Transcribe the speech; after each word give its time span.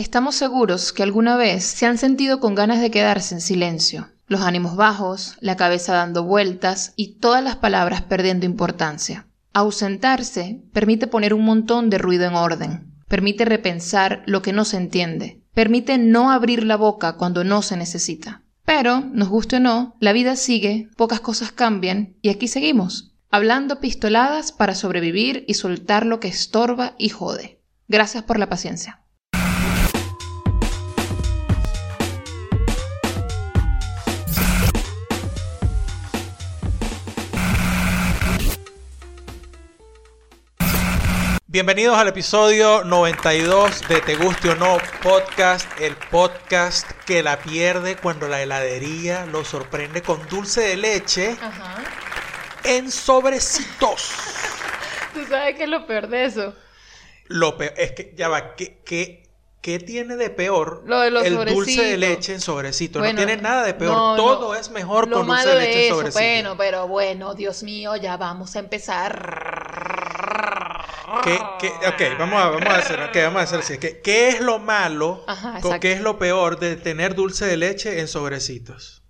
Estamos 0.00 0.34
seguros 0.34 0.94
que 0.94 1.02
alguna 1.02 1.36
vez 1.36 1.62
se 1.62 1.84
han 1.84 1.98
sentido 1.98 2.40
con 2.40 2.54
ganas 2.54 2.80
de 2.80 2.90
quedarse 2.90 3.34
en 3.34 3.42
silencio, 3.42 4.08
los 4.28 4.40
ánimos 4.40 4.74
bajos, 4.74 5.36
la 5.40 5.58
cabeza 5.58 5.92
dando 5.92 6.24
vueltas 6.24 6.94
y 6.96 7.18
todas 7.18 7.44
las 7.44 7.56
palabras 7.56 8.00
perdiendo 8.00 8.46
importancia. 8.46 9.26
Ausentarse 9.52 10.62
permite 10.72 11.06
poner 11.06 11.34
un 11.34 11.44
montón 11.44 11.90
de 11.90 11.98
ruido 11.98 12.24
en 12.24 12.34
orden, 12.34 12.94
permite 13.08 13.44
repensar 13.44 14.22
lo 14.24 14.40
que 14.40 14.54
no 14.54 14.64
se 14.64 14.78
entiende, 14.78 15.42
permite 15.52 15.98
no 15.98 16.30
abrir 16.30 16.64
la 16.64 16.78
boca 16.78 17.18
cuando 17.18 17.44
no 17.44 17.60
se 17.60 17.76
necesita. 17.76 18.40
Pero, 18.64 19.00
nos 19.00 19.28
guste 19.28 19.56
o 19.56 19.60
no, 19.60 19.96
la 20.00 20.14
vida 20.14 20.34
sigue, 20.36 20.88
pocas 20.96 21.20
cosas 21.20 21.52
cambian 21.52 22.16
y 22.22 22.30
aquí 22.30 22.48
seguimos, 22.48 23.12
hablando 23.30 23.80
pistoladas 23.80 24.50
para 24.50 24.74
sobrevivir 24.74 25.44
y 25.46 25.54
soltar 25.54 26.06
lo 26.06 26.20
que 26.20 26.28
estorba 26.28 26.94
y 26.96 27.10
jode. 27.10 27.60
Gracias 27.86 28.22
por 28.22 28.38
la 28.38 28.48
paciencia. 28.48 28.99
Bienvenidos 41.52 41.98
al 41.98 42.06
episodio 42.06 42.84
92 42.84 43.88
de 43.88 44.00
Te 44.02 44.14
Guste 44.14 44.50
o 44.50 44.54
No 44.54 44.78
Podcast, 45.02 45.68
el 45.80 45.96
podcast 45.96 46.88
que 47.06 47.24
la 47.24 47.40
pierde 47.40 47.96
cuando 47.96 48.28
la 48.28 48.40
heladería 48.40 49.26
lo 49.26 49.44
sorprende 49.44 50.00
con 50.00 50.24
dulce 50.28 50.60
de 50.60 50.76
leche 50.76 51.36
en 52.62 52.92
sobrecitos. 52.92 54.12
¿Tú 55.12 55.26
sabes 55.28 55.56
qué 55.56 55.64
es 55.64 55.68
lo 55.68 55.88
peor 55.88 56.06
de 56.06 56.26
eso? 56.26 56.54
Lo 57.26 57.56
peor, 57.56 57.74
es 57.76 57.90
que 57.92 58.14
ya 58.16 58.28
va, 58.28 58.54
¿qué, 58.54 58.78
qué, 58.84 59.28
qué 59.60 59.80
tiene 59.80 60.14
de 60.14 60.30
peor 60.30 60.84
Lo 60.86 61.00
de 61.00 61.10
los 61.10 61.24
el 61.24 61.34
dulce 61.34 61.48
de 61.48 61.54
sobrecitos. 61.56 61.98
leche 61.98 62.34
en 62.34 62.40
sobrecito? 62.40 62.98
Bueno, 63.00 63.20
no 63.20 63.26
tiene 63.26 63.42
nada 63.42 63.64
de 63.64 63.74
peor, 63.74 63.92
no, 63.92 64.16
no. 64.16 64.22
todo 64.22 64.54
es 64.54 64.70
mejor 64.70 65.08
Lo 65.08 65.16
con 65.16 65.26
dulce 65.26 65.48
de 65.48 65.54
leche 65.56 65.88
en 65.88 65.94
sobrecito. 65.94 66.20
bueno, 66.20 66.56
pero 66.56 66.86
bueno, 66.86 67.34
Dios 67.34 67.64
mío, 67.64 67.96
ya 67.96 68.16
vamos 68.16 68.54
a 68.54 68.60
empezar. 68.60 69.99
¿Qué, 71.24 71.38
qué- 71.58 71.88
ok, 71.88 72.18
vamos 72.18 72.40
a, 72.40 72.48
vamos 72.50 72.68
a 72.68 72.76
hacer, 72.78 73.00
ok, 73.00 73.14
vamos 73.16 73.40
a 73.40 73.44
hacer 73.44 73.60
así. 73.60 73.78
¿Qué, 73.78 74.00
qué 74.00 74.28
es 74.28 74.40
lo 74.40 74.58
malo 74.58 75.24
Ajá, 75.26 75.58
o 75.62 75.80
qué 75.80 75.92
es 75.92 76.00
lo 76.00 76.18
peor 76.18 76.58
de 76.58 76.76
tener 76.76 77.14
dulce 77.14 77.46
de 77.46 77.56
leche 77.56 78.00
en 78.00 78.08
sobrecitos? 78.08 79.02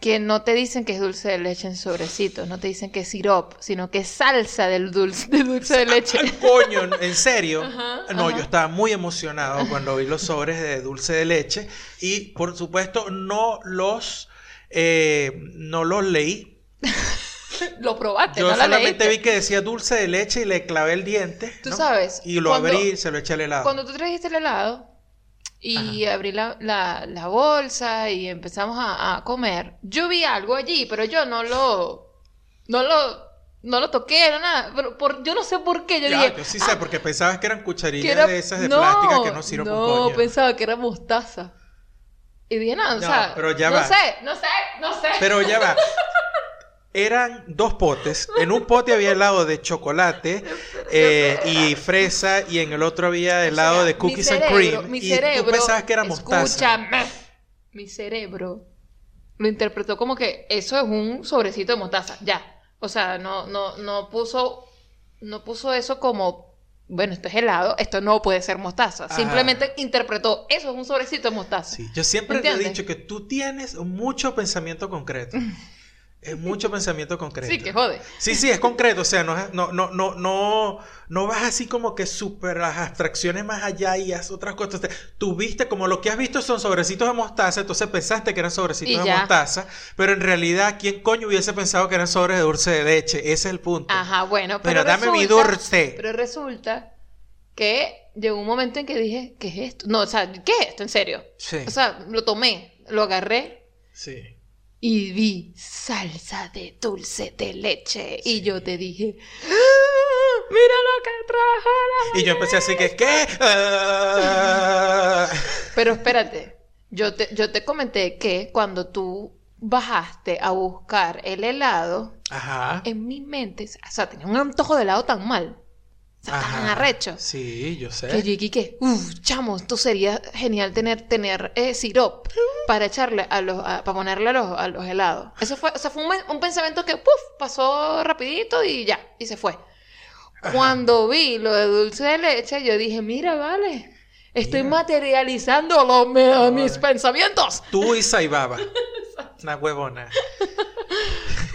Que 0.00 0.18
no 0.18 0.42
te 0.42 0.52
dicen 0.52 0.84
que 0.84 0.92
es 0.94 1.00
dulce 1.00 1.30
de 1.30 1.38
leche 1.38 1.66
en 1.68 1.74
sobrecitos, 1.76 2.46
no 2.48 2.60
te 2.60 2.68
dicen 2.68 2.90
que 2.92 3.00
es 3.00 3.08
sirop, 3.08 3.54
sino 3.60 3.90
que 3.90 3.98
es 4.00 4.08
salsa 4.08 4.68
del 4.68 4.90
dulce, 4.92 5.26
de 5.28 5.42
dulce 5.42 5.78
de 5.78 5.86
leche. 5.86 6.18
¡Ay, 6.22 6.30
coño! 6.40 6.82
¿En 7.00 7.14
serio? 7.14 7.62
Ajá, 7.64 8.12
no, 8.14 8.28
ajá. 8.28 8.36
yo 8.36 8.42
estaba 8.42 8.68
muy 8.68 8.92
emocionado 8.92 9.66
cuando 9.68 9.96
vi 9.96 10.06
los 10.06 10.20
sobres 10.22 10.60
de 10.60 10.82
dulce 10.82 11.14
de 11.14 11.24
leche 11.24 11.68
y, 12.00 12.32
por 12.32 12.56
supuesto, 12.56 13.10
no 13.10 13.58
los, 13.64 14.28
eh, 14.70 15.32
no 15.54 15.84
los 15.84 16.04
leí. 16.04 16.60
Lo 17.80 17.98
probaste, 17.98 18.40
Yo 18.40 18.46
no 18.50 18.56
la 18.56 18.64
solamente 18.64 19.04
leíste. 19.04 19.08
vi 19.08 19.22
que 19.22 19.32
decía 19.34 19.60
dulce 19.60 19.94
de 19.96 20.08
leche 20.08 20.42
y 20.42 20.44
le 20.44 20.66
clavé 20.66 20.92
el 20.94 21.04
diente. 21.04 21.52
Tú 21.62 21.70
¿no? 21.70 21.76
sabes, 21.76 22.22
Y 22.24 22.40
lo 22.40 22.50
cuando- 22.50 22.68
abrí 22.68 22.90
y 22.90 22.96
se 22.96 23.10
lo 23.10 23.18
eché 23.18 23.34
al 23.34 23.40
helado. 23.42 23.62
Cuando 23.64 23.84
tú 23.84 23.92
trajiste 23.92 24.28
el 24.28 24.34
helado 24.36 24.88
y 25.60 26.04
abrí 26.04 26.32
la, 26.32 26.56
la- 26.60 27.04
la 27.06 27.26
bolsa 27.28 28.10
y 28.10 28.28
empezamos 28.28 28.76
a, 28.78 29.16
a 29.16 29.24
comer, 29.24 29.74
yo 29.82 30.08
vi 30.08 30.24
algo 30.24 30.54
allí, 30.54 30.86
pero 30.86 31.04
yo 31.04 31.24
no 31.26 31.42
lo, 31.42 32.20
no 32.68 32.82
lo, 32.82 33.26
no 33.62 33.80
lo 33.80 33.90
toqué, 33.90 34.30
no 34.30 34.38
nada. 34.38 34.72
Pero 34.76 34.96
por, 34.98 35.22
yo 35.24 35.34
no 35.34 35.42
sé 35.42 35.58
por 35.58 35.86
qué. 35.86 36.00
Yo 36.00 36.08
Ya, 36.08 36.22
dije, 36.22 36.34
yo 36.38 36.44
sí 36.44 36.58
"Ah, 36.60 36.66
sé, 36.66 36.76
porque 36.76 37.00
pensabas 37.00 37.38
que 37.38 37.46
eran 37.46 37.58
que 37.58 37.64
cucharillas 37.64 38.12
era- 38.12 38.26
de 38.26 38.38
esas 38.38 38.60
de 38.60 38.68
no, 38.68 38.78
plástica 38.78 39.22
que 39.24 39.32
no 39.32 39.42
sirven 39.42 39.66
no, 39.74 40.10
pensaba 40.14 40.54
que 40.54 40.62
era 40.64 40.76
mostaza. 40.76 41.52
Y 42.48 42.58
dije, 42.58 42.76
no, 42.76 42.88
o 42.88 42.94
No, 42.94 43.00
sea, 43.00 43.32
pero 43.34 43.56
ya 43.56 43.70
no 43.70 43.76
va. 43.76 43.84
sé, 43.88 43.94
no 44.22 44.36
sé, 44.36 44.46
no 44.80 45.00
sé. 45.00 45.08
Pero 45.18 45.42
ya 45.42 45.58
va. 45.58 45.74
Eran 46.96 47.44
dos 47.46 47.74
potes. 47.74 48.26
En 48.40 48.50
un 48.50 48.64
pote 48.64 48.94
había 48.94 49.12
helado 49.12 49.44
de 49.44 49.60
chocolate 49.60 50.42
eh, 50.90 51.38
y 51.44 51.74
fresa 51.74 52.40
y 52.48 52.60
en 52.60 52.72
el 52.72 52.82
otro 52.82 53.08
había 53.08 53.46
helado 53.46 53.74
O 53.74 53.76
sea, 53.80 53.84
de 53.84 53.98
cookies 53.98 54.32
and 54.32 54.44
cream. 54.46 54.90
Mi 54.90 54.98
y 54.98 55.10
cerebro, 55.10 55.44
tú 55.44 55.50
pensabas 55.50 55.82
que 55.82 55.92
era 55.92 56.04
mostaza. 56.04 56.44
Escúchame. 56.44 57.04
Mi 57.72 57.86
cerebro 57.86 58.64
lo 59.36 59.46
interpretó 59.46 59.98
como 59.98 60.16
que 60.16 60.46
eso 60.48 60.78
es 60.78 60.84
un 60.84 61.22
sobrecito 61.22 61.74
de 61.74 61.78
mostaza. 61.78 62.16
Ya. 62.22 62.62
O 62.78 62.88
sea, 62.88 63.18
no, 63.18 63.46
no, 63.46 63.76
no 63.76 64.08
puso, 64.08 64.64
no 65.20 65.44
puso 65.44 65.74
eso 65.74 66.00
como, 66.00 66.54
bueno, 66.88 67.12
esto 67.12 67.28
es 67.28 67.34
helado, 67.34 67.74
esto 67.76 68.00
no 68.00 68.22
puede 68.22 68.40
ser 68.40 68.56
mostaza. 68.56 69.04
Ajá. 69.04 69.16
Simplemente 69.16 69.74
interpretó, 69.76 70.46
eso 70.48 70.70
es 70.70 70.74
un 70.74 70.86
sobrecito 70.86 71.28
de 71.28 71.36
mostaza. 71.36 71.76
Sí, 71.76 71.86
yo 71.94 72.04
siempre 72.04 72.40
te 72.40 72.48
he 72.48 72.56
dicho 72.56 72.86
que 72.86 72.94
tú 72.94 73.28
tienes 73.28 73.74
mucho 73.74 74.34
pensamiento 74.34 74.88
concreto. 74.88 75.36
Es 76.22 76.36
mucho 76.36 76.70
pensamiento 76.70 77.16
concreto. 77.18 77.52
Sí, 77.52 77.58
que 77.60 77.72
jode. 77.72 78.00
Sí, 78.18 78.34
sí, 78.34 78.50
es 78.50 78.58
concreto, 78.58 79.02
o 79.02 79.04
sea, 79.04 79.22
no, 79.22 79.36
no, 79.52 79.70
no, 79.70 79.90
no, 79.92 80.14
no, 80.16 80.78
no 81.08 81.26
vas 81.28 81.44
así 81.44 81.68
como 81.68 81.94
que 81.94 82.04
super 82.04 82.56
las 82.56 82.76
abstracciones 82.78 83.44
más 83.44 83.62
allá 83.62 83.96
y 83.96 84.12
haz 84.12 84.32
otras 84.32 84.56
cosas. 84.56 84.80
Te- 84.80 84.88
Tú 85.18 85.36
viste, 85.36 85.68
como 85.68 85.86
lo 85.86 86.00
que 86.00 86.10
has 86.10 86.16
visto 86.18 86.42
son 86.42 86.58
sobrecitos 86.58 87.06
de 87.06 87.14
mostaza, 87.14 87.60
entonces 87.60 87.86
pensaste 87.88 88.34
que 88.34 88.40
eran 88.40 88.50
sobrecitos 88.50 89.04
de 89.04 89.12
mostaza, 89.12 89.68
pero 89.94 90.14
en 90.14 90.20
realidad, 90.20 90.78
¿quién 90.80 91.00
coño 91.00 91.28
hubiese 91.28 91.52
pensado 91.52 91.88
que 91.88 91.94
eran 91.94 92.08
sobres 92.08 92.38
de 92.38 92.42
dulce 92.42 92.70
de 92.72 92.82
leche? 92.84 93.18
Ese 93.20 93.32
es 93.32 93.46
el 93.46 93.60
punto. 93.60 93.94
Ajá, 93.94 94.24
bueno, 94.24 94.60
pero 94.62 94.80
Mira, 94.80 94.96
dame 94.96 95.12
mi 95.12 95.26
dulce. 95.26 95.92
Pero 95.96 96.12
resulta 96.12 96.94
que 97.54 98.10
llegó 98.16 98.40
un 98.40 98.46
momento 98.46 98.80
en 98.80 98.86
que 98.86 98.98
dije, 98.98 99.36
¿qué 99.38 99.48
es 99.48 99.58
esto? 99.58 99.86
No, 99.88 100.00
o 100.00 100.06
sea, 100.06 100.32
¿qué 100.32 100.52
es 100.60 100.68
esto? 100.70 100.82
En 100.82 100.88
serio. 100.88 101.22
Sí, 101.38 101.58
O 101.66 101.70
sea, 101.70 102.04
lo 102.08 102.24
tomé, 102.24 102.82
lo 102.88 103.02
agarré 103.02 103.68
sí. 103.92 104.35
Y 104.88 105.10
vi 105.10 105.52
salsa 105.56 106.48
de 106.54 106.78
dulce 106.80 107.34
de 107.36 107.54
leche. 107.54 108.20
Y 108.24 108.40
yo 108.42 108.62
te 108.62 108.76
dije, 108.76 109.16
"¡Ah! 109.42 110.44
mira 110.48 110.74
lo 110.86 111.02
que 111.02 111.10
trajo 111.26 111.70
la... 112.14 112.20
Y 112.20 112.24
yo 112.24 112.32
empecé 112.34 112.56
así 112.58 112.76
que, 112.76 112.94
¿qué? 112.94 113.26
Ah. 113.40 115.28
Pero 115.74 115.94
espérate, 115.94 116.56
yo 116.90 117.14
te, 117.16 117.34
yo 117.34 117.50
te 117.50 117.64
comenté 117.64 118.16
que 118.16 118.50
cuando 118.52 118.86
tú 118.86 119.36
bajaste 119.56 120.38
a 120.40 120.50
buscar 120.52 121.20
el 121.24 121.42
helado, 121.42 122.14
Ajá. 122.30 122.82
en 122.84 123.08
mi 123.08 123.20
mente, 123.20 123.64
o 123.64 123.90
sea, 123.90 124.08
tenía 124.08 124.28
un 124.28 124.36
antojo 124.36 124.76
de 124.76 124.82
helado 124.82 125.04
tan 125.04 125.26
mal, 125.26 125.58
sea, 126.26 126.40
tan 126.40 126.50
Ajá. 126.64 126.72
arrecho. 126.72 127.14
Sí, 127.18 127.76
yo 127.78 127.90
sé. 127.90 128.08
Que 128.08 128.18
yo 128.18 128.36
dije 128.36 128.50
que, 128.50 128.76
uff, 128.80 129.20
chamo, 129.22 129.56
esto 129.56 129.76
sería 129.76 130.20
genial 130.34 130.72
tener, 130.72 131.02
tener 131.08 131.52
eh, 131.54 131.72
sirop 131.74 132.28
para 132.66 132.84
echarle 132.84 133.26
a 133.30 133.40
los, 133.40 133.58
a- 133.60 133.82
para 133.84 133.94
ponerle 133.94 134.30
a 134.30 134.32
los, 134.34 134.58
a 134.58 134.68
los 134.68 134.84
helados. 134.86 135.32
Eso 135.40 135.56
fue, 135.56 135.70
o 135.74 135.78
sea, 135.78 135.90
fue 135.90 136.04
un, 136.06 136.12
un 136.28 136.40
pensamiento 136.40 136.84
que, 136.84 136.96
puff, 136.96 137.20
pasó 137.38 138.04
rapidito 138.04 138.62
y 138.62 138.84
ya, 138.84 139.00
y 139.18 139.26
se 139.26 139.36
fue. 139.36 139.56
Cuando 140.52 141.08
vi 141.08 141.38
lo 141.38 141.52
de 141.52 141.64
dulce 141.64 142.04
de 142.04 142.18
leche, 142.18 142.62
yo 142.62 142.76
dije, 142.78 143.02
mira, 143.02 143.34
vale, 143.34 143.92
estoy 144.34 144.62
Mira. 144.62 144.76
materializando 144.76 145.84
lo- 145.84 146.06
me- 146.06 146.50
mis 146.52 146.78
pensamientos. 146.78 147.62
Tú 147.70 147.94
y 147.94 148.02
Saibaba. 148.02 148.58
Una 149.42 149.56
huevona. 149.56 150.08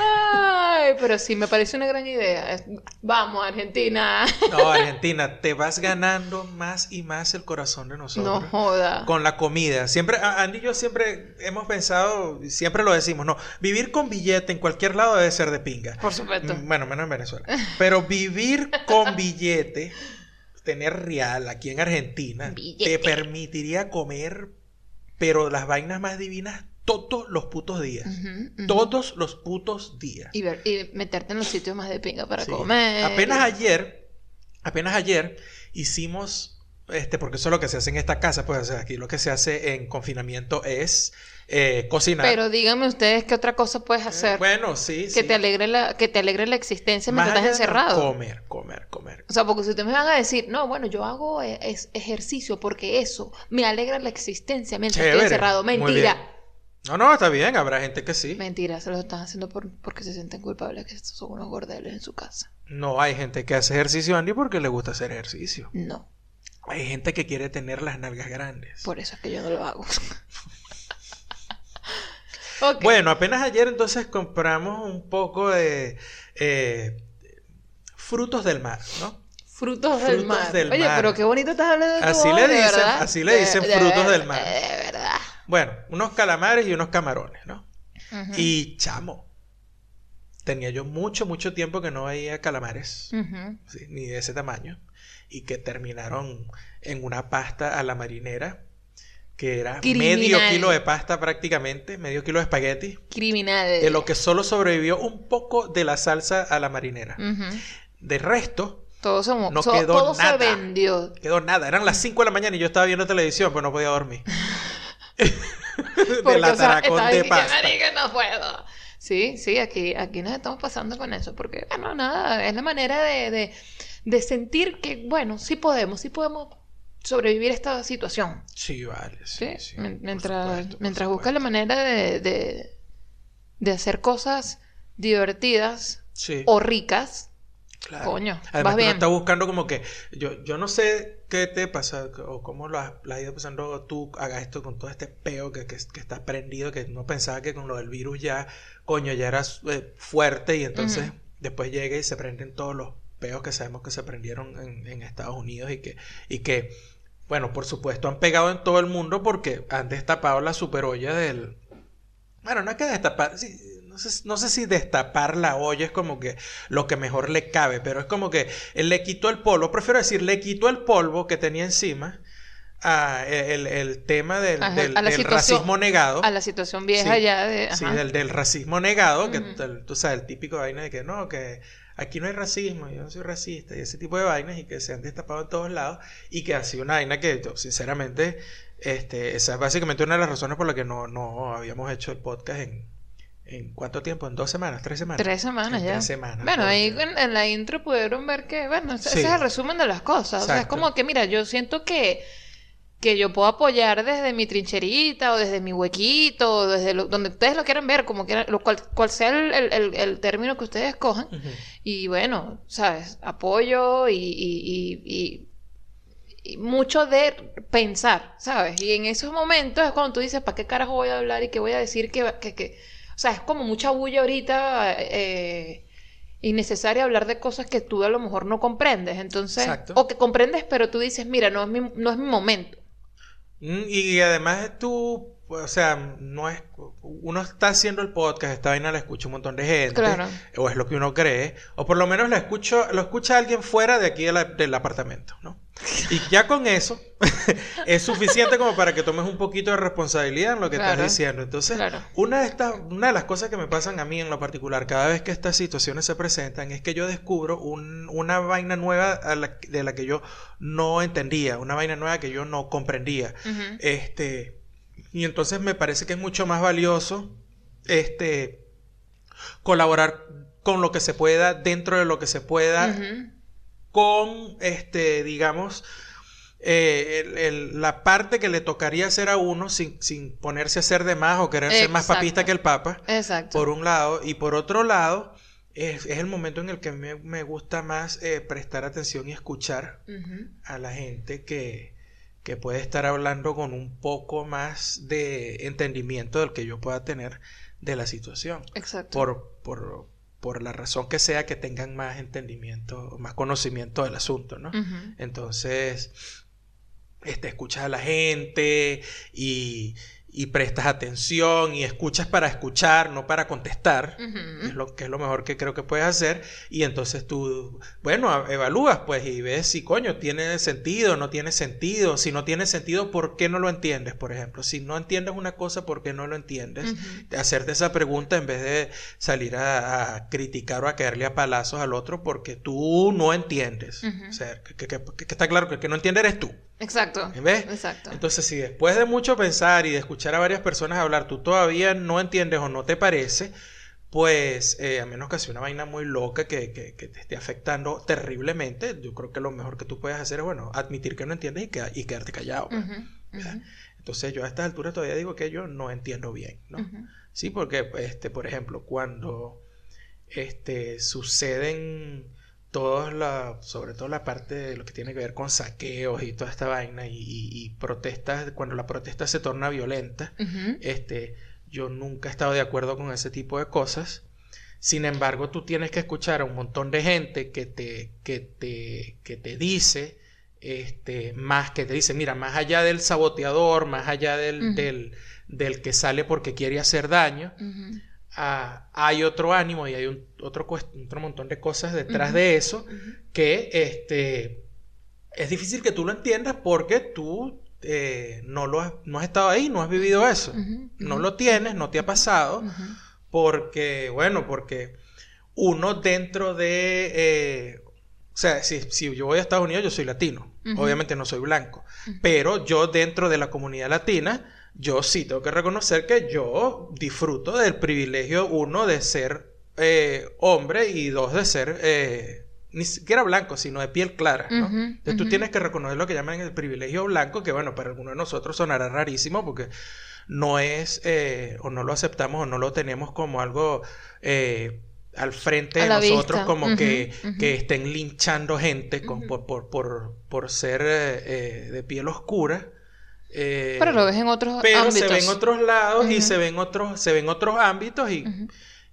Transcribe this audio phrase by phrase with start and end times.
[0.04, 2.64] Ay, pero sí, me parece una gran idea.
[3.02, 4.26] Vamos, Argentina.
[4.52, 8.42] No, Argentina, te vas ganando más y más el corazón de nosotros.
[8.44, 9.06] No joda.
[9.06, 9.88] Con la comida.
[9.88, 14.60] Siempre, Andy y yo siempre hemos pensado, siempre lo decimos, no, vivir con billete en
[14.60, 15.98] cualquier lado debe ser de pinga.
[16.02, 16.54] Por supuesto.
[16.56, 17.46] Mm, Bueno, menos en Venezuela.
[17.78, 19.92] Pero vivir con billete,
[20.64, 22.98] tener real aquí en Argentina, Billete.
[22.98, 24.50] te permitiría comer,
[25.18, 28.08] pero las vainas más divinas todos los putos días.
[28.68, 30.30] Todos los putos días.
[30.34, 32.52] Y, ver- y meterte en los sitios más de pinga para Sí.
[32.52, 33.04] comer.
[33.06, 34.10] Apenas ayer,
[34.64, 35.38] apenas ayer
[35.74, 38.80] hicimos, este, porque eso es lo que se hace en esta casa, pues o sea,
[38.82, 41.14] aquí lo que se hace en confinamiento es
[41.54, 42.26] eh, cocinar.
[42.26, 45.24] Pero díganme ustedes qué otra cosa puedes Eh, hacer bueno, sí, que sí.
[45.24, 48.02] te alegre la, que te alegre la existencia mientras estás encerrado.
[48.14, 49.26] Comer, comer, comer.
[49.30, 51.90] O sea, porque si ustedes me van a decir, no, bueno, yo hago eh, es-
[51.94, 55.64] ejercicio porque eso me alegra la existencia mientras Chévere, estoy encerrado.
[55.64, 56.18] Mentira.
[56.88, 58.36] No, no, está bien, habrá gente que sí.
[58.36, 61.94] Mentira, se lo están haciendo por, porque se sienten culpables que estos son unos gordeles
[61.94, 62.52] en su casa.
[62.66, 65.70] No hay gente que hace ejercicio, Andy, porque le gusta hacer ejercicio.
[65.74, 66.10] No.
[66.68, 68.82] Hay gente que quiere tener las nalgas grandes.
[68.84, 69.86] Por eso es que yo no lo hago.
[72.82, 75.98] Bueno, apenas ayer entonces compramos un poco de
[76.36, 76.96] eh,
[77.96, 79.20] frutos del mar, ¿no?
[79.48, 80.52] Frutos, del, mar.
[80.54, 84.26] Oye, pero qué bonito estás hablando de así le dicen, Así le dicen frutos del
[84.26, 84.44] mar.
[84.44, 85.18] De verdad.
[85.52, 87.68] Bueno, unos calamares y unos camarones, ¿no?
[88.38, 89.28] Y chamo.
[90.46, 93.12] Tenía yo mucho, mucho tiempo que no veía calamares,
[93.90, 94.80] ni de ese tamaño,
[95.28, 96.48] y que terminaron
[96.82, 98.64] en una pasta a la marinera,
[99.36, 102.98] que era medio kilo de pasta prácticamente, medio kilo de espagueti.
[103.10, 103.82] Criminal.
[103.82, 107.18] De lo que solo sobrevivió un poco de la salsa a la marinera.
[108.00, 110.32] De resto, todo, no quedó nada.
[110.32, 111.14] se vendió.
[111.16, 111.68] Quedó nada.
[111.68, 114.24] Eran las 5 de la mañana y yo estaba viendo televisión, pero no podía dormir.
[116.26, 117.62] de la taracón de pasta.
[117.94, 118.66] no puedo.
[118.98, 123.02] Sí, sí, aquí, aquí nos estamos pasando con eso, porque, bueno, nada, es la manera
[123.02, 123.52] de,
[124.06, 126.56] de, sentir que, bueno, sí podemos, sí podemos
[127.04, 128.44] sobrevivir a esta situación.
[128.54, 129.18] Sí, vale.
[129.26, 132.78] Sí, mientras mientras buscas la manera de, de,
[133.60, 134.60] de hacer cosas
[134.98, 136.04] divertidas
[136.46, 137.32] o ricas,
[137.80, 138.12] Claro.
[138.12, 139.82] Coño, Además, vas está buscando como que.
[140.12, 142.92] Yo, yo no sé qué te pasa o cómo lo has,
[143.22, 146.90] ido pasando tú hagas esto con todo este peo que, que, que estás prendido, que
[146.90, 148.48] no pensaba que con lo del virus ya,
[148.84, 153.42] coño, ya eras eh, fuerte y entonces después llega y se prenden todos los peos
[153.42, 155.96] que sabemos que se prendieron en, en Estados Unidos y que,
[156.28, 156.76] y que,
[157.30, 161.56] bueno, por supuesto han pegado en todo el mundo porque han destapado la superolla del.
[162.44, 163.38] Bueno, no es que destapar.
[163.38, 163.58] Sí,
[164.26, 166.38] no sé, si destapar la olla es como que
[166.70, 170.00] lo que mejor le cabe, pero es como que él le quitó el polvo, prefiero
[170.00, 172.20] decir, le quitó el polvo que tenía encima
[172.82, 174.60] a el, tema del,
[175.26, 176.24] racismo negado.
[176.24, 177.70] A la situación vieja ya de...
[177.76, 179.40] Sí, del, racismo negado, que
[179.86, 181.62] tú sabes, el típico vaina de que no, que
[181.96, 184.80] aquí no hay racismo, yo no soy racista, y ese tipo de vainas, y que
[184.80, 186.00] se han destapado en todos lados,
[186.30, 188.40] y que ha sido una vaina que yo, sinceramente,
[188.80, 192.12] este, esa es básicamente una de las razones por las que no, no habíamos hecho
[192.12, 192.90] el podcast en,
[193.52, 194.28] ¿En cuánto tiempo?
[194.28, 194.82] ¿En dos semanas?
[194.82, 195.22] ¿Tres semanas?
[195.22, 195.92] Tres semanas ya.
[195.92, 196.46] Tres semanas.
[196.46, 200.02] Bueno, ahí en, la intro pudieron ver que, bueno, ese es el resumen de las
[200.02, 200.44] cosas.
[200.44, 202.24] O sea, es como que, mira, yo siento que,
[203.02, 207.58] que yo puedo apoyar desde mi trincherita o desde mi huequito, o desde donde ustedes
[207.58, 211.28] lo quieran ver, como quieran, lo cual, cual sea el, el, término que ustedes escojan.
[211.84, 213.20] Y bueno, ¿sabes?
[213.22, 215.48] Apoyo y, y, y,
[216.44, 217.34] y, mucho de
[217.70, 218.82] pensar, ¿sabes?
[218.82, 221.50] Y en esos momentos es cuando tú dices, ¿para qué carajo voy a hablar y
[221.50, 222.80] qué voy a decir que, que, que
[223.16, 225.86] o sea, es como mucha bulla ahorita eh,
[226.42, 229.18] innecesaria hablar de cosas que tú a lo mejor no comprendes.
[229.18, 232.78] Entonces, o que comprendes, pero tú dices, mira, no es mi, no es mi momento.
[233.60, 236.64] Mm, y además tú, o sea, no es
[237.02, 240.02] uno está haciendo el podcast, esta vaina la escucha un montón de gente,
[240.58, 243.62] o es lo que uno cree, o por lo menos la escucho, lo escucha alguien
[243.64, 245.60] fuera de aquí del apartamento, ¿no?
[246.12, 247.02] Y ya con eso
[247.88, 251.42] es suficiente como para que tomes un poquito de responsabilidad en lo que estás diciendo.
[251.42, 251.80] Entonces,
[252.14, 254.86] una, de estas, una de las cosas que me pasan a mí en lo particular,
[254.86, 259.20] cada vez que estas situaciones se presentan, es que yo descubro una vaina nueva
[259.68, 260.22] de la que yo
[260.60, 263.34] no entendía, una vaina nueva que yo no comprendía.
[263.80, 264.61] Este
[265.12, 267.36] y entonces me parece que es mucho más valioso
[267.86, 268.66] este,
[269.64, 270.26] colaborar
[270.64, 272.96] con lo que se pueda, dentro de lo que se pueda,
[273.92, 275.84] con, este, digamos,
[276.60, 281.40] eh, la parte que le tocaría hacer a uno sin, ponerse a hacer de más
[281.40, 283.02] o querer ser más papista que el Papa.
[283.08, 283.58] Exacto.
[283.58, 284.22] Por un lado.
[284.24, 285.34] Y por otro lado,
[285.74, 290.04] es, el momento en el que me, me gusta más eh, prestar atención y escuchar
[290.64, 291.96] a la gente que,
[292.44, 297.40] que puede estar hablando con un poco más de entendimiento del que yo pueda tener
[297.82, 298.64] de la situación.
[298.76, 299.18] Exacto.
[299.18, 300.08] Por, por,
[300.40, 304.72] por la razón que sea que tengan más entendimiento, más conocimiento del asunto, ¿no?
[305.18, 306.12] Entonces,
[307.24, 309.96] este, escuchas a la gente y,
[310.34, 314.18] y prestas atención y escuchas para escuchar, no para contestar,
[314.64, 318.48] es lo que es lo mejor que creo que puedes hacer, y entonces tú, bueno,
[318.48, 323.12] evalúas pues y ves si coño tiene sentido, no tiene sentido, si no tiene sentido,
[323.12, 324.14] ¿por qué no lo entiendes?
[324.14, 326.96] Por ejemplo, si no entiendes una cosa, ¿por qué no lo entiendes?
[327.38, 331.94] Hacerte esa pregunta en vez de salir a, criticar o a caerle a palazos al
[331.94, 334.04] otro porque tú no entiendes.
[334.30, 334.88] O sea, que,
[335.28, 336.52] está claro que el que no entiende eres tú.
[336.82, 337.32] Exacto.
[337.42, 337.66] ¿Ves?
[337.70, 338.12] Exacto.
[338.12, 341.94] Entonces, si después de mucho pensar y de escuchar a varias personas hablar, tú todavía
[341.94, 343.54] no entiendes o no te parece,
[344.10, 348.02] pues eh, a menos que sea una vaina muy loca que, que, te esté afectando
[348.06, 351.34] terriblemente, yo creo que lo mejor que tú puedes hacer es, bueno, admitir que no
[351.34, 352.68] entiendes y, y quedarte callado.
[353.32, 353.46] Pues,
[354.00, 356.80] Entonces yo a estas alturas todavía digo que yo no entiendo bien, ¿no?
[357.32, 359.62] Sí, porque, este, por ejemplo, cuando
[360.28, 362.26] este, suceden
[362.72, 366.34] todos la, sobre todo la parte de lo que tiene que ver con saqueos y
[366.34, 370.34] toda esta vaina y, protestas, cuando la protesta se torna violenta,
[370.80, 371.36] este,
[371.70, 374.24] yo nunca he estado de acuerdo con ese tipo de cosas.
[374.80, 379.18] Sin embargo, tú tienes que escuchar a un montón de gente que te, que te,
[379.24, 380.18] que te dice,
[380.62, 385.12] este, más que te dice, mira, más allá del saboteador, más allá del, del,
[385.48, 387.54] del, que sale porque quiere hacer daño,
[388.34, 392.86] hay otro ánimo y hay un, otro, otro montón de cosas detrás de eso
[393.34, 394.64] que este,
[395.34, 399.50] es difícil que tú lo entiendas porque tú eh, no, lo has, no has estado
[399.50, 400.54] ahí, no has vivido eso,
[400.98, 402.64] no lo tienes, no te ha pasado,
[403.30, 404.96] porque, bueno, porque
[405.56, 407.12] uno dentro de...
[407.14, 407.82] Eh,
[408.34, 411.40] o sea, si, si, yo voy a Estados Unidos, yo soy latino, obviamente no soy
[411.40, 411.84] blanco,
[412.22, 417.58] pero yo dentro de la comunidad latina, yo sí tengo que reconocer que yo disfruto
[417.58, 423.58] del privilegio, uno, de ser eh, hombre y dos, de ser eh, ni siquiera blanco,
[423.58, 424.48] sino de piel clara.
[424.50, 424.68] ¿no?
[424.68, 428.14] Entonces tú tienes que reconocer lo que llaman el privilegio blanco, que bueno, para algunos
[428.14, 429.68] de nosotros sonará rarísimo porque
[430.28, 433.82] no es, eh, o no lo aceptamos o no lo tenemos como algo
[435.18, 440.82] al frente de nosotros, como que, que, estén linchando gente por, por, por, por, ser
[440.82, 442.72] de piel oscura.
[443.34, 447.00] Eh, pero lo ves en otros pero se ven otros lados y se ven otros,
[447.00, 448.26] se ven otros ámbitos y,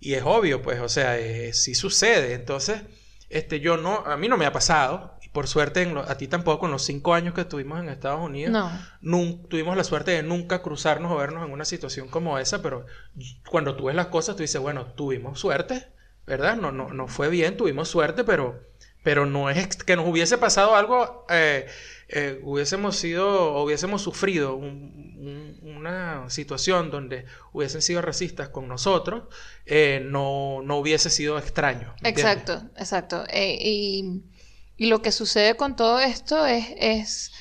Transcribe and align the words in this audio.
y 0.00 0.14
es 0.14 0.22
obvio, 0.24 0.62
pues, 0.62 0.80
o 0.80 0.88
sea, 0.88 1.18
eh, 1.18 1.52
sí 1.52 1.74
sucede. 1.74 2.34
Entonces, 2.34 2.82
este, 3.30 3.60
yo 3.60 3.76
no, 3.76 4.04
a 4.06 4.16
mí 4.16 4.28
no 4.28 4.36
me 4.36 4.46
ha 4.46 4.52
pasado, 4.52 5.18
y 5.22 5.28
por 5.28 5.48
suerte 5.48 5.92
a 6.06 6.16
ti 6.16 6.28
tampoco, 6.28 6.66
en 6.66 6.72
los 6.72 6.84
cinco 6.84 7.14
años 7.14 7.34
que 7.34 7.42
estuvimos 7.42 7.80
en 7.80 7.88
Estados 7.88 8.20
Unidos, 8.20 8.70
no. 9.00 9.40
tuvimos 9.48 9.76
la 9.76 9.84
suerte 9.84 10.12
de 10.12 10.22
nunca 10.22 10.62
cruzarnos 10.62 11.10
o 11.10 11.16
vernos 11.16 11.44
en 11.44 11.52
una 11.52 11.64
situación 11.64 12.08
como 12.08 12.38
esa, 12.38 12.62
pero 12.62 12.86
cuando 13.50 13.76
tú 13.76 13.84
ves 13.86 13.96
las 13.96 14.06
cosas, 14.06 14.36
tú 14.36 14.42
dices, 14.42 14.60
bueno, 14.60 14.86
tuvimos 14.94 15.40
suerte, 15.40 15.88
¿verdad? 16.26 16.56
No, 16.56 16.70
no, 16.70 16.90
no 16.90 17.08
fue 17.08 17.28
bien, 17.28 17.56
tuvimos 17.56 17.88
suerte, 17.88 18.22
pero, 18.22 18.62
pero 19.02 19.26
no 19.26 19.50
es 19.50 19.76
que 19.76 19.96
nos 19.96 20.06
hubiese 20.06 20.38
pasado 20.38 20.76
algo... 20.76 21.26
Eh, 21.28 21.66
eh, 22.08 22.40
hubiésemos 22.42 22.96
sido, 22.96 23.62
hubiésemos 23.62 24.00
sufrido 24.00 24.56
una 24.56 26.30
situación 26.30 26.90
donde 26.90 27.26
hubiesen 27.52 27.82
sido 27.82 28.00
racistas 28.00 28.48
con 28.48 28.66
nosotros, 28.66 29.24
eh, 29.66 30.00
no, 30.04 30.62
no, 30.62 30.78
hubiese 30.78 31.10
sido 31.10 31.38
extraño. 31.38 31.94
Exacto, 32.02 32.62
exacto. 32.76 33.24
Eh, 33.28 33.58
y, 33.60 34.22
y, 34.78 34.86
lo 34.86 35.02
que 35.02 35.12
sucede 35.12 35.54
con 35.56 35.76
todo 35.76 36.00
esto 36.00 36.46
es, 36.46 36.66
es 36.78 37.32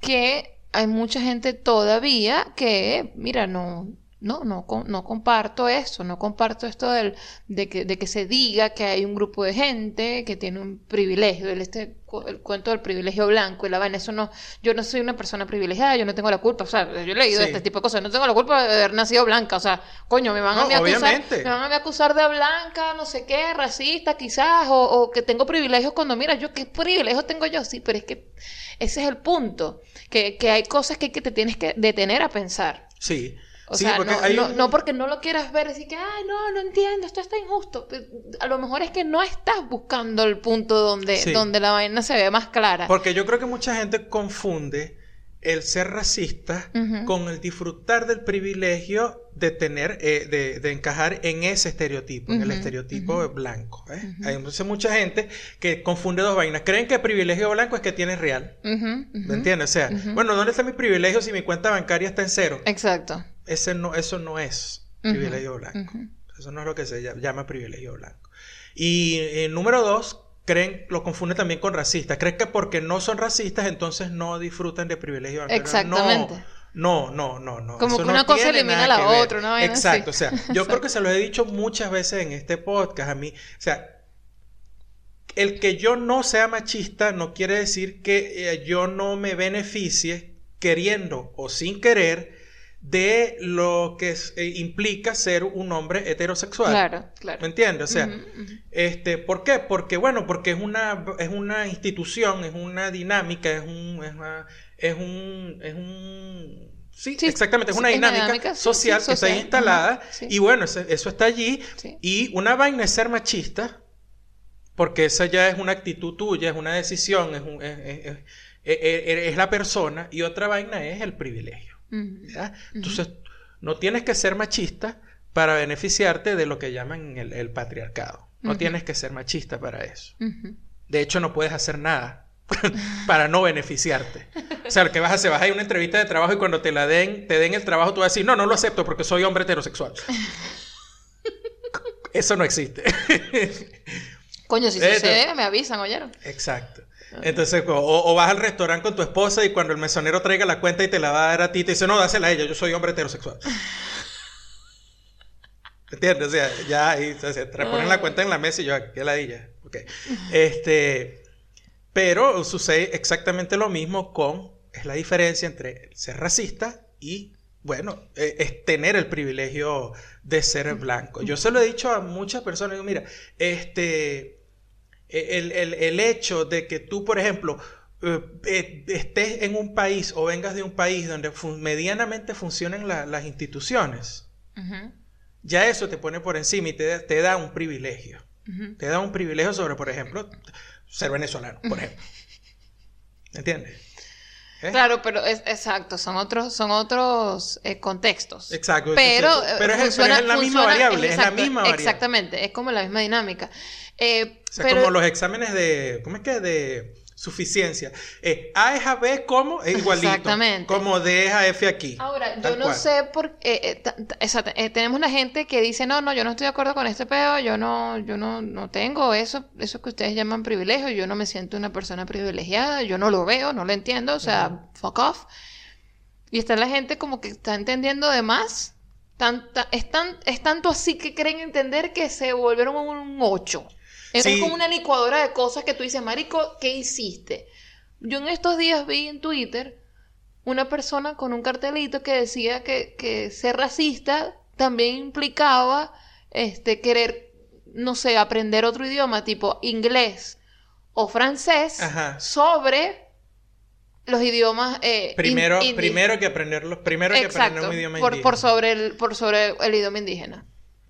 que 0.00 0.58
hay 0.72 0.88
mucha 0.88 1.20
gente 1.20 1.52
todavía 1.52 2.52
que, 2.56 3.12
mira, 3.14 3.46
no, 3.46 3.88
no, 4.26 4.42
no, 4.44 4.66
no 4.86 5.04
comparto 5.04 5.68
eso, 5.68 6.02
no 6.02 6.18
comparto 6.18 6.66
esto 6.66 6.90
del, 6.90 7.14
de, 7.46 7.68
que, 7.68 7.84
de 7.84 7.96
que 7.96 8.08
se 8.08 8.26
diga 8.26 8.70
que 8.70 8.84
hay 8.84 9.04
un 9.04 9.14
grupo 9.14 9.44
de 9.44 9.54
gente 9.54 10.24
que 10.24 10.34
tiene 10.36 10.60
un 10.60 10.78
privilegio, 10.78 11.48
el, 11.48 11.60
este, 11.60 11.96
el 12.26 12.40
cuento 12.40 12.72
del 12.72 12.80
privilegio 12.80 13.28
blanco 13.28 13.66
y 13.66 13.70
la 13.70 13.78
vaina, 13.78 13.98
eso 13.98 14.10
no, 14.10 14.30
yo 14.62 14.74
no 14.74 14.82
soy 14.82 15.00
una 15.00 15.16
persona 15.16 15.46
privilegiada, 15.46 15.96
yo 15.96 16.04
no 16.04 16.14
tengo 16.14 16.28
la 16.30 16.38
culpa, 16.38 16.64
o 16.64 16.66
sea, 16.66 16.92
yo 17.04 17.12
he 17.12 17.14
leído 17.14 17.40
este 17.40 17.60
tipo 17.60 17.78
de 17.78 17.82
cosas, 17.82 18.02
no 18.02 18.10
tengo 18.10 18.26
la 18.26 18.34
culpa 18.34 18.64
de 18.64 18.74
haber 18.74 18.94
nacido 18.94 19.24
blanca, 19.24 19.56
o 19.56 19.60
sea, 19.60 19.80
coño, 20.08 20.34
me 20.34 20.40
van, 20.40 20.58
a, 20.58 20.62
acusar, 20.62 21.22
me 21.30 21.42
van 21.44 21.72
a 21.72 21.76
acusar 21.76 22.14
de 22.14 22.28
blanca, 22.28 22.94
no 22.96 23.06
sé 23.06 23.26
qué, 23.26 23.54
racista 23.54 24.16
quizás, 24.16 24.66
o, 24.68 24.82
o 24.82 25.10
que 25.12 25.22
tengo 25.22 25.46
privilegios 25.46 25.92
cuando, 25.92 26.16
mira, 26.16 26.34
yo 26.34 26.52
qué 26.52 26.66
privilegios 26.66 27.26
tengo 27.28 27.46
yo, 27.46 27.64
sí, 27.64 27.78
pero 27.78 27.98
es 27.98 28.04
que 28.04 28.32
ese 28.80 29.02
es 29.02 29.08
el 29.08 29.18
punto, 29.18 29.80
que, 30.10 30.36
que 30.36 30.50
hay 30.50 30.64
cosas 30.64 30.98
que, 30.98 31.12
que 31.12 31.22
te 31.22 31.30
tienes 31.30 31.56
que 31.56 31.74
detener 31.76 32.22
a 32.22 32.28
pensar. 32.28 32.88
Sí. 32.98 33.36
O 33.68 33.76
sea, 33.76 33.98
no, 33.98 34.70
porque 34.70 34.92
no 34.92 35.08
lo 35.08 35.20
quieras 35.20 35.52
ver, 35.52 35.68
decir 35.68 35.88
que, 35.88 35.96
ay, 35.96 36.24
no, 36.26 36.52
no 36.52 36.60
entiendo, 36.60 37.06
esto 37.06 37.20
está 37.20 37.36
injusto. 37.36 37.88
A 38.38 38.46
lo 38.46 38.58
mejor 38.58 38.82
es 38.82 38.90
que 38.90 39.04
no 39.04 39.22
estás 39.22 39.68
buscando 39.68 40.22
el 40.22 40.38
punto 40.38 40.76
donde, 40.76 41.32
donde 41.32 41.58
la 41.58 41.72
vaina 41.72 42.02
se 42.02 42.14
ve 42.14 42.30
más 42.30 42.48
clara. 42.48 42.86
Porque 42.86 43.12
yo 43.12 43.26
creo 43.26 43.38
que 43.38 43.46
mucha 43.46 43.74
gente 43.74 44.08
confunde 44.08 44.98
el 45.42 45.62
ser 45.62 45.90
racista 45.90 46.70
con 47.06 47.28
el 47.28 47.40
disfrutar 47.40 48.06
del 48.06 48.20
privilegio 48.20 49.22
de 49.34 49.50
tener, 49.50 49.98
eh, 50.00 50.26
de, 50.30 50.60
de, 50.60 50.72
encajar 50.72 51.20
en 51.22 51.44
ese 51.44 51.68
estereotipo, 51.68 52.32
en 52.32 52.42
el 52.42 52.50
estereotipo 52.50 53.28
blanco. 53.28 53.84
¿eh? 53.92 54.14
Hay 54.24 54.34
entonces 54.34 54.66
mucha 54.66 54.92
gente 54.94 55.28
que 55.60 55.82
confunde 55.82 56.22
dos 56.22 56.34
vainas. 56.34 56.62
Creen 56.64 56.88
que 56.88 56.94
el 56.94 57.00
privilegio 57.00 57.50
blanco 57.50 57.76
es 57.76 57.82
que 57.82 57.92
tienes 57.92 58.18
real. 58.18 58.56
¿Me 58.62 59.34
entiendes? 59.34 59.70
O 59.70 59.72
sea, 59.72 59.90
bueno, 60.14 60.34
¿dónde 60.34 60.50
está 60.50 60.62
mi 60.62 60.72
privilegio 60.72 61.20
si 61.20 61.32
mi 61.32 61.42
cuenta 61.42 61.70
bancaria 61.70 62.08
está 62.08 62.22
en 62.22 62.30
cero? 62.30 62.60
Exacto. 62.64 63.24
Ese 63.46 63.74
no, 63.74 63.94
eso 63.94 64.18
no 64.18 64.38
es 64.38 64.86
privilegio 65.00 65.56
blanco. 65.56 65.92
Eso 66.38 66.52
no 66.52 66.60
es 66.60 66.66
lo 66.66 66.74
que 66.74 66.86
se 66.86 67.02
llama, 67.02 67.46
privilegio 67.46 67.94
blanco. 67.94 68.30
Y 68.74 69.18
eh, 69.20 69.48
número 69.48 69.82
dos, 69.82 70.20
creen, 70.44 70.86
lo 70.90 71.02
confunde 71.02 71.34
también 71.34 71.60
con 71.60 71.72
racistas. 71.72 72.18
Creen 72.18 72.36
que 72.36 72.46
porque 72.46 72.80
no 72.80 73.00
son 73.00 73.18
racistas, 73.18 73.66
entonces 73.66 74.10
no 74.10 74.38
disfrutan 74.38 74.88
de 74.88 74.96
privilegio 74.96 75.44
blanco. 75.44 75.54
Exactamente. 75.54 76.44
No, 76.74 77.10
no, 77.10 77.38
no, 77.38 77.60
no. 77.60 77.78
Como 77.78 77.96
que 77.96 78.02
una 78.02 78.26
cosa 78.26 78.50
elimina 78.50 78.84
a 78.84 78.86
la 78.86 79.08
otra, 79.08 79.40
¿no? 79.40 79.58
Exacto, 79.58 80.10
o 80.10 80.12
sea, 80.12 80.30
yo 80.52 80.66
creo 80.66 80.82
que 80.82 80.90
se 80.90 81.00
lo 81.00 81.08
he 81.08 81.16
dicho 81.16 81.46
muchas 81.46 81.90
veces 81.90 82.22
en 82.22 82.32
este 82.32 82.58
podcast 82.58 83.10
a 83.10 83.14
mí, 83.14 83.32
o 83.32 83.60
sea, 83.60 83.96
el 85.36 85.58
que 85.58 85.78
yo 85.78 85.96
no 85.96 86.22
sea 86.22 86.48
machista 86.48 87.12
no 87.12 87.32
quiere 87.32 87.54
decir 87.54 88.02
que 88.02 88.52
eh, 88.52 88.64
yo 88.66 88.88
no 88.88 89.16
me 89.16 89.34
beneficie 89.34 90.34
queriendo 90.58 91.32
o 91.36 91.48
sin 91.48 91.80
querer 91.80 92.35
de 92.88 93.36
lo 93.40 93.96
que 93.98 94.14
eh, 94.36 94.52
implica 94.56 95.16
ser 95.16 95.42
un 95.42 95.72
hombre 95.72 96.08
heterosexual. 96.08 96.70
Claro, 96.70 97.08
claro. 97.18 97.40
¿Me 97.40 97.48
entiendes? 97.48 97.90
O 97.90 97.92
sea, 97.92 98.08
este, 98.70 99.18
¿por 99.18 99.42
qué? 99.42 99.58
Porque, 99.58 99.96
bueno, 99.96 100.26
porque 100.26 100.52
es 100.52 100.60
una, 100.60 101.04
es 101.18 101.28
una 101.28 101.66
institución, 101.66 102.44
es 102.44 102.54
una 102.54 102.92
dinámica, 102.92 103.50
es 103.50 103.64
un, 103.64 104.00
es, 104.78 104.94
un, 104.94 105.60
es 105.62 105.74
un, 105.74 106.86
sí, 106.92 107.16
exactamente, 107.22 107.72
es 107.72 107.78
una 107.78 107.88
dinámica, 107.88 108.54
social 108.54 109.02
que 109.04 109.12
está 109.12 109.30
instalada 109.30 110.00
y 110.20 110.38
bueno, 110.38 110.64
eso, 110.64 111.08
está 111.08 111.24
allí 111.24 111.60
y 112.00 112.30
una 112.34 112.54
vaina 112.54 112.84
es 112.84 112.92
ser 112.92 113.08
machista, 113.08 113.80
porque 114.76 115.06
esa 115.06 115.26
ya 115.26 115.48
es 115.48 115.58
una 115.58 115.72
actitud 115.72 116.14
tuya, 116.14 116.50
es 116.50 116.56
una 116.56 116.72
decisión, 116.72 117.34
es, 117.34 117.40
un, 117.40 117.60
es, 117.62 118.18
es 118.62 119.36
la 119.36 119.50
persona 119.50 120.06
y 120.12 120.22
otra 120.22 120.46
vaina 120.46 120.86
es 120.86 121.00
el 121.00 121.16
privilegio. 121.16 121.75
Entonces, 121.90 123.10
no 123.60 123.78
tienes 123.78 124.02
que 124.02 124.14
ser 124.14 124.34
machista 124.34 125.00
para 125.32 125.54
beneficiarte 125.54 126.36
de 126.36 126.46
lo 126.46 126.58
que 126.58 126.72
llaman 126.72 127.18
el, 127.18 127.50
patriarcado. 127.50 128.28
No 128.42 128.56
tienes 128.56 128.84
que 128.84 128.94
ser 128.94 129.12
machista 129.12 129.60
para 129.60 129.84
eso. 129.84 130.14
De 130.88 131.00
hecho, 131.00 131.20
no 131.20 131.32
puedes 131.32 131.52
hacer 131.52 131.78
nada 131.78 132.26
para 133.06 133.28
no 133.28 133.42
beneficiarte. 133.42 134.26
O 134.66 134.70
sea, 134.70 134.84
lo 134.84 134.92
que 134.92 135.00
vas 135.00 135.10
a 135.10 135.14
hacer, 135.14 135.30
vas 135.30 135.42
a 135.42 135.46
ir 135.46 135.52
a 135.52 135.54
una 135.54 135.62
entrevista 135.62 135.98
de 135.98 136.04
trabajo 136.04 136.32
y 136.32 136.36
cuando 136.36 136.60
te 136.60 136.72
la 136.72 136.86
den, 136.86 137.26
te 137.26 137.38
den 137.38 137.54
el 137.54 137.64
trabajo, 137.64 137.94
tú 137.94 138.00
vas 138.00 138.12
a 138.12 138.14
decir, 138.14 138.24
no, 138.24 138.36
no 138.36 138.46
lo 138.46 138.54
acepto 138.54 138.84
porque 138.84 139.04
soy 139.04 139.24
hombre 139.24 139.44
heterosexual. 139.44 139.92
Eso 142.12 142.36
no 142.36 142.44
existe. 142.44 142.82
Coño, 144.46 144.70
si 144.70 144.80
sucede, 144.80 145.34
me 145.34 145.42
avisan, 145.42 145.80
¿oyeron? 145.80 146.12
Exacto. 146.24 146.82
Entonces, 147.22 147.64
o, 147.66 148.14
vas 148.14 148.30
al 148.30 148.38
restaurante 148.38 148.82
con 148.82 148.96
tu 148.96 149.02
esposa 149.02 149.44
y 149.44 149.50
cuando 149.50 149.72
el 149.72 149.78
mesonero 149.78 150.22
traiga 150.22 150.46
la 150.46 150.60
cuenta 150.60 150.84
y 150.84 150.88
te 150.88 150.98
la 150.98 151.12
va 151.12 151.26
a 151.26 151.30
dar 151.30 151.42
a 151.42 151.52
ti, 151.52 151.64
te 151.64 151.72
dice, 151.72 151.86
no, 151.86 151.98
dásela 151.98 152.28
a 152.28 152.32
ella, 152.32 152.44
yo 152.44 152.54
soy 152.54 152.72
hombre 152.72 152.92
heterosexual. 152.92 153.38
¿Entiendes? 155.90 156.28
O 156.28 156.30
sea, 156.30 156.50
ya 156.68 156.90
ahí 156.90 157.14
te 157.14 157.46
ponen 157.46 157.88
la 157.88 158.00
cuenta 158.00 158.22
en 158.22 158.30
la 158.30 158.38
mesa 158.38 158.62
y 158.62 158.64
yo, 158.64 158.74
qué 158.92 159.04
ladilla. 159.04 159.48
Ok. 159.64 159.78
Este, 160.32 161.22
pero 161.92 162.44
sucede 162.44 162.94
exactamente 162.94 163.56
lo 163.56 163.68
mismo 163.68 164.12
con, 164.12 164.52
es 164.72 164.84
la 164.84 164.94
diferencia 164.94 165.46
entre 165.46 165.90
ser 165.94 166.18
racista 166.18 166.86
y, 167.00 167.34
bueno, 167.62 168.08
e, 168.16 168.36
es 168.38 168.64
tener 168.64 168.96
el 168.96 169.06
privilegio 169.06 169.92
de 170.22 170.42
ser 170.42 170.74
blanco. 170.74 171.22
Yo 171.22 171.36
se 171.36 171.50
lo 171.50 171.60
he 171.60 171.66
dicho 171.66 171.92
a 171.92 172.00
muchas 172.00 172.42
personas, 172.42 172.72
digo, 172.72 172.84
mira, 172.84 173.04
este 173.38 174.35
el, 175.08 175.52
el, 175.52 175.74
el 175.74 176.00
hecho 176.00 176.44
de 176.44 176.66
que 176.66 176.80
tú, 176.80 177.04
por 177.04 177.18
ejemplo, 177.18 177.58
eh, 178.02 178.20
eh, 178.44 178.84
estés 178.88 179.42
en 179.42 179.56
un 179.56 179.74
país 179.74 180.12
o 180.14 180.26
vengas 180.26 180.54
de 180.54 180.62
un 180.62 180.72
país 180.72 181.08
donde 181.08 181.32
medianamente 181.58 182.34
funcionen 182.34 182.86
las 182.86 183.24
instituciones, 183.24 184.28
ya 185.42 185.68
eso 185.68 185.88
te 185.88 185.96
pone 185.96 186.20
por 186.20 186.36
encima 186.36 186.68
y 186.68 186.72
te, 186.74 186.98
te 187.00 187.20
da 187.20 187.36
un 187.36 187.52
privilegio. 187.52 188.22
Te 188.78 188.86
da 188.86 189.00
un 189.00 189.12
privilegio 189.12 189.52
sobre, 189.52 189.74
por 189.74 189.88
ejemplo, 189.88 190.30
ser 190.88 191.10
venezolano, 191.10 191.60
por 191.68 191.78
ejemplo. 191.78 192.04
¿Entiendes? 193.32 193.80
¿Eh? 194.62 194.70
Claro, 194.70 195.02
pero 195.02 195.24
es 195.24 195.42
exacto, 195.44 195.98
son 195.98 196.16
otros, 196.16 196.54
son 196.54 196.70
otros 196.70 197.60
contextos. 197.80 198.52
Exacto. 198.52 198.92
Pero, 198.94 199.30
pero, 199.58 199.74
es, 199.74 199.98
la 199.98 200.36
misma 200.36 200.64
variable, 200.64 201.08
es 201.08 201.16
la 201.16 201.30
misma 201.30 201.62
variable. 201.62 201.82
Exactamente, 201.82 202.44
es 202.44 202.52
como 202.52 202.70
la 202.70 202.82
misma 202.82 203.00
dinámica. 203.00 203.50
O 203.98 204.52
sea, 204.52 204.68
como 204.68 204.90
los 204.90 205.04
exámenes 205.04 205.52
de, 205.52 206.00
¿cómo 206.04 206.16
es 206.16 206.22
que? 206.22 206.40
De 206.40 207.06
suficiencia. 207.16 207.90
Eh, 208.20 208.52
a 208.54 208.76
es 208.76 208.86
a 208.86 208.96
B 208.96 209.24
como 209.24 209.62
es 209.62 209.78
igualito. 209.78 210.06
Exactamente. 210.06 210.66
Como 210.66 211.00
D 211.00 211.26
es 211.26 211.32
a 211.32 211.46
F 211.48 211.66
aquí. 211.66 211.96
Ahora, 211.98 212.40
yo 212.40 212.56
no 212.56 212.72
sé 212.74 213.04
por 213.12 213.38
qué. 213.38 213.82
Eh, 214.20 214.52
eh, 214.54 214.70
tenemos 214.70 214.96
una 214.96 215.10
gente 215.10 215.46
que 215.46 215.60
dice, 215.60 215.86
no, 215.86 216.00
no, 216.02 216.12
yo 216.12 216.22
no 216.22 216.30
estoy 216.30 216.44
de 216.44 216.50
acuerdo 216.50 216.74
con 216.74 216.86
este 216.86 217.06
pedo, 217.06 217.38
yo 217.40 217.56
no, 217.56 217.98
yo 217.98 218.16
no, 218.16 218.42
no 218.42 218.70
tengo 218.70 219.14
eso, 219.14 219.46
eso 219.58 219.80
que 219.80 219.88
ustedes 219.88 220.14
llaman 220.14 220.42
privilegio, 220.42 220.90
yo 220.90 221.06
no 221.06 221.16
me 221.16 221.26
siento 221.26 221.56
una 221.56 221.72
persona 221.72 222.04
privilegiada, 222.06 222.82
yo 222.82 222.98
no 222.98 223.10
lo 223.10 223.24
veo, 223.24 223.52
no 223.52 223.64
lo 223.64 223.72
entiendo, 223.72 224.14
o 224.14 224.20
sea, 224.20 224.68
fuck 224.74 224.98
off. 224.98 225.24
Y 226.30 226.38
está 226.38 226.54
la 226.56 226.68
gente 226.68 226.98
como 226.98 227.20
que 227.20 227.28
está 227.28 227.54
entendiendo 227.54 228.10
de 228.10 228.22
más. 228.22 228.74
Tanta, 229.16 229.66
es, 229.72 229.86
es 230.26 230.42
tanto 230.42 230.68
así 230.68 230.98
que 230.98 231.14
creen 231.14 231.40
entender 231.40 231.94
que 231.94 232.10
se 232.10 232.34
volvieron 232.34 232.76
un 232.76 233.16
8. 233.22 233.66
Es 234.12 234.26
como 234.40 234.54
una 234.54 234.68
licuadora 234.68 235.22
de 235.22 235.32
cosas 235.32 235.64
que 235.64 235.74
tú 235.74 235.82
dices, 235.82 236.02
Marico, 236.02 236.56
¿qué 236.60 236.74
hiciste? 236.76 237.46
Yo 238.00 238.18
en 238.18 238.28
estos 238.28 238.58
días 238.58 238.86
vi 238.86 239.08
en 239.08 239.20
Twitter 239.20 239.82
una 240.44 240.68
persona 240.68 241.16
con 241.16 241.32
un 241.32 241.42
cartelito 241.42 242.02
que 242.02 242.12
decía 242.12 242.62
que, 242.62 243.30
ser 243.30 243.56
racista 243.56 244.34
también 244.56 244.96
implicaba 244.96 245.92
este, 246.30 246.80
querer, 246.80 247.32
no 247.66 247.94
sé, 247.94 248.16
aprender 248.16 248.64
otro 248.64 248.86
idioma, 248.86 249.24
tipo 249.24 249.58
inglés 249.62 250.38
o 250.94 251.08
francés, 251.08 251.78
sobre 252.18 253.06
los 254.06 254.22
idiomas 254.22 254.78
eh, 254.82 255.14
primero 255.16 255.58
primero 255.74 256.16
que 256.18 256.26
aprenderlos 256.26 256.78
primero 256.78 257.12
que 257.12 257.26
aprender 257.26 257.64
un 257.64 257.74
idioma 257.74 257.98
por, 257.98 258.22
por 258.22 258.36
sobre 258.36 258.70
el 258.70 258.96
por 258.96 259.16
sobre 259.16 259.48
el 259.48 259.74
idioma 259.74 259.98
indígena. 259.98 260.46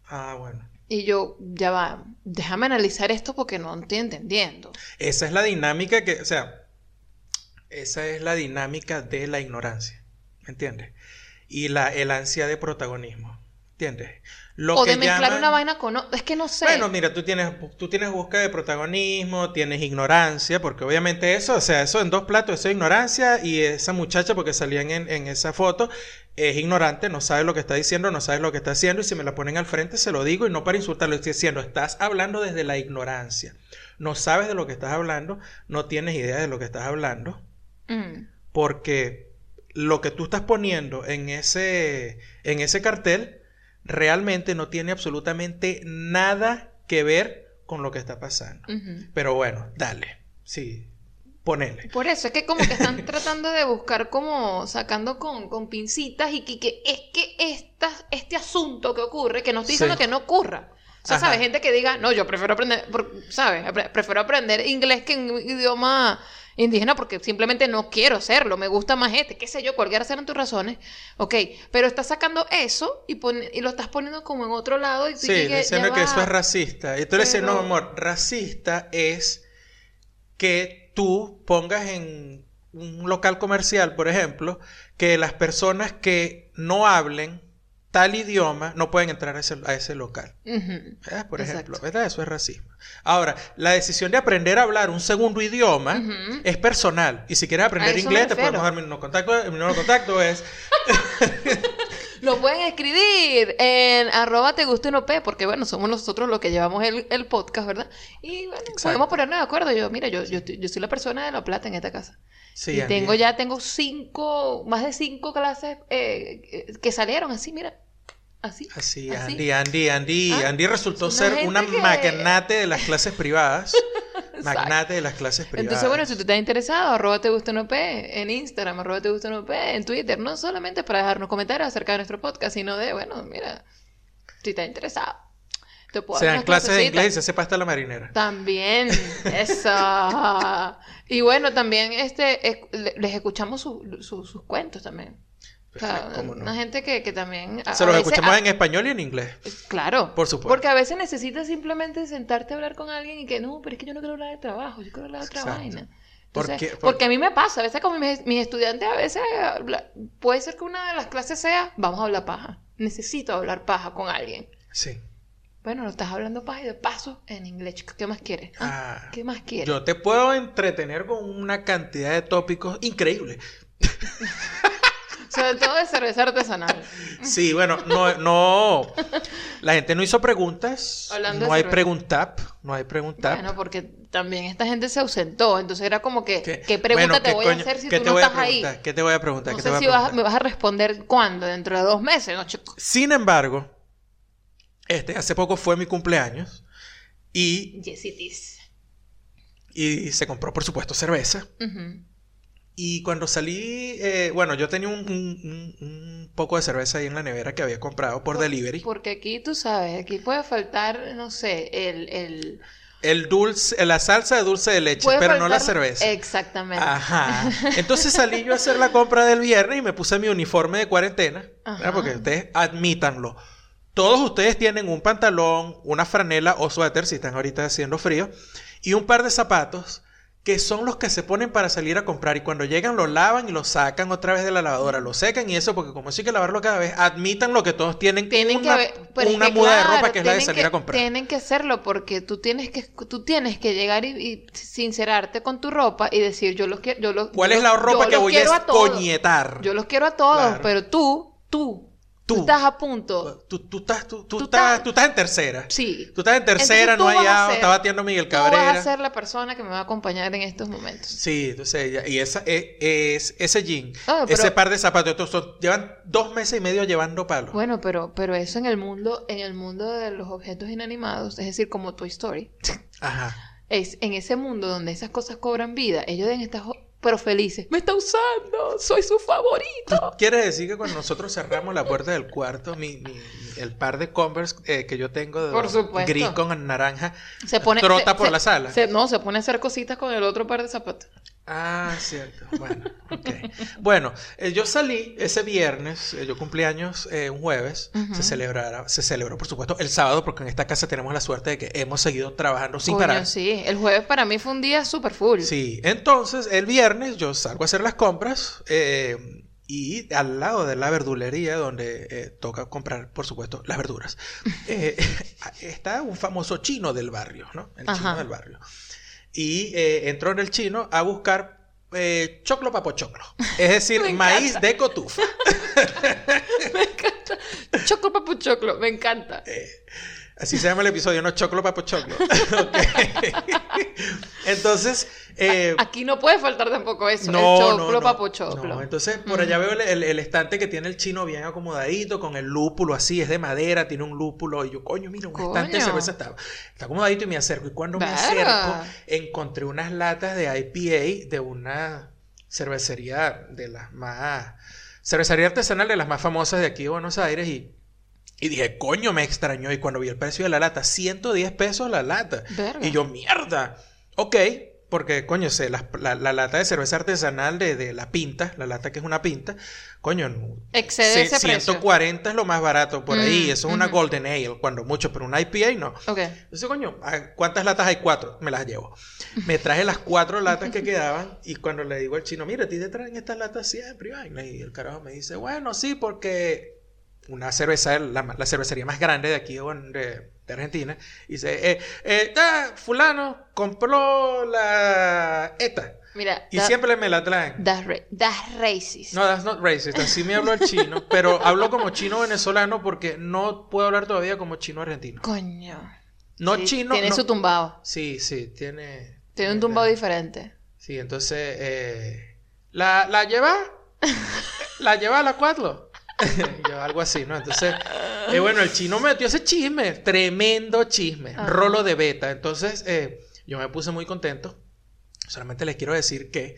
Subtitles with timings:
[0.06, 0.68] Ah bueno.
[0.88, 4.73] Y yo, ya va, déjame analizar esto porque no estoy entendiendo.
[4.99, 6.66] Esa es la dinámica que, o sea,
[7.71, 10.02] esa es la dinámica de la ignorancia,
[10.42, 10.92] ¿me entiendes?
[11.49, 13.40] Y la, el ansia de protagonismo,
[13.73, 14.11] ¿entiendes?
[14.59, 15.97] o de mezclar una vaina con...
[16.12, 16.64] Es que no sé.
[16.64, 21.61] Bueno, mira, tú tienes, tú tienes búsqueda de protagonismo, tienes ignorancia, porque obviamente eso, o
[21.61, 25.28] sea, eso en dos platos, eso es ignorancia, y esa muchacha, porque salían en, en
[25.28, 25.90] esa foto,
[26.37, 29.05] es ignorante, no sabe lo que está diciendo, no sabe lo que está haciendo, y
[29.05, 31.61] si me la ponen al frente se lo digo, y no para insultarlo, estoy diciendo,
[31.61, 33.55] estás hablando desde la ignorancia.
[33.99, 37.43] No sabes de lo que estás hablando, no tienes idea de lo que estás hablando,
[37.88, 38.26] mm.
[38.52, 39.31] porque
[39.73, 43.40] lo que tú estás poniendo en ese, en ese cartel
[43.84, 48.67] realmente no tiene absolutamente nada que ver con lo que está pasando.
[49.15, 50.89] Pero bueno, dale, sí,
[51.47, 51.89] ponele.
[51.91, 56.32] Por eso es que como que están tratando de buscar como sacando con, con pincitas
[56.32, 60.19] y que, es que esta, este asunto que ocurre, que no estoy diciendo que no
[60.19, 60.73] ocurra.
[61.04, 61.39] O sea, ¿sabes?
[61.39, 62.85] Gente que diga, no, yo prefiero aprender,
[63.30, 63.65] ¿sabes?
[63.93, 66.21] Prefiero aprender inglés que un idioma
[66.56, 70.26] indígena porque simplemente no quiero hacerlo, me gusta más este, qué sé yo, cualquiera serán
[70.26, 70.78] tus razones,
[71.19, 71.35] ok,
[71.71, 73.21] pero estás sacando eso y,
[73.52, 76.99] y lo estás poniendo como en otro lado y Sí, diciendo que eso es racista.
[76.99, 79.45] Y tú le dices, no, amor, racista es
[80.39, 84.59] que tú pongas en un local comercial, por ejemplo,
[84.97, 87.43] que las personas que no hablen
[87.91, 90.35] tal idioma no pueden entrar a ese, local.
[91.30, 92.04] Por ejemplo, ¿verdad?
[92.04, 92.69] Eso es racismo.
[93.04, 96.02] Ahora, la decisión de aprender a hablar un segundo idioma
[96.45, 97.25] es personal.
[97.28, 99.32] Y si quieres aprender inglés, te podemos dar mi número de contacto.
[99.45, 100.43] Mi número de contacto es...
[102.26, 106.50] Lo pueden escribir en arroba te guste no p, porque bueno, somos nosotros los que
[106.50, 107.89] llevamos el, podcast, ¿verdad?
[108.21, 109.71] Y bueno, podemos ponernos de acuerdo.
[109.71, 112.19] Yo, mira, yo, yo, yo soy la persona de la plata en esta casa.
[112.52, 117.78] Sí, y tengo ya, tengo cinco, más de cinco clases eh, que salieron así, mira.
[118.43, 118.67] Así.
[118.75, 120.32] Así, Andy, Andy, Andy.
[120.32, 123.73] Ah, Andy resultó ser una magnate de las clases privadas.
[124.42, 125.64] magnate de las clases privadas.
[125.64, 129.10] Entonces, bueno, si tú estás interesado, arroba te gusta no p, en Instagram, arroba te
[129.10, 132.76] gusta no p, en Twitter, no solamente para dejarnos comentarios acerca de nuestro podcast, sino
[132.76, 133.64] de, bueno, mira,
[134.42, 135.16] si estás interesado.
[135.92, 138.10] Te puedo Sean clases de inglés y se sepa hasta la marinera.
[138.12, 138.88] También,
[139.25, 140.76] eso.
[141.08, 145.25] y bueno, también este, les escuchamos sus cuentos también
[145.82, 147.62] una gente que, también...
[147.73, 149.34] Se los escuchamos en español y en inglés.
[149.69, 150.15] Claro.
[150.15, 150.49] Por supuesto.
[150.49, 153.80] Porque a veces necesitas simplemente sentarte a hablar con alguien y que no, pero es
[153.80, 155.89] que yo no quiero hablar de trabajo, yo quiero hablar de otra vaina.
[156.80, 159.23] Porque a mí me pasa, a veces como mis, estudiantes, a veces
[160.21, 162.60] puede ser que una de las clases sea, vamos a hablar paja.
[162.76, 164.49] Necesito hablar paja con alguien.
[164.73, 165.00] Sí.
[165.62, 167.82] Bueno, lo estás hablando paja y de paso en inglés.
[167.82, 168.52] ¿Qué más quieres?
[168.60, 169.00] ¿Ah?
[169.00, 169.67] Ah, ¿Qué más quieres?
[169.67, 173.39] Yo te puedo entretener con una cantidad de tópicos increíbles.
[175.36, 176.82] Sobre todo de cerveza artesanal.
[177.22, 178.92] Sí, bueno, no, no.
[179.60, 181.10] La gente no hizo preguntas.
[181.34, 182.40] no hay preguntap.
[182.62, 183.34] No hay preguntap.
[183.34, 185.58] Bueno, porque también esta gente se ausentó.
[185.58, 188.64] Entonces era como que, ¿qué, pregunta te voy a hacer si tú no estás ahí?
[188.82, 189.52] ¿Qué te voy a preguntar?
[189.52, 192.46] No sé si vas, me vas a responder cuándo, dentro de dos meses, ¿no,
[192.78, 193.70] Sin embargo,
[194.88, 196.64] este hace poco fue mi cumpleaños.
[197.32, 197.82] Y.
[197.82, 198.58] Yesitis.
[199.75, 201.46] Y se compró, por supuesto, cerveza.
[202.78, 207.54] Y cuando salí, eh, bueno, yo tenía un, poco de cerveza ahí en la nevera
[207.54, 208.80] que había comprado por, delivery.
[208.80, 212.60] Porque aquí, tú sabes, aquí puede faltar, no sé, el,
[213.02, 216.10] el dulce, la salsa de dulce de leche, pero no la cerveza.
[216.10, 216.84] Exactamente.
[216.84, 217.50] Ajá.
[217.76, 220.86] Entonces salí yo a hacer la compra del viernes y me puse mi uniforme de
[220.86, 221.45] cuarentena,
[221.95, 223.36] porque ustedes admítanlo.
[223.95, 228.30] Todos ustedes tienen un pantalón, una franela o suéter, si están ahorita haciendo frío,
[228.82, 230.02] y un par de zapatos
[230.47, 233.49] que son los que se ponen para salir a comprar y cuando llegan lo lavan
[233.49, 236.23] y lo sacan otra vez de la lavadora, lo secan y eso porque como sí
[236.23, 239.82] que lavarlo cada vez, admitan lo que todos tienen, tienen una, que una muda de
[239.82, 240.97] ropa que es la de salir a comprar.
[240.97, 245.73] Tienen que hacerlo porque tú tienes que tú tienes que llegar y, sincerarte con tu
[245.73, 248.67] ropa y decir yo los quiero yo los ¿Cuál es la ropa que voy a
[248.67, 249.63] coñetar?
[249.63, 251.91] Yo los quiero a todos, pero tú tú
[252.26, 253.45] Tú, estás a punto.
[253.49, 255.67] Tú, tú, estás, tú, tú, estás, tú estás en tercera.
[255.69, 256.10] Sí.
[256.12, 257.19] Tú estás en tercera, no hay
[257.54, 258.58] está batiendo Miguel Cabrera.
[258.58, 261.06] Tú vas a ser la persona que me va a acompañar en estos momentos.
[261.06, 262.78] Sí, entonces, y esa, e,
[263.15, 267.52] es, ese jean, ah, ese par de zapatos, llevan dos meses y medio llevando palos.
[267.52, 271.47] Bueno, pero, pero eso en el mundo, en el mundo de los objetos inanimados, es
[271.47, 272.50] decir, como Toy Story.
[273.00, 273.36] Ajá.
[273.69, 276.62] Es en ese mundo donde esas cosas cobran vida, ellos deben estar
[277.00, 277.67] pero felices.
[277.71, 280.15] Me está usando, soy su favorito.
[280.19, 283.02] ¿Quieres decir que cuando nosotros cerramos la puerta del cuarto, mi,
[283.56, 287.12] el par de Converse eh, que yo tengo de gris con naranja
[287.47, 288.71] se pone, trota por la sala?
[288.88, 291.08] no, se pone a hacer cositas con el otro par de zapatos.
[291.49, 292.45] Ah, cierto.
[292.58, 292.82] Bueno,
[293.78, 298.88] Bueno, eh, yo salí ese viernes, eh, yo cumplí años eh, un jueves, se celebrará,
[298.88, 301.71] se celebró por supuesto el sábado porque en esta casa tenemos la suerte de que
[301.75, 303.26] hemos seguido trabajando sin parar.
[303.26, 305.40] Sí, el jueves para mí fue un día súper full.
[305.40, 308.64] Sí, entonces el viernes yo salgo a hacer las compras
[309.67, 314.17] y al lado de la verdulería donde toca comprar por supuesto las verduras
[315.61, 317.71] está un famoso chino del barrio, ¿no?
[317.76, 318.61] El chino del barrio
[319.37, 321.57] y eh, entró en el chino a buscar
[321.93, 323.25] eh, choclo papochoclo.
[323.59, 325.23] Es decir, maíz de cotufa.
[326.73, 327.39] me encanta.
[327.85, 329.45] Choclo papochoclo, me encanta.
[330.38, 332.14] Así se llama el episodio, no choclo papo choclo.
[334.46, 335.08] Entonces.
[335.38, 337.32] Eh, Aquí no puede faltar tampoco eso.
[337.32, 338.82] No, el choclo papo choclo.
[338.82, 342.92] Entonces, por allá veo el, estante que tiene el chino bien acomodadito, con el lúpulo
[342.92, 344.66] así, es de madera, tiene un lúpulo.
[344.66, 346.36] Y yo, coño, mira, un estante de cerveza está,
[346.70, 347.68] está acomodadito y me acerco.
[347.68, 352.10] Y cuando me acerco, encontré unas latas de IPA de una
[352.50, 354.54] cervecería de las más.
[355.02, 357.75] Cervecería artesanal de las más famosas de aquí de Buenos Aires y
[358.40, 359.72] y dije, coño, me extrañó.
[359.72, 362.44] Y cuando vi el precio de la lata, 110 pesos la lata.
[362.82, 363.78] Y yo, mierda.
[364.16, 364.36] Ok,
[364.88, 368.92] porque, coño, sé, la, la, lata de cerveza artesanal de, de, la pinta, la lata
[368.92, 369.56] que es una pinta,
[370.00, 370.32] coño,
[370.72, 373.46] excede ese 140 es lo más barato por ahí.
[373.49, 375.88] Mm, Eso es una Golden Ale, cuando mucho, pero una IPA no.
[376.06, 376.18] Ok.
[376.18, 377.00] Entonces, coño,
[377.34, 377.96] ¿cuántas latas hay?
[377.96, 378.38] Cuatro.
[378.40, 378.94] Me las llevo.
[379.46, 382.68] Me traje las cuatro latas que quedaban y cuando le digo al chino, mira, a
[382.68, 384.12] ti te traen estas latas siempre.
[384.44, 386.75] Y el carajo me dice, bueno, sí, porque
[387.28, 390.97] una cerveza, la, cervecería más grande de aquí de, Argentina,
[391.28, 392.34] y dice, eh, eh
[392.76, 395.95] fulano compró la ETA.
[396.15, 397.62] Mira, y siempre me la traen.
[397.62, 397.86] That's,
[398.58, 399.12] racist.
[399.12, 399.99] No, that's not racist.
[399.99, 404.39] Así me hablo el chino, pero hablo como chino venezolano porque no puedo hablar todavía
[404.39, 405.21] como chino argentino.
[405.21, 405.78] Coño.
[406.39, 406.95] No chino.
[406.95, 407.80] Tiene su tumbado.
[407.82, 409.21] Sí, sí, tiene.
[409.34, 410.54] Tiene un tumbado diferente.
[410.78, 412.39] Sí, entonces, eh,
[412.71, 413.54] ¿la, la lleva?
[414.78, 415.85] ¿La lleva a la cuatro?
[416.69, 417.37] yo, algo así, ¿no?
[417.37, 417.75] Entonces,
[418.33, 422.31] eh, bueno, el chino me metió ese chisme, tremendo chisme, rolo de beta.
[422.31, 424.59] Entonces, eh, yo me puse muy contento.
[425.29, 426.57] Solamente les quiero decir que.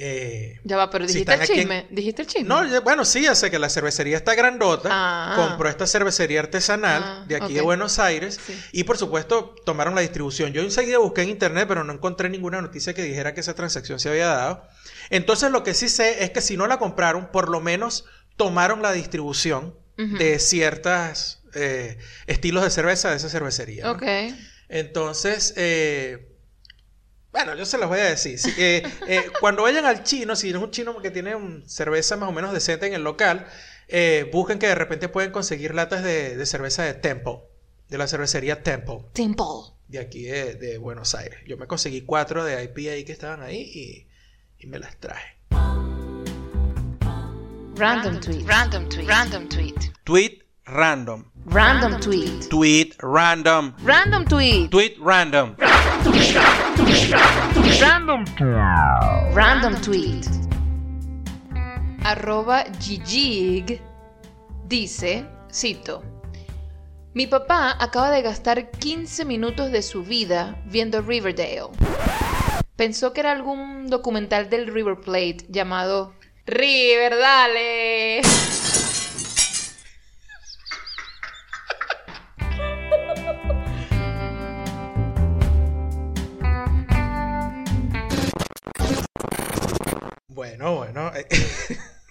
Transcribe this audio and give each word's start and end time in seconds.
Eh, 0.00 0.60
ya 0.62 0.76
va, 0.76 0.90
pero 0.90 1.04
dijiste 1.06 1.34
el 1.34 1.40
chisme. 1.40 1.88
¿Dijiste 1.90 2.22
el 2.22 2.28
chisme? 2.28 2.48
No, 2.48 2.82
bueno, 2.82 3.04
sí, 3.04 3.22
ya 3.22 3.34
sé 3.34 3.50
que 3.50 3.58
la 3.58 3.68
cervecería 3.68 4.16
está 4.16 4.36
grandota. 4.36 4.88
Ah. 4.92 5.34
compró 5.36 5.68
esta 5.68 5.88
cervecería 5.88 6.38
artesanal 6.38 7.02
ah, 7.04 7.24
de 7.26 7.34
aquí 7.34 7.52
de 7.52 7.62
Buenos 7.62 7.98
Aires. 7.98 8.38
Y 8.70 8.84
por 8.84 8.96
supuesto, 8.96 9.56
tomaron 9.66 9.96
la 9.96 10.00
distribución. 10.00 10.52
Yo 10.52 10.62
enseguida 10.62 10.98
busqué 10.98 11.22
en 11.22 11.30
internet, 11.30 11.66
pero 11.66 11.82
no 11.82 11.92
encontré 11.92 12.30
ninguna 12.30 12.62
noticia 12.62 12.94
que 12.94 13.02
dijera 13.02 13.34
que 13.34 13.40
esa 13.40 13.54
transacción 13.54 13.98
se 13.98 14.08
había 14.08 14.28
dado. 14.28 14.62
Entonces, 15.10 15.50
lo 15.50 15.64
que 15.64 15.74
sí 15.74 15.88
sé 15.88 16.22
es 16.22 16.30
que 16.30 16.42
si 16.42 16.56
no 16.56 16.68
la 16.68 16.78
compraron, 16.78 17.32
por 17.32 17.48
lo 17.48 17.60
menos 17.60 18.04
tomaron 18.38 18.80
la 18.80 18.92
distribución 18.92 19.76
de 19.96 20.38
ciertos 20.38 21.42
eh, 21.54 21.98
estilos 22.28 22.62
de 22.62 22.70
cerveza 22.70 23.10
de 23.10 23.16
esa 23.16 23.28
cervecería. 23.28 23.90
Ok. 23.90 24.04
Entonces, 24.68 25.52
eh, 25.56 26.36
bueno, 27.32 27.56
yo 27.56 27.66
se 27.66 27.78
los 27.78 27.88
voy 27.88 27.98
a 27.98 28.04
decir. 28.04 28.38
Eh, 28.56 28.82
cuando 29.40 29.64
vayan 29.64 29.84
al 29.86 30.04
chino, 30.04 30.36
si 30.36 30.50
es 30.50 30.54
un 30.54 30.70
chino 30.70 30.96
que 31.02 31.10
tiene 31.10 31.34
un 31.34 31.68
cerveza 31.68 32.16
más 32.16 32.28
o 32.28 32.32
menos 32.32 32.52
decente 32.52 32.86
en 32.86 32.94
el 32.94 33.02
local, 33.02 33.46
busquen 34.32 34.60
que 34.60 34.68
de 34.68 34.76
repente 34.76 35.08
pueden 35.08 35.32
conseguir 35.32 35.74
latas 35.74 36.04
de, 36.04 36.46
cerveza 36.46 36.84
de 36.84 36.94
Temple, 36.94 37.40
de 37.88 37.98
la 37.98 38.06
cervecería 38.06 38.62
Temple. 38.62 39.00
Temple. 39.12 39.74
De 39.88 39.98
aquí 39.98 40.24
de, 40.24 40.78
Buenos 40.78 41.16
Aires. 41.16 41.40
Yo 41.44 41.56
me 41.56 41.66
conseguí 41.66 42.02
cuatro 42.02 42.44
de 42.44 42.62
IPA 42.62 43.04
que 43.04 43.12
estaban 43.12 43.42
ahí 43.42 43.58
y, 43.58 44.06
y 44.58 44.68
me 44.68 44.78
las 44.78 44.96
traje. 45.00 45.37
Random 47.78 48.18
tweet. 48.18 48.44
Random 48.44 48.88
tweet. 48.88 49.06
Random 49.06 49.48
tweet. 49.48 49.90
Tweet 50.04 50.42
random. 50.66 51.30
Random 51.44 52.00
tweet. 52.00 52.50
Tweet 52.50 52.96
random. 53.00 53.72
Random 53.84 54.24
tweet. 54.24 54.68
Tweet 54.72 54.98
random. 54.98 55.54
Random. 57.78 58.24
Random 59.32 59.80
tweet. 59.80 60.26
Arroba 62.02 62.64
Gigig 62.80 63.80
dice, 64.66 65.24
cito, 65.48 66.02
mi 67.14 67.28
papá 67.28 67.76
acaba 67.78 68.10
de 68.10 68.22
gastar 68.22 68.72
15 68.72 69.24
minutos 69.24 69.70
de 69.70 69.82
su 69.82 70.02
vida 70.02 70.60
viendo 70.66 71.00
Riverdale. 71.00 71.70
Pensó 72.74 73.12
que 73.12 73.20
era 73.20 73.30
algún 73.30 73.86
documental 73.86 74.50
del 74.50 74.66
River 74.66 74.96
Plate 74.98 75.46
llamado 75.48 76.17
River, 76.48 77.18
dale. 77.18 78.22
Bueno, 90.28 90.76
bueno. 90.76 91.12
Eh, 91.14 91.26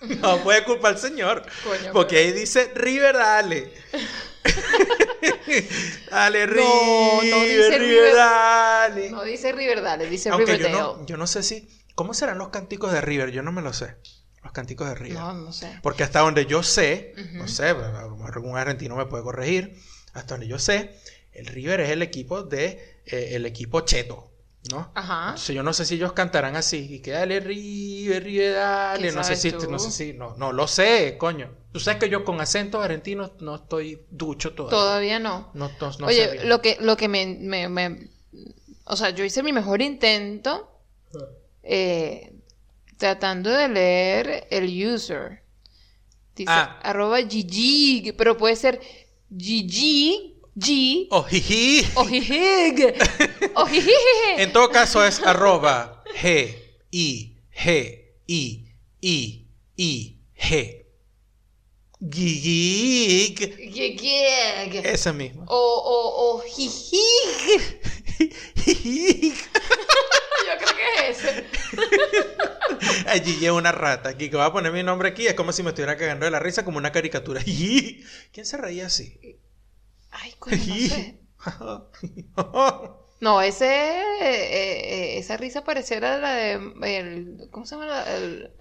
no 0.21 0.43
puede 0.43 0.63
culpar 0.65 0.93
al 0.93 0.99
señor. 0.99 1.43
Porque 1.91 2.17
ahí 2.17 2.31
dice 2.31 2.71
River, 2.75 3.15
dale. 3.15 3.73
River, 6.11 6.55
no, 6.55 7.21
dice 7.21 7.79
River, 7.79 7.81
River, 7.81 8.15
dale. 8.15 9.09
No 9.09 9.23
dice 9.23 9.51
River, 9.51 9.81
dale, 9.81 10.07
dice 10.07 10.29
Aunque 10.29 10.59
yo 10.59 10.69
no, 10.69 11.03
yo 11.07 11.17
no 11.17 11.25
sé 11.25 11.41
si. 11.41 11.67
¿Cómo 11.95 12.13
serán 12.13 12.37
los 12.37 12.49
cánticos 12.49 12.91
de 12.91 13.01
River? 13.01 13.31
Yo 13.31 13.41
no 13.41 13.51
me 13.51 13.63
lo 13.63 13.73
sé. 13.73 13.95
Los 14.43 14.51
cánticos 14.51 14.87
de 14.87 14.95
River. 14.95 15.19
No, 15.19 15.33
no 15.33 15.53
sé. 15.53 15.79
Porque 15.81 16.03
hasta 16.03 16.19
donde 16.19 16.45
yo 16.45 16.63
sé, 16.63 17.13
no 17.33 17.47
sé, 17.47 17.69
algún 17.69 18.57
argentino 18.57 18.95
me 18.95 19.05
puede 19.05 19.23
corregir. 19.23 19.77
Hasta 20.13 20.35
donde 20.35 20.47
yo 20.47 20.57
sé, 20.57 20.95
el 21.33 21.45
River 21.45 21.81
es 21.81 21.89
el 21.89 22.01
equipo 22.01 22.43
de 22.43 23.01
eh, 23.05 23.29
el 23.33 23.45
equipo 23.45 23.81
cheto. 23.81 24.31
¿no? 24.71 24.91
Ajá. 24.95 25.29
Entonces 25.29 25.55
yo 25.55 25.63
no 25.63 25.73
sé 25.73 25.85
si 25.85 25.95
ellos 25.95 26.13
cantarán 26.13 26.55
así 26.55 26.95
y 26.95 26.99
que 26.99 27.11
dale 27.11 27.39
River, 27.39 28.23
River, 28.23 28.53
dale, 28.53 29.11
no 29.11 29.23
sé 29.23 29.35
si, 29.35 29.51
no 29.51 29.79
sé 29.79 29.91
si, 29.91 30.13
no, 30.13 30.35
no 30.37 30.51
lo 30.51 30.67
sé, 30.67 31.15
coño. 31.17 31.49
Tú 31.71 31.79
sabes 31.79 31.99
que 31.99 32.09
yo 32.09 32.23
con 32.23 32.41
acentos 32.41 32.83
argentinos 32.83 33.33
no 33.39 33.55
estoy 33.55 34.05
ducho 34.09 34.53
todavía. 34.53 34.77
Todavía 34.77 35.19
no. 35.19 35.51
No, 35.53 35.69
Oye, 36.05 36.45
lo 36.45 36.61
que, 36.61 36.77
lo 36.79 36.97
que 36.97 37.07
me, 37.07 37.25
me, 37.69 38.09
o 38.85 38.95
sea, 38.95 39.11
yo 39.11 39.23
hice 39.23 39.43
mi 39.43 39.53
mejor 39.53 39.81
intento 39.81 40.71
eh, 41.63 42.33
tratando 42.97 43.49
de 43.49 43.69
leer 43.69 44.47
el 44.49 44.65
user. 44.87 45.43
Dice 46.35 46.51
ah. 46.51 46.79
arroba 46.83 47.21
GG, 47.21 48.15
pero 48.15 48.37
puede 48.37 48.55
ser 48.55 48.79
GG 49.29 50.37
G. 50.57 51.07
Ojiji. 51.11 51.85
Ojijig. 51.95 52.95
En 54.37 54.51
todo 54.51 54.69
caso 54.69 55.05
es 55.05 55.21
arroba 55.21 56.03
G, 56.19 56.55
I, 56.89 57.37
G, 57.55 57.67
I, 58.25 58.65
I, 59.01 59.47
I, 59.77 60.17
G. 60.35 60.85
Gigig. 61.99 63.55
Gigig. 63.71 64.81
Ese 64.83 65.13
mismo. 65.13 65.45
O, 65.47 65.55
o, 65.55 66.37
o, 66.37 66.41
jijig. 66.41 67.61
Yo 70.47 70.57
creo 70.57 70.75
que 70.75 71.09
es 71.09 71.23
ese. 71.23 71.45
Allí 73.07 73.37
lleva 73.37 73.57
una 73.57 73.71
rata. 73.71 74.09
Aquí 74.09 74.29
que 74.29 74.37
voy 74.37 74.45
a 74.45 74.51
poner 74.51 74.71
mi 74.71 74.83
nombre 74.83 75.09
aquí 75.09 75.27
es 75.27 75.33
como 75.33 75.51
si 75.51 75.63
me 75.63 75.69
estuviera 75.69 75.97
cagando 75.97 76.25
de 76.25 76.31
la 76.31 76.39
risa 76.39 76.63
como 76.63 76.77
una 76.77 76.91
caricatura. 76.91 77.41
¿Quién 78.31 78.45
se 78.45 78.57
reía 78.57 78.87
así? 78.87 79.39
Ay, 80.11 80.33
coño, 80.39 80.57
no 80.57 80.75
sé. 80.79 81.19
No, 83.19 83.41
ese, 83.41 83.65
eh, 83.65 84.15
eh, 84.21 85.17
esa 85.17 85.37
risa 85.37 85.63
pareciera 85.63 86.19
la 86.19 86.33
de, 86.33 86.53
el, 86.99 87.49
¿cómo 87.51 87.65
se 87.65 87.75
llama? 87.75 88.03
El, 88.03 88.51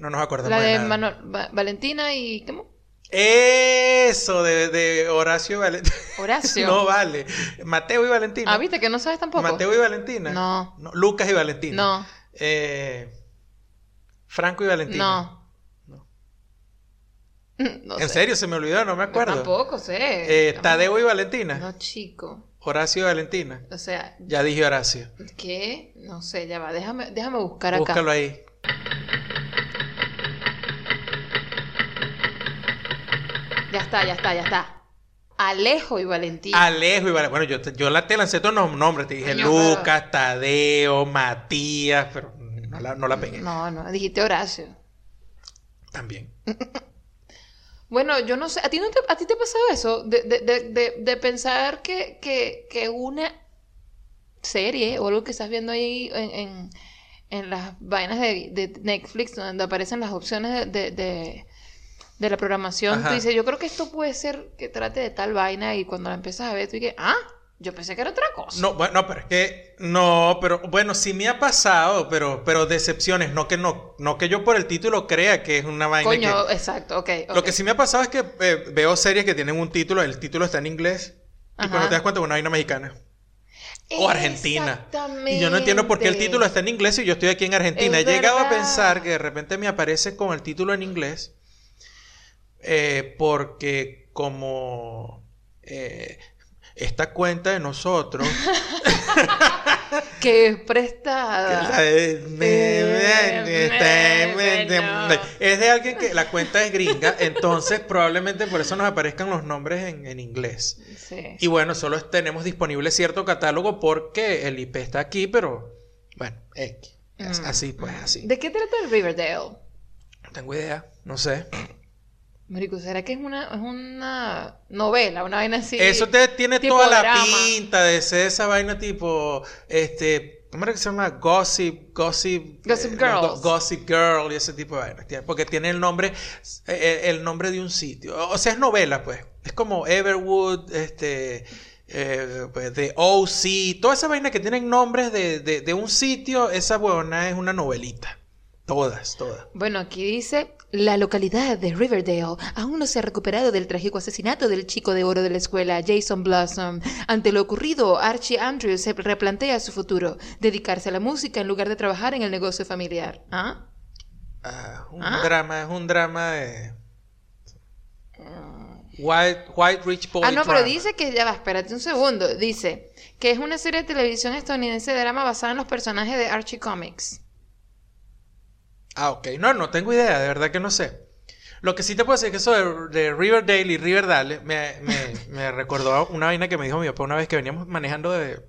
no 0.00 0.10
nos 0.10 0.20
acordamos 0.20 0.50
La 0.50 0.60
de, 0.60 0.78
de 0.78 1.48
Valentina 1.52 2.14
y, 2.14 2.44
¿cómo? 2.44 2.71
Eso, 3.14 4.42
de, 4.42 4.68
de 4.68 5.10
Horacio 5.10 5.56
y 5.56 5.58
Valentina. 5.58 5.94
Horacio. 6.18 6.66
no 6.66 6.86
vale. 6.86 7.26
Mateo 7.62 8.06
y 8.06 8.08
Valentina. 8.08 8.52
Ah, 8.52 8.58
viste 8.58 8.80
que 8.80 8.88
no 8.88 8.98
sabes 8.98 9.20
tampoco. 9.20 9.42
Mateo 9.42 9.72
y 9.74 9.76
Valentina. 9.76 10.30
No. 10.30 10.74
Lucas 10.94 11.28
y 11.28 11.34
Valentina. 11.34 11.76
No. 11.76 12.06
Eh, 12.32 13.12
Franco 14.26 14.64
y 14.64 14.68
Valentina. 14.68 15.38
No. 15.86 16.08
¿En 17.98 18.08
serio? 18.08 18.34
Se 18.34 18.46
me 18.46 18.56
olvidó, 18.56 18.84
no 18.86 18.96
me 18.96 19.04
acuerdo. 19.04 19.34
tampoco 19.34 19.78
sé. 19.78 20.48
Eh, 20.48 20.54
Tadeo 20.54 20.98
y 20.98 21.02
Valentina. 21.02 21.58
No, 21.58 21.72
chico. 21.78 22.48
Horacio 22.60 23.02
y 23.02 23.04
Valentina. 23.04 23.66
O 23.70 23.76
sea. 23.76 24.16
Ya 24.20 24.42
dije 24.42 24.64
Horacio. 24.64 25.10
¿Qué? 25.36 25.92
No 25.96 26.22
sé, 26.22 26.46
ya 26.46 26.58
va. 26.58 26.72
Déjame, 26.72 27.10
déjame 27.10 27.38
buscar 27.38 27.74
acá. 27.74 27.80
Búscalo 27.80 28.10
ahí. 28.10 28.42
Ya 33.72 33.80
está, 33.80 34.04
ya 34.04 34.14
está, 34.14 34.34
ya 34.34 34.42
está. 34.42 34.82
Alejo 35.38 35.98
y 35.98 36.04
Valentina. 36.04 36.66
Alejo 36.66 37.08
y 37.08 37.12
Valentina. 37.12 37.30
Bueno, 37.30 37.44
yo, 37.44 37.60
yo 37.72 37.90
la, 37.90 38.06
te 38.06 38.16
lancé 38.16 38.40
todos 38.40 38.54
los 38.54 38.72
nombres. 38.76 39.08
Te 39.08 39.14
dije 39.14 39.34
Lucas, 39.34 40.10
Tadeo, 40.10 41.06
Matías, 41.06 42.08
pero 42.12 42.34
no 42.38 42.80
la, 42.80 42.94
no 42.94 43.08
la 43.08 43.18
pegué. 43.18 43.38
No, 43.40 43.70
no, 43.70 43.90
dijiste 43.90 44.22
Horacio. 44.22 44.66
También. 45.90 46.32
Bueno, 47.88 48.18
yo 48.20 48.38
no 48.38 48.48
sé, 48.48 48.60
¿a 48.64 48.70
ti, 48.70 48.80
no 48.80 48.88
te, 48.88 49.00
a 49.06 49.16
ti 49.16 49.26
te 49.26 49.34
ha 49.34 49.36
pasado 49.36 49.64
eso? 49.70 50.02
De, 50.04 50.22
de, 50.22 50.40
de, 50.40 50.94
de 50.98 51.16
pensar 51.18 51.82
que, 51.82 52.18
que, 52.22 52.66
que, 52.70 52.88
una 52.88 53.30
serie 54.40 54.98
o 54.98 55.08
algo 55.08 55.24
que 55.24 55.32
estás 55.32 55.50
viendo 55.50 55.72
ahí 55.72 56.10
en, 56.14 56.30
en, 56.30 56.70
en 57.28 57.50
las 57.50 57.74
vainas 57.80 58.18
de, 58.18 58.80
Netflix, 58.80 59.34
donde 59.34 59.64
aparecen 59.64 60.00
las 60.00 60.12
opciones 60.12 60.72
de, 60.72 61.46
la 62.18 62.36
programación, 62.36 63.02
tú 63.02 63.12
dices, 63.14 63.34
yo 63.34 63.44
creo 63.44 63.58
que 63.58 63.66
esto 63.66 63.90
puede 63.90 64.14
ser 64.14 64.50
que 64.56 64.68
trate 64.68 65.00
de 65.00 65.10
tal 65.10 65.32
vaina 65.32 65.74
y 65.74 65.84
cuando 65.84 66.08
la 66.08 66.14
empiezas 66.14 66.50
a 66.50 66.54
ver, 66.54 66.68
tú 66.68 66.76
dices, 66.76 66.94
ah, 66.96 67.16
yo 67.62 67.74
pensé 67.74 67.94
que 67.94 68.00
era 68.00 68.10
otra 68.10 68.26
cosa. 68.34 68.60
No, 68.60 68.74
bueno, 68.74 69.06
pero 69.06 69.20
es 69.20 69.26
que 69.26 69.76
no, 69.78 70.38
pero 70.40 70.60
bueno, 70.68 70.94
sí 70.94 71.14
me 71.14 71.28
ha 71.28 71.38
pasado, 71.38 72.08
pero 72.08 72.42
pero 72.44 72.66
decepciones, 72.66 73.32
no 73.32 73.46
que 73.46 73.56
no 73.56 73.94
no 73.98 74.18
que 74.18 74.28
yo 74.28 74.44
por 74.44 74.56
el 74.56 74.66
título 74.66 75.06
crea 75.06 75.42
que 75.42 75.58
es 75.58 75.64
una 75.64 75.86
vaina 75.86 76.10
Coño, 76.10 76.50
exacto, 76.50 76.98
ok. 76.98 77.10
Lo 77.34 77.44
que 77.44 77.52
sí 77.52 77.62
me 77.62 77.70
ha 77.70 77.76
pasado 77.76 78.02
es 78.02 78.08
que 78.08 78.24
eh, 78.40 78.64
veo 78.72 78.96
series 78.96 79.24
que 79.24 79.34
tienen 79.34 79.58
un 79.58 79.70
título, 79.70 80.02
el 80.02 80.18
título 80.18 80.44
está 80.44 80.58
en 80.58 80.66
inglés 80.66 81.14
y 81.58 81.68
cuando 81.68 81.88
te 81.88 81.94
das 81.94 82.02
cuenta 82.02 82.20
es 82.20 82.24
una 82.24 82.34
vaina 82.34 82.50
mexicana. 82.50 82.94
O 83.98 84.08
argentina. 84.08 84.86
Y 85.26 85.38
yo 85.38 85.50
no 85.50 85.58
entiendo 85.58 85.86
por 85.86 85.98
qué 85.98 86.08
el 86.08 86.16
título 86.16 86.46
está 86.46 86.60
en 86.60 86.68
inglés 86.68 86.98
y 86.98 87.04
yo 87.04 87.12
estoy 87.12 87.28
aquí 87.28 87.44
en 87.44 87.54
Argentina. 87.54 87.98
He 87.98 88.04
llegado 88.04 88.38
a 88.38 88.48
pensar 88.48 89.02
que 89.02 89.10
de 89.10 89.18
repente 89.18 89.58
me 89.58 89.68
aparece 89.68 90.16
con 90.16 90.32
el 90.32 90.42
título 90.42 90.72
en 90.72 90.82
inglés 90.82 91.34
eh, 92.62 93.14
porque 93.18 94.08
como 94.12 95.22
eh, 95.62 96.18
esta 96.74 97.12
cuenta 97.12 97.50
de 97.50 97.60
nosotros. 97.60 98.26
que 100.20 100.46
es 100.46 100.60
prestada. 100.60 101.84
es 101.84 102.28
de 105.60 105.70
alguien 105.70 105.98
que 105.98 106.14
la 106.14 106.30
cuenta 106.30 106.64
es 106.64 106.72
gringa, 106.72 107.14
entonces 107.18 107.80
probablemente 107.80 108.46
por 108.46 108.60
eso 108.60 108.76
nos 108.76 108.86
aparezcan 108.86 109.28
los 109.30 109.44
nombres 109.44 109.82
en, 109.92 110.20
inglés. 110.20 110.80
Y 111.40 111.46
bueno, 111.48 111.74
solo 111.74 112.02
tenemos 112.06 112.44
disponible 112.44 112.90
cierto 112.90 113.24
catálogo 113.24 113.80
porque 113.80 114.46
el 114.46 114.58
IP 114.58 114.76
está 114.76 115.00
aquí, 115.00 115.26
pero 115.26 115.76
bueno, 116.16 116.36
mm. 117.18 117.24
así 117.44 117.72
pues, 117.72 117.94
así. 118.02 118.26
¿De 118.26 118.38
qué 118.38 118.50
trata 118.50 118.76
el 118.84 118.90
Riverdale? 118.90 119.56
No 120.22 120.30
tengo 120.32 120.54
idea, 120.54 120.86
no 121.04 121.18
sé. 121.18 121.46
Marico, 122.52 122.78
¿será 122.78 123.02
que 123.02 123.14
es 123.14 123.18
una, 123.18 123.44
es 123.44 123.60
una 123.60 124.58
novela, 124.68 125.24
una 125.24 125.38
vaina 125.38 125.56
así? 125.56 125.78
Eso 125.80 126.10
te, 126.10 126.28
tiene 126.28 126.60
toda 126.60 126.86
la 126.86 127.14
pinta 127.24 127.82
de 127.82 128.02
ser 128.02 128.26
esa 128.26 128.46
vaina 128.46 128.78
tipo, 128.78 129.42
este, 129.70 130.44
¿cómo 130.50 130.64
era 130.64 130.72
que 130.74 130.78
se 130.78 130.84
llama? 130.84 131.08
Gossip, 131.08 131.96
Gossip... 131.96 132.62
Gossip 132.66 133.00
eh, 133.00 133.40
Gossip 133.42 133.88
Girl 133.88 134.30
y 134.30 134.34
ese 134.34 134.52
tipo 134.52 134.76
de 134.76 134.82
vaina. 134.82 135.22
Porque 135.24 135.46
tiene 135.46 135.70
el 135.70 135.80
nombre, 135.80 136.08
eh, 136.08 136.12
eh, 136.66 137.00
el 137.04 137.24
nombre 137.24 137.50
de 137.52 137.58
un 137.58 137.70
sitio. 137.70 138.14
O 138.28 138.36
sea, 138.36 138.52
es 138.52 138.58
novela, 138.58 139.02
pues. 139.02 139.20
Es 139.44 139.54
como 139.54 139.86
Everwood, 139.86 140.74
este... 140.74 141.46
pues 142.52 142.74
de 142.74 142.92
OC, 142.96 143.80
toda 143.80 143.94
esa 143.94 144.08
vaina 144.08 144.30
que 144.30 144.40
tienen 144.40 144.68
nombres 144.68 145.10
de, 145.10 145.40
de, 145.40 145.62
de 145.62 145.72
un 145.72 145.88
sitio, 145.88 146.50
esa 146.50 146.76
buena 146.76 147.30
es 147.30 147.34
una 147.34 147.54
novelita. 147.54 148.18
Todas, 148.66 149.16
todas. 149.16 149.46
Bueno, 149.54 149.80
aquí 149.80 150.04
dice, 150.04 150.54
la 150.70 150.96
localidad 150.96 151.58
de 151.58 151.74
Riverdale 151.74 152.22
aún 152.54 152.78
no 152.78 152.86
se 152.86 153.00
ha 153.00 153.02
recuperado 153.02 153.50
del 153.50 153.66
trágico 153.66 153.98
asesinato 153.98 154.48
del 154.48 154.66
chico 154.66 154.94
de 154.94 155.04
oro 155.04 155.22
de 155.22 155.30
la 155.30 155.38
escuela, 155.38 155.82
Jason 155.84 156.22
Blossom. 156.22 156.80
Ante 157.08 157.32
lo 157.32 157.42
ocurrido, 157.42 157.98
Archie 157.98 158.38
Andrews 158.38 158.82
se 158.82 158.92
replantea 158.92 159.58
su 159.58 159.72
futuro, 159.72 160.16
dedicarse 160.38 160.90
a 160.90 160.92
la 160.92 161.00
música 161.00 161.40
en 161.40 161.48
lugar 161.48 161.68
de 161.68 161.76
trabajar 161.76 162.14
en 162.14 162.22
el 162.22 162.30
negocio 162.30 162.64
familiar. 162.64 163.22
¿Ah? 163.32 163.66
ah 164.44 164.86
un 164.92 165.02
¿Ah? 165.02 165.20
drama, 165.24 165.62
es 165.62 165.68
un 165.68 165.86
drama 165.86 166.30
de... 166.32 166.74
White, 168.98 169.46
White 169.56 169.82
Rich 169.84 170.12
Boy 170.12 170.22
Ah, 170.24 170.30
no, 170.30 170.44
pero 170.44 170.62
dice 170.62 170.94
que, 170.94 171.12
ya 171.12 171.24
va, 171.24 171.32
espérate 171.32 171.72
un 171.72 171.80
segundo, 171.80 172.36
dice 172.36 172.92
que 173.18 173.30
es 173.30 173.38
una 173.38 173.58
serie 173.58 173.80
de 173.80 173.86
televisión 173.86 174.34
estadounidense 174.34 174.92
de 174.92 175.00
drama 175.00 175.24
basada 175.24 175.52
en 175.52 175.56
los 175.56 175.66
personajes 175.66 176.16
de 176.16 176.26
Archie 176.26 176.58
Comics. 176.58 177.21
Ah, 178.94 179.10
ok. 179.10 179.28
No, 179.38 179.54
no 179.54 179.70
tengo 179.70 179.92
idea, 179.92 180.18
de 180.18 180.28
verdad 180.28 180.50
que 180.50 180.60
no 180.60 180.70
sé. 180.70 181.00
Lo 181.60 181.74
que 181.74 181.82
sí 181.84 181.94
te 181.94 182.04
puedo 182.04 182.14
decir 182.14 182.26
es 182.26 182.30
que 182.32 182.36
eso 182.38 182.88
de, 182.88 183.14
Riverdale 183.14 183.72
y 183.72 183.76
Riverdale 183.76 184.40
me, 184.40 184.74
me, 185.28 185.52
recordó 185.52 186.08
una 186.08 186.26
vaina 186.26 186.48
que 186.48 186.58
me 186.58 186.66
dijo 186.66 186.78
mi 186.80 186.88
papá 186.88 187.04
una 187.04 187.16
vez 187.16 187.28
que 187.28 187.36
veníamos 187.36 187.68
manejando 187.68 188.10
de, 188.10 188.40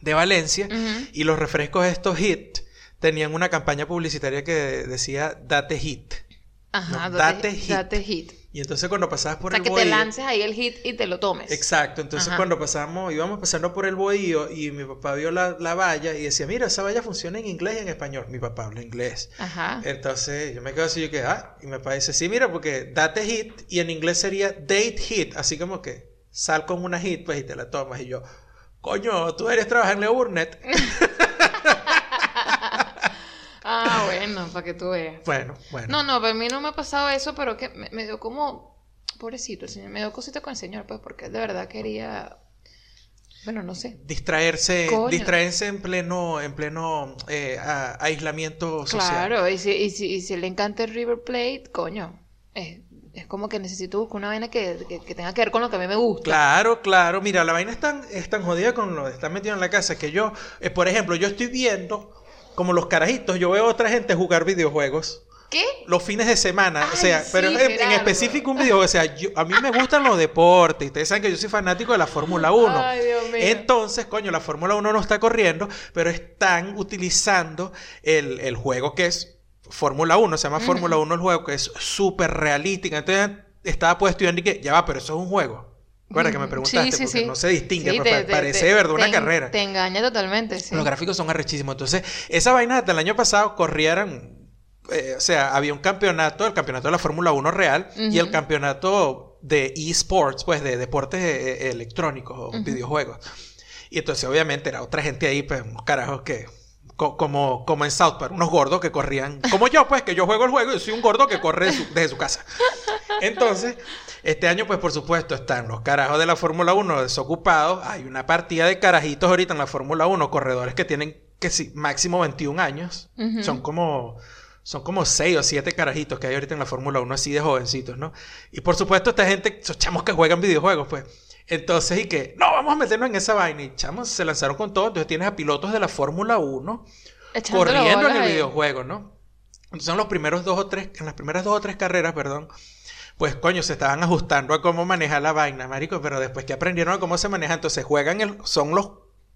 de 0.00 0.14
Valencia 0.14 0.68
y 1.12 1.24
los 1.24 1.38
refrescos 1.38 1.86
estos 1.86 2.18
HIT 2.18 2.58
tenían 3.00 3.34
una 3.34 3.48
campaña 3.48 3.86
publicitaria 3.86 4.44
que 4.44 4.52
decía 4.52 5.36
date 5.46 5.78
hit. 5.78 6.14
Ajá, 6.70 7.08
No, 7.08 7.18
date, 7.18 7.48
date 7.48 7.52
hit. 7.52 7.70
date 7.70 8.02
hit. 8.02 8.32
Y 8.50 8.60
entonces 8.60 8.88
cuando 8.88 9.08
pasabas 9.10 9.38
O 9.38 9.40
por 9.40 9.52
sea, 9.52 9.58
el 9.58 9.62
que 9.64 9.68
te 9.70 9.84
bohío... 9.84 9.90
lances 9.90 10.24
ahí 10.24 10.40
el 10.40 10.54
hit 10.54 10.76
y 10.84 10.94
te 10.94 11.06
lo 11.06 11.20
tomes. 11.20 11.50
Exacto, 11.52 12.00
entonces 12.00 12.28
Ajá. 12.28 12.36
cuando 12.38 12.58
pasamos, 12.58 13.12
íbamos 13.12 13.38
pasando 13.38 13.74
por 13.74 13.84
el 13.84 13.94
bohío 13.94 14.50
y 14.50 14.70
mi 14.70 14.84
papá 14.84 15.14
vio 15.14 15.30
la, 15.30 15.56
la 15.60 15.74
valla 15.74 16.14
y 16.14 16.22
decía, 16.22 16.46
mira, 16.46 16.66
esa 16.66 16.82
valla 16.82 17.02
funciona 17.02 17.38
en 17.38 17.46
inglés 17.46 17.76
y 17.76 17.78
en 17.80 17.88
español. 17.88 18.26
Mi 18.30 18.38
papá 18.38 18.64
habla 18.64 18.80
inglés. 18.80 19.30
Ajá. 19.38 19.82
Entonces 19.84 20.54
yo 20.54 20.62
me 20.62 20.72
quedo 20.72 20.86
así, 20.86 21.02
yo 21.02 21.10
que, 21.10 21.22
ah, 21.22 21.56
y 21.60 21.66
mi 21.66 21.72
papá 21.72 21.92
dice, 21.94 22.12
sí, 22.14 22.28
mira, 22.30 22.50
porque 22.50 22.84
date 22.84 23.22
hit 23.24 23.52
y 23.68 23.80
en 23.80 23.90
inglés 23.90 24.18
sería 24.18 24.52
date 24.52 24.96
hit, 24.98 25.36
así 25.36 25.58
como 25.58 25.82
que 25.82 26.08
sal 26.30 26.64
con 26.64 26.82
una 26.82 26.98
hit, 26.98 27.26
pues 27.26 27.38
y 27.40 27.42
te 27.44 27.54
la 27.54 27.68
tomas. 27.70 28.00
Y 28.00 28.06
yo, 28.06 28.22
coño, 28.80 29.34
tú 29.36 29.50
eres 29.50 29.68
trabajar 29.68 29.94
en 29.94 30.00
Leurnet. 30.00 30.58
Bueno, 34.16 34.48
para 34.52 34.64
que 34.64 34.74
tú 34.74 34.90
veas. 34.90 35.22
bueno, 35.24 35.54
bueno. 35.70 35.88
No, 35.88 36.02
no, 36.02 36.20
para 36.20 36.34
mí 36.34 36.48
no 36.48 36.60
me 36.60 36.68
ha 36.68 36.72
pasado 36.72 37.08
eso, 37.10 37.34
pero 37.34 37.56
que 37.56 37.68
me, 37.70 37.88
me 37.90 38.04
dio 38.04 38.18
como. 38.20 38.76
Pobrecito 39.18 39.64
el 39.64 39.70
señor, 39.70 39.90
me 39.90 39.98
dio 40.00 40.12
cosita 40.12 40.40
con 40.40 40.52
el 40.52 40.56
señor, 40.56 40.86
pues, 40.86 41.00
porque 41.00 41.28
de 41.28 41.38
verdad 41.40 41.66
quería. 41.68 42.38
Bueno, 43.44 43.62
no 43.62 43.74
sé. 43.74 43.98
Distraerse, 44.04 44.86
Coño. 44.90 45.08
distraerse 45.08 45.66
en 45.66 45.80
pleno, 45.80 46.40
en 46.40 46.52
pleno 46.54 47.16
eh, 47.28 47.58
a- 47.58 47.96
aislamiento 48.04 48.86
social. 48.86 49.28
Claro, 49.28 49.48
y 49.48 49.58
si, 49.58 49.70
y, 49.70 49.90
si, 49.90 50.06
y 50.06 50.20
si 50.20 50.36
le 50.36 50.46
encanta 50.46 50.84
el 50.84 50.92
River 50.92 51.22
Plate, 51.22 51.64
coño. 51.72 52.20
Es, 52.54 52.80
es 53.14 53.26
como 53.26 53.48
que 53.48 53.58
necesito 53.58 54.00
buscar 54.00 54.16
una 54.16 54.28
vaina 54.28 54.50
que, 54.50 54.78
que, 54.88 55.00
que 55.00 55.14
tenga 55.14 55.32
que 55.32 55.40
ver 55.40 55.50
con 55.50 55.62
lo 55.62 55.70
que 55.70 55.76
a 55.76 55.78
mí 55.78 55.86
me 55.88 55.96
gusta. 55.96 56.24
Claro, 56.24 56.82
claro. 56.82 57.20
Mira, 57.22 57.42
la 57.44 57.52
vaina 57.52 57.70
es 57.72 57.80
tan, 57.80 58.02
es 58.12 58.28
tan 58.28 58.42
jodida 58.42 58.74
con 58.74 58.94
lo 58.94 59.06
de 59.06 59.12
estar 59.14 59.30
metido 59.30 59.54
en 59.54 59.60
la 59.60 59.70
casa 59.70 59.98
que 59.98 60.10
yo, 60.12 60.32
eh, 60.60 60.70
por 60.70 60.86
ejemplo, 60.88 61.14
yo 61.16 61.28
estoy 61.28 61.46
viendo 61.46 62.12
como 62.58 62.72
los 62.72 62.86
carajitos, 62.86 63.38
yo 63.38 63.50
veo 63.50 63.66
a 63.66 63.68
otra 63.68 63.88
gente 63.88 64.16
jugar 64.16 64.44
videojuegos 64.44 65.22
¿Qué? 65.48 65.64
los 65.86 66.02
fines 66.02 66.26
de 66.26 66.36
semana, 66.36 66.88
o 66.92 66.96
sea, 66.96 67.22
sí, 67.22 67.30
pero 67.30 67.48
en, 67.50 67.92
específico 67.92 68.50
un 68.50 68.56
videojuego, 68.56 68.84
o 68.84 68.88
sea, 68.88 69.14
yo- 69.14 69.30
a 69.36 69.44
mí 69.44 69.54
me 69.62 69.70
gustan 69.70 70.02
los 70.02 70.18
deportes, 70.18 70.86
y 70.86 70.88
ustedes 70.88 71.06
saben 71.08 71.22
que 71.22 71.30
yo 71.30 71.36
soy 71.36 71.48
fanático 71.48 71.92
de 71.92 71.98
la 71.98 72.08
Fórmula 72.08 72.50
1. 72.50 72.76
Ay, 72.76 73.06
Dios 73.06 73.22
mío. 73.30 73.40
Entonces, 73.42 74.06
coño, 74.06 74.32
la 74.32 74.40
Fórmula 74.40 74.74
1 74.74 74.92
no 74.92 75.00
está 75.00 75.20
corriendo, 75.20 75.68
pero 75.92 76.10
están 76.10 76.76
utilizando 76.76 77.72
el, 78.02 78.40
el 78.40 78.56
juego 78.56 78.96
que 78.96 79.06
es 79.06 79.38
Fórmula 79.70 80.16
1, 80.16 80.36
se 80.36 80.48
llama 80.48 80.58
Fórmula 80.58 80.96
1 80.96 81.14
el 81.14 81.20
juego, 81.20 81.44
que 81.44 81.54
es 81.54 81.70
súper 81.78 82.32
realística. 82.32 82.98
Entonces, 82.98 83.30
estaba 83.62 83.98
puesto 83.98 84.24
y 84.24 84.42
que, 84.42 84.60
ya 84.60 84.72
va, 84.72 84.84
pero 84.84 84.98
eso 84.98 85.14
es 85.14 85.20
un 85.20 85.28
juego. 85.28 85.67
Recuerda 86.08 86.30
que 86.32 86.38
me 86.38 86.48
preguntaste, 86.48 86.90
sí, 86.92 86.96
sí, 86.98 87.04
porque 87.04 87.18
sí. 87.20 87.24
no 87.26 87.34
se 87.36 87.48
distingue, 87.48 87.90
pero 87.92 88.04
te- 88.04 88.10
pa- 88.10 88.26
te- 88.26 88.32
parece 88.32 88.60
te- 88.66 88.74
verdad 88.74 88.92
una 88.94 89.06
te 89.06 89.12
carrera. 89.12 89.50
Te 89.50 89.62
engaña 89.62 90.00
totalmente, 90.00 90.58
sí. 90.58 90.74
Los 90.74 90.84
gráficos 90.84 91.16
son 91.16 91.28
arrechísimos. 91.28 91.74
Entonces, 91.74 92.02
esa 92.30 92.52
vaina 92.52 92.78
hasta 92.78 92.92
el 92.92 92.98
año 92.98 93.14
pasado 93.14 93.54
corrieran, 93.56 94.38
eh, 94.90 95.14
o 95.18 95.20
sea, 95.20 95.54
había 95.54 95.72
un 95.74 95.80
campeonato, 95.80 96.46
el 96.46 96.54
campeonato 96.54 96.88
de 96.88 96.92
la 96.92 96.98
Fórmula 96.98 97.32
1 97.32 97.50
real 97.50 97.90
y 97.96 98.18
el 98.18 98.30
campeonato 98.30 99.38
de 99.42 99.74
esports, 99.76 100.44
pues 100.44 100.62
de 100.62 100.76
deportes 100.78 101.20
eh, 101.22 101.66
eh, 101.66 101.70
electrónicos 101.72 102.36
o 102.38 102.50
videojuegos. 102.64 103.18
Y 103.90 103.98
entonces, 103.98 104.24
obviamente, 104.24 104.70
era 104.70 104.82
otra 104.82 105.02
gente 105.02 105.26
ahí, 105.26 105.42
pues, 105.42 105.60
unos 105.62 105.82
carajos 105.82 106.22
que. 106.22 106.46
co- 106.96 107.16
Como, 107.18 107.64
como 107.66 107.84
en 107.84 107.90
South 107.90 108.16
Park, 108.18 108.32
unos 108.32 108.48
gordos 108.50 108.80
que 108.80 108.90
corrían, 108.90 109.40
como 109.50 109.68
yo, 109.68 109.86
pues, 109.86 110.02
que 110.02 110.14
yo 110.14 110.24
juego 110.26 110.46
el 110.46 110.50
juego 110.50 110.72
y 110.72 110.80
soy 110.80 110.94
un 110.94 111.02
gordo 111.02 111.26
que 111.28 111.38
corre 111.38 111.66
de 111.66 111.72
su- 111.74 111.86
desde 111.94 112.08
su 112.08 112.16
casa. 112.16 112.44
Entonces, 113.20 113.76
este 114.22 114.48
año, 114.48 114.66
pues 114.66 114.78
por 114.78 114.92
supuesto, 114.92 115.34
están 115.34 115.68
los 115.68 115.80
carajos 115.82 116.18
de 116.18 116.26
la 116.26 116.36
Fórmula 116.36 116.74
1 116.74 117.02
desocupados. 117.02 117.84
Hay 117.86 118.04
una 118.04 118.26
partida 118.26 118.66
de 118.66 118.78
carajitos 118.78 119.28
ahorita 119.28 119.52
en 119.52 119.58
la 119.58 119.66
Fórmula 119.66 120.06
1, 120.06 120.30
corredores 120.30 120.74
que 120.74 120.84
tienen, 120.84 121.16
que 121.38 121.50
sí, 121.50 121.72
máximo 121.74 122.20
21 122.20 122.60
años. 122.60 123.10
Son 123.42 123.60
como... 123.60 124.16
Son 124.62 124.82
como 124.82 125.06
6 125.06 125.38
o 125.38 125.42
7 125.42 125.72
carajitos 125.72 126.18
que 126.18 126.26
hay 126.26 126.34
ahorita 126.34 126.52
en 126.52 126.60
la 126.60 126.66
Fórmula 126.66 127.00
1 127.00 127.14
así 127.14 127.32
de 127.32 127.40
jovencitos, 127.40 127.96
¿no? 127.96 128.12
Y 128.52 128.60
por 128.60 128.76
supuesto 128.76 129.08
esta 129.08 129.24
gente, 129.24 129.60
esos 129.62 129.78
chamos 129.78 130.02
que 130.02 130.12
juegan 130.12 130.42
videojuegos, 130.42 130.88
pues. 130.88 131.04
Entonces, 131.46 132.00
y 132.00 132.04
que, 132.04 132.34
no, 132.38 132.52
vamos 132.52 132.74
a 132.74 132.76
meternos 132.76 133.08
en 133.08 133.16
esa 133.16 133.32
vaina. 133.32 133.62
Y 133.62 133.74
chamos, 133.76 134.10
se 134.10 134.26
lanzaron 134.26 134.58
con 134.58 134.74
todo. 134.74 134.88
Entonces 134.88 135.06
tienes 135.06 135.26
a 135.26 135.36
pilotos 135.36 135.72
de 135.72 135.80
la 135.80 135.88
Fórmula 135.88 136.36
1 136.36 136.84
Echándole 137.32 137.72
corriendo 137.72 138.10
en 138.10 138.16
el 138.16 138.22
ahí. 138.22 138.32
videojuego, 138.32 138.84
¿no? 138.84 139.12
Entonces 139.64 139.88
en 139.88 139.96
los 139.96 140.06
primeros 140.06 140.44
dos 140.44 140.58
o 140.58 140.66
tres, 140.66 140.90
en 140.98 141.06
las 141.06 141.14
primeras 141.14 141.44
dos 141.44 141.56
o 141.56 141.60
tres 141.60 141.76
carreras, 141.76 142.12
perdón, 142.12 142.48
pues 143.18 143.34
coño, 143.34 143.62
se 143.62 143.74
estaban 143.74 144.02
ajustando 144.02 144.54
a 144.54 144.62
cómo 144.62 144.84
manejar 144.86 145.20
la 145.22 145.32
vaina, 145.32 145.68
marico, 145.68 146.00
pero 146.00 146.18
después 146.20 146.44
que 146.46 146.52
aprendieron 146.54 146.94
a 146.94 146.98
cómo 147.00 147.18
se 147.18 147.28
maneja, 147.28 147.54
entonces 147.54 147.84
juegan 147.84 148.20
el, 148.20 148.38
son 148.44 148.70
los 148.74 148.90